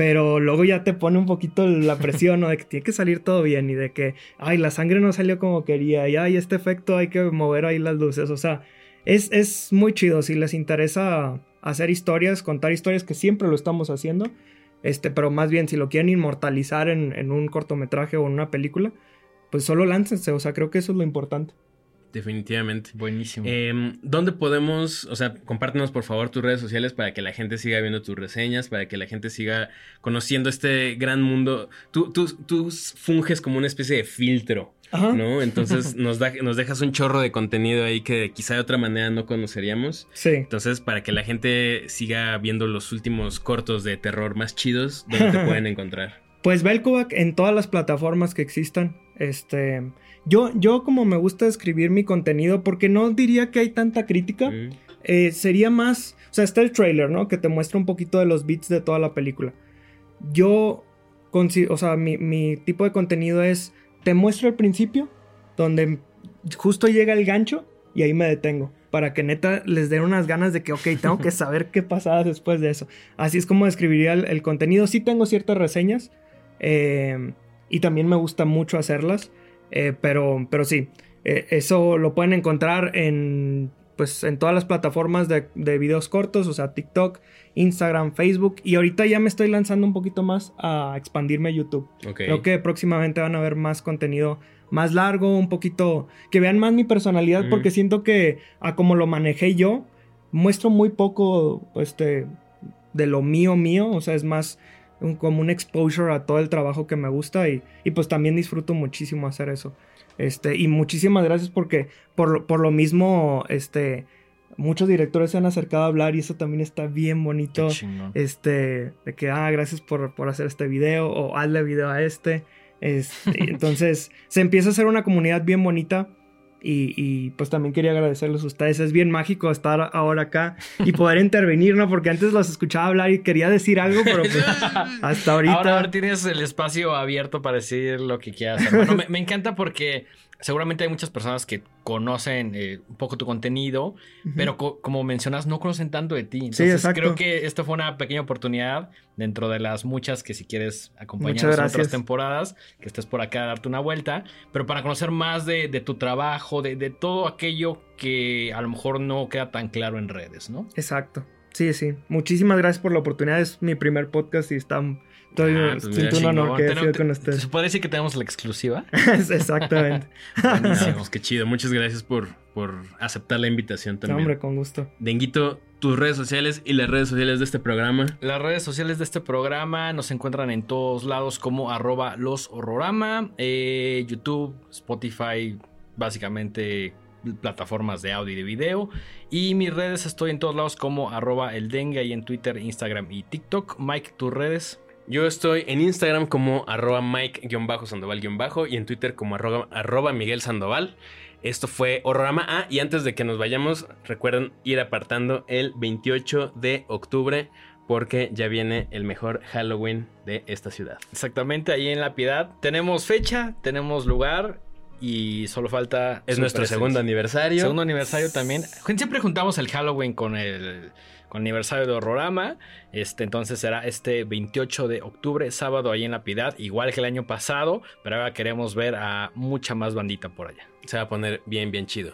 pero 0.00 0.40
luego 0.40 0.64
ya 0.64 0.82
te 0.82 0.94
pone 0.94 1.18
un 1.18 1.26
poquito 1.26 1.66
la 1.66 1.98
presión, 1.98 2.40
¿no? 2.40 2.48
De 2.48 2.56
que 2.56 2.64
tiene 2.64 2.82
que 2.82 2.92
salir 2.92 3.20
todo 3.20 3.42
bien 3.42 3.68
y 3.68 3.74
de 3.74 3.92
que, 3.92 4.14
ay, 4.38 4.56
la 4.56 4.70
sangre 4.70 4.98
no 4.98 5.12
salió 5.12 5.38
como 5.38 5.66
quería 5.66 6.08
y, 6.08 6.16
ay, 6.16 6.38
este 6.38 6.56
efecto 6.56 6.96
hay 6.96 7.08
que 7.08 7.24
mover 7.24 7.66
ahí 7.66 7.78
las 7.78 7.96
luces. 7.96 8.30
O 8.30 8.38
sea, 8.38 8.62
es, 9.04 9.30
es 9.30 9.74
muy 9.74 9.92
chido. 9.92 10.22
Si 10.22 10.34
les 10.34 10.54
interesa 10.54 11.42
hacer 11.60 11.90
historias, 11.90 12.42
contar 12.42 12.72
historias, 12.72 13.04
que 13.04 13.12
siempre 13.12 13.46
lo 13.48 13.54
estamos 13.54 13.90
haciendo, 13.90 14.30
este, 14.82 15.10
pero 15.10 15.30
más 15.30 15.50
bien 15.50 15.68
si 15.68 15.76
lo 15.76 15.90
quieren 15.90 16.08
inmortalizar 16.08 16.88
en, 16.88 17.12
en 17.12 17.30
un 17.30 17.48
cortometraje 17.48 18.16
o 18.16 18.26
en 18.26 18.32
una 18.32 18.50
película, 18.50 18.92
pues 19.50 19.64
solo 19.64 19.84
láncense. 19.84 20.32
O 20.32 20.40
sea, 20.40 20.54
creo 20.54 20.70
que 20.70 20.78
eso 20.78 20.92
es 20.92 20.96
lo 20.96 21.04
importante. 21.04 21.52
Definitivamente. 22.12 22.90
Buenísimo. 22.94 23.46
Em, 23.48 23.98
¿Dónde 24.02 24.32
podemos, 24.32 25.04
o 25.04 25.16
sea, 25.16 25.34
compártenos 25.34 25.90
por 25.90 26.02
favor 26.02 26.30
tus 26.30 26.42
redes 26.42 26.60
sociales 26.60 26.92
para 26.92 27.14
que 27.14 27.22
la 27.22 27.32
gente 27.32 27.58
siga 27.58 27.80
viendo 27.80 28.02
tus 28.02 28.16
reseñas, 28.16 28.68
para 28.68 28.88
que 28.88 28.96
la 28.96 29.06
gente 29.06 29.30
siga 29.30 29.70
conociendo 30.00 30.48
este 30.48 30.94
gran 30.96 31.22
mundo? 31.22 31.70
Tú, 31.90 32.12
tú, 32.12 32.26
tú 32.46 32.70
funges 32.70 33.40
como 33.40 33.58
una 33.58 33.66
especie 33.66 33.96
de 33.96 34.04
filtro, 34.04 34.74
¿no? 34.92 35.42
Entonces 35.42 35.94
nos, 35.96 36.18
da, 36.18 36.32
nos 36.42 36.56
dejas 36.56 36.80
un 36.80 36.92
chorro 36.92 37.20
de 37.20 37.30
contenido 37.30 37.84
ahí 37.84 38.00
que 38.00 38.32
quizá 38.34 38.54
de 38.54 38.60
otra 38.60 38.78
manera 38.78 39.10
no 39.10 39.26
conoceríamos. 39.26 40.08
Sí. 40.12 40.30
Entonces, 40.30 40.80
para 40.80 41.02
que 41.02 41.12
la 41.12 41.22
gente 41.22 41.84
siga 41.88 42.36
viendo 42.38 42.66
los 42.66 42.92
últimos 42.92 43.40
cortos 43.40 43.84
de 43.84 43.96
terror 43.96 44.34
más 44.34 44.54
chidos, 44.54 45.06
¿dónde 45.08 45.30
te 45.30 45.38
pueden 45.46 45.66
encontrar? 45.66 46.20
Pues 46.42 46.62
Belkovac 46.62 47.12
en 47.12 47.34
todas 47.34 47.54
las 47.54 47.66
plataformas 47.66 48.34
que 48.34 48.42
existan. 48.42 48.96
Este 49.16 49.82
yo, 50.26 50.50
yo 50.54 50.84
como 50.84 51.04
me 51.04 51.16
gusta 51.16 51.46
escribir 51.46 51.90
mi 51.90 52.04
contenido, 52.04 52.62
porque 52.62 52.88
no 52.88 53.10
diría 53.10 53.50
que 53.50 53.60
hay 53.60 53.70
tanta 53.70 54.06
crítica, 54.06 54.52
eh, 55.02 55.32
sería 55.32 55.70
más, 55.70 56.16
o 56.30 56.34
sea, 56.34 56.44
está 56.44 56.60
el 56.60 56.72
trailer, 56.72 57.10
¿no? 57.10 57.28
Que 57.28 57.38
te 57.38 57.48
muestra 57.48 57.78
un 57.78 57.86
poquito 57.86 58.18
de 58.18 58.26
los 58.26 58.46
beats 58.46 58.68
de 58.68 58.80
toda 58.80 58.98
la 58.98 59.14
película. 59.14 59.54
Yo, 60.32 60.84
o 61.32 61.76
sea, 61.76 61.96
mi, 61.96 62.56
tipo 62.58 62.84
de 62.84 62.92
contenido 62.92 63.42
es, 63.42 63.72
te 64.04 64.14
muestro 64.14 64.48
el 64.48 64.54
principio, 64.54 65.08
donde 65.56 65.98
justo 66.56 66.86
llega 66.88 67.12
el 67.12 67.24
gancho 67.24 67.64
y 67.94 68.02
ahí 68.02 68.14
me 68.14 68.26
detengo. 68.26 68.72
Para 68.90 69.14
que 69.14 69.22
neta 69.22 69.62
les 69.66 69.88
den 69.88 70.02
unas 70.02 70.26
ganas 70.26 70.52
de 70.52 70.62
que, 70.62 70.72
ok, 70.72 70.82
tengo 71.00 71.18
que 71.18 71.30
saber 71.30 71.70
qué 71.70 71.82
pasaba 71.82 72.24
después 72.24 72.60
de 72.60 72.70
eso. 72.70 72.88
Así 73.16 73.38
es 73.38 73.46
como 73.46 73.66
describiría 73.66 74.12
el, 74.12 74.42
contenido. 74.42 74.86
Sí 74.86 75.00
tengo 75.00 75.26
ciertas 75.26 75.56
reseñas. 75.56 76.10
Eh, 76.58 77.32
y 77.70 77.80
también 77.80 78.08
me 78.08 78.16
gusta 78.16 78.44
mucho 78.44 78.78
hacerlas. 78.78 79.30
Eh, 79.70 79.94
pero, 80.00 80.46
pero 80.50 80.64
sí, 80.64 80.88
eh, 81.24 81.46
eso 81.50 81.98
lo 81.98 82.14
pueden 82.14 82.32
encontrar 82.32 82.96
en, 82.96 83.70
pues, 83.96 84.24
en 84.24 84.38
todas 84.38 84.54
las 84.54 84.64
plataformas 84.64 85.28
de, 85.28 85.78
videos 85.78 86.08
cortos, 86.08 86.46
o 86.46 86.52
sea, 86.52 86.74
TikTok, 86.74 87.20
Instagram, 87.54 88.14
Facebook. 88.14 88.56
Y 88.64 88.76
ahorita 88.76 89.06
ya 89.06 89.18
me 89.20 89.28
estoy 89.28 89.48
lanzando 89.48 89.86
un 89.86 89.92
poquito 89.92 90.22
más 90.22 90.52
a 90.58 90.94
expandirme 90.96 91.50
a 91.50 91.52
YouTube. 91.52 91.88
Creo 92.14 92.42
que 92.42 92.58
próximamente 92.58 93.20
van 93.20 93.34
a 93.34 93.40
ver 93.40 93.56
más 93.56 93.82
contenido 93.82 94.38
más 94.70 94.92
largo, 94.92 95.36
un 95.36 95.48
poquito, 95.48 96.08
que 96.30 96.40
vean 96.40 96.58
más 96.58 96.72
mi 96.72 96.84
personalidad, 96.84 97.48
porque 97.50 97.70
siento 97.70 98.02
que 98.02 98.38
a 98.60 98.76
como 98.76 98.94
lo 98.94 99.06
manejé 99.06 99.54
yo, 99.54 99.84
muestro 100.32 100.70
muy 100.70 100.90
poco, 100.90 101.68
este, 101.74 102.26
de 102.92 103.06
lo 103.06 103.22
mío 103.22 103.56
mío, 103.56 103.90
o 103.90 104.00
sea, 104.00 104.14
es 104.14 104.24
más 104.24 104.58
como 105.18 105.40
un 105.40 105.50
exposure 105.50 106.12
a 106.12 106.26
todo 106.26 106.38
el 106.38 106.48
trabajo 106.48 106.86
que 106.86 106.96
me 106.96 107.08
gusta 107.08 107.48
y, 107.48 107.62
y, 107.84 107.90
pues 107.92 108.08
también 108.08 108.36
disfruto 108.36 108.74
muchísimo 108.74 109.26
hacer 109.26 109.48
eso. 109.48 109.74
Este, 110.18 110.56
y 110.56 110.68
muchísimas 110.68 111.24
gracias 111.24 111.50
porque 111.50 111.88
por, 112.14 112.46
por 112.46 112.60
lo 112.60 112.70
mismo, 112.70 113.44
este, 113.48 114.06
muchos 114.56 114.88
directores 114.88 115.30
se 115.30 115.38
han 115.38 115.46
acercado 115.46 115.84
a 115.84 115.86
hablar 115.86 116.14
y 116.14 116.20
eso 116.20 116.36
también 116.36 116.60
está 116.60 116.86
bien 116.86 117.24
bonito. 117.24 117.68
Este, 118.14 118.92
de 119.04 119.14
que, 119.16 119.30
ah, 119.30 119.50
gracias 119.50 119.80
por, 119.80 120.14
por, 120.14 120.28
hacer 120.28 120.46
este 120.46 120.68
video 120.68 121.08
o 121.08 121.36
hazle 121.36 121.62
video 121.62 121.88
a 121.88 122.02
este. 122.02 122.44
este 122.80 123.30
entonces, 123.50 124.10
se 124.28 124.40
empieza 124.40 124.68
a 124.68 124.72
hacer 124.72 124.86
una 124.86 125.02
comunidad 125.02 125.44
bien 125.44 125.62
bonita 125.62 126.08
Y, 126.62 127.30
pues 127.30 127.50
también 127.50 127.72
quería 127.72 127.92
agradecerles 127.92 128.42
a 128.42 128.46
ustedes. 128.46 128.80
Es 128.80 128.92
bien 128.92 129.10
mágico 129.10 129.50
estar 129.50 129.90
ahora 129.92 130.22
acá 130.22 130.56
y 130.78 130.92
poder 130.92 131.18
intervenir, 131.18 131.74
¿no? 131.74 131.88
Porque 131.88 132.10
antes 132.10 132.32
los 132.32 132.50
escuchaba 132.50 132.86
hablar 132.86 133.10
y 133.10 133.20
quería 133.20 133.48
decir 133.48 133.80
algo, 133.80 134.02
pero 134.04 134.22
pues 134.22 134.44
hasta 135.02 135.32
ahorita. 135.32 135.54
Ahora, 135.54 135.90
tienes 135.90 136.24
el 136.26 136.40
espacio 136.40 136.94
abierto 136.94 137.42
para 137.42 137.56
decir 137.56 138.00
lo 138.00 138.18
que 138.18 138.32
quieras. 138.32 138.70
Bueno, 138.74 138.94
me, 138.94 139.06
me 139.08 139.18
encanta 139.18 139.54
porque 139.54 140.06
seguramente 140.40 140.84
hay 140.84 140.90
muchas 140.90 141.10
personas 141.10 141.46
que 141.46 141.62
conocen 141.84 142.52
eh, 142.54 142.80
un 142.88 142.96
poco 142.96 143.16
tu 143.16 143.26
contenido, 143.26 143.94
pero 144.36 144.56
como 144.56 145.04
mencionas, 145.04 145.46
no 145.46 145.60
conocen 145.60 145.90
tanto 145.90 146.14
de 146.14 146.24
ti. 146.24 146.38
Entonces, 146.38 146.86
creo 146.94 147.14
que 147.14 147.46
esta 147.46 147.64
fue 147.64 147.74
una 147.74 147.96
pequeña 147.96 148.22
oportunidad 148.22 148.90
dentro 149.16 149.48
de 149.48 149.58
las 149.58 149.84
muchas 149.84 150.22
que 150.22 150.34
si 150.34 150.44
quieres 150.44 150.92
acompañarnos 150.98 151.58
en 151.58 151.64
otras 151.64 151.90
temporadas, 151.90 152.56
que 152.80 152.86
estés 152.86 153.06
por 153.06 153.20
acá 153.20 153.44
a 153.44 153.46
darte 153.46 153.68
una 153.68 153.80
vuelta, 153.80 154.24
pero 154.52 154.66
para 154.66 154.82
conocer 154.82 155.10
más 155.10 155.46
de, 155.46 155.68
tu 155.84 155.94
trabajo, 155.94 156.62
de, 156.62 156.76
de 156.76 156.90
todo 156.90 157.26
aquello 157.26 157.82
que 157.96 158.52
a 158.54 158.60
lo 158.62 158.68
mejor 158.68 159.00
no 159.00 159.28
queda 159.28 159.50
tan 159.50 159.68
claro 159.68 159.98
en 159.98 160.08
redes, 160.08 160.50
¿no? 160.50 160.68
Exacto. 160.76 161.24
Sí, 161.52 161.72
sí. 161.72 161.94
Muchísimas 162.08 162.58
gracias 162.58 162.80
por 162.80 162.92
la 162.92 163.00
oportunidad. 163.00 163.40
Es 163.40 163.60
mi 163.60 163.74
primer 163.74 164.10
podcast 164.10 164.52
y 164.52 164.54
está 164.54 164.80
Estoy, 165.30 165.54
ah, 165.56 165.76
pues 165.80 165.94
siento 165.94 166.18
un 166.18 166.24
honor 166.26 166.56
que 166.56 166.92
con 166.92 167.10
ustedes. 167.10 167.40
¿Se 167.42 167.48
puede 167.48 167.64
decir 167.64 167.80
que 167.80 167.88
tenemos 167.88 168.16
la 168.16 168.24
exclusiva? 168.24 168.84
Exactamente. 169.30 170.08
qué 171.10 171.20
chido. 171.20 171.46
Muchas 171.46 171.72
gracias 171.72 172.02
por, 172.02 172.28
por 172.52 172.82
aceptar 172.98 173.40
la 173.40 173.46
invitación 173.46 173.98
también. 173.98 174.18
hombre, 174.18 174.38
con 174.38 174.56
gusto. 174.56 174.90
Denguito, 174.98 175.60
tus 175.78 175.98
redes 175.98 176.16
sociales 176.16 176.62
y 176.64 176.72
las 176.72 176.90
redes 176.90 177.08
sociales 177.08 177.38
de 177.38 177.44
este 177.44 177.60
programa. 177.60 178.06
Las 178.20 178.42
redes 178.42 178.62
sociales 178.64 178.98
de 178.98 179.04
este 179.04 179.20
programa 179.20 179.92
nos 179.92 180.10
encuentran 180.10 180.50
en 180.50 180.62
todos 180.62 181.04
lados 181.04 181.38
como 181.38 181.70
arroba 181.70 182.16
los 182.16 182.50
eh, 183.38 184.04
YouTube, 184.08 184.54
Spotify, 184.70 185.56
básicamente 185.96 186.92
plataformas 187.40 188.02
de 188.02 188.12
audio 188.12 188.32
y 188.32 188.36
de 188.36 188.42
video. 188.42 188.90
Y 189.30 189.54
mis 189.54 189.72
redes 189.72 190.06
estoy 190.06 190.30
en 190.30 190.38
todos 190.38 190.54
lados 190.54 190.76
como 190.76 191.10
arroba 191.10 191.54
el 191.54 191.68
dengue, 191.68 192.00
ahí 192.00 192.12
en 192.12 192.24
Twitter, 192.24 192.56
Instagram 192.58 193.10
y 193.10 193.22
TikTok. 193.22 193.78
Mike, 193.78 194.14
tus 194.16 194.32
redes. 194.32 194.80
Yo 195.10 195.26
estoy 195.26 195.64
en 195.66 195.80
Instagram 195.80 196.28
como 196.28 196.64
arroba 196.68 197.00
Mike-Sandoval- 197.02 198.68
y 198.70 198.76
en 198.76 198.86
Twitter 198.86 199.16
como 199.16 199.34
arroba, 199.34 200.12
Miguel 200.12 200.40
Sandoval. 200.40 200.94
Esto 201.42 201.66
fue 201.66 202.00
Horrorama. 202.04 202.46
Ah, 202.48 202.66
y 202.70 202.78
antes 202.78 203.02
de 203.02 203.16
que 203.16 203.24
nos 203.24 203.36
vayamos, 203.36 203.88
recuerden 204.04 204.52
ir 204.62 204.78
apartando 204.78 205.44
el 205.48 205.72
28 205.74 206.52
de 206.54 206.84
octubre 206.86 207.50
porque 207.88 208.30
ya 208.32 208.46
viene 208.46 208.86
el 208.92 209.02
mejor 209.02 209.40
Halloween 209.50 210.06
de 210.26 210.44
esta 210.46 210.70
ciudad. 210.70 210.98
Exactamente, 211.10 211.72
ahí 211.72 211.88
en 211.88 211.98
La 211.98 212.14
Piedad. 212.14 212.50
Tenemos 212.62 213.04
fecha, 213.04 213.56
tenemos 213.64 214.06
lugar 214.06 214.60
y 215.00 215.48
solo 215.48 215.68
falta... 215.68 216.22
Es 216.28 216.38
nuestro 216.38 216.66
segundo 216.66 217.00
aniversario. 217.00 217.62
Segundo 217.62 217.82
aniversario 217.82 218.30
también. 218.30 218.62
Siempre 218.62 219.18
juntamos 219.18 219.58
el 219.58 219.66
Halloween 219.66 220.12
con 220.12 220.36
el 220.36 220.92
con 221.30 221.40
aniversario 221.40 221.86
de 221.86 221.92
Horrorama. 221.94 222.58
Este, 222.92 223.24
entonces 223.24 223.58
será 223.58 223.86
este 223.86 224.24
28 224.24 224.88
de 224.88 225.00
octubre, 225.00 225.50
sábado 225.50 225.90
ahí 225.90 226.04
en 226.04 226.10
La 226.10 226.22
Piedad, 226.22 226.54
igual 226.58 226.92
que 226.92 227.00
el 227.00 227.06
año 227.06 227.26
pasado, 227.26 227.80
pero 228.04 228.16
ahora 228.16 228.34
queremos 228.34 228.74
ver 228.74 228.96
a 228.96 229.30
mucha 229.34 229.74
más 229.74 229.94
bandita 229.94 230.28
por 230.28 230.48
allá. 230.48 230.68
Se 230.84 230.98
va 230.98 231.04
a 231.04 231.08
poner 231.08 231.40
bien, 231.46 231.70
bien 231.70 231.86
chido. 231.86 232.12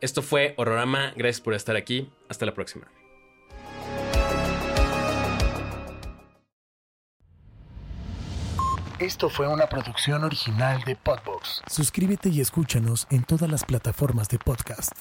Esto 0.00 0.22
fue 0.22 0.54
Horrorama, 0.56 1.12
gracias 1.14 1.40
por 1.40 1.54
estar 1.54 1.76
aquí, 1.76 2.10
hasta 2.28 2.44
la 2.44 2.54
próxima. 2.54 2.88
Esto 8.98 9.28
fue 9.28 9.48
una 9.48 9.66
producción 9.66 10.24
original 10.24 10.82
de 10.84 10.96
Podbox. 10.96 11.62
Suscríbete 11.66 12.28
y 12.28 12.40
escúchanos 12.40 13.06
en 13.10 13.24
todas 13.24 13.50
las 13.50 13.64
plataformas 13.64 14.28
de 14.28 14.38
podcast. 14.38 14.92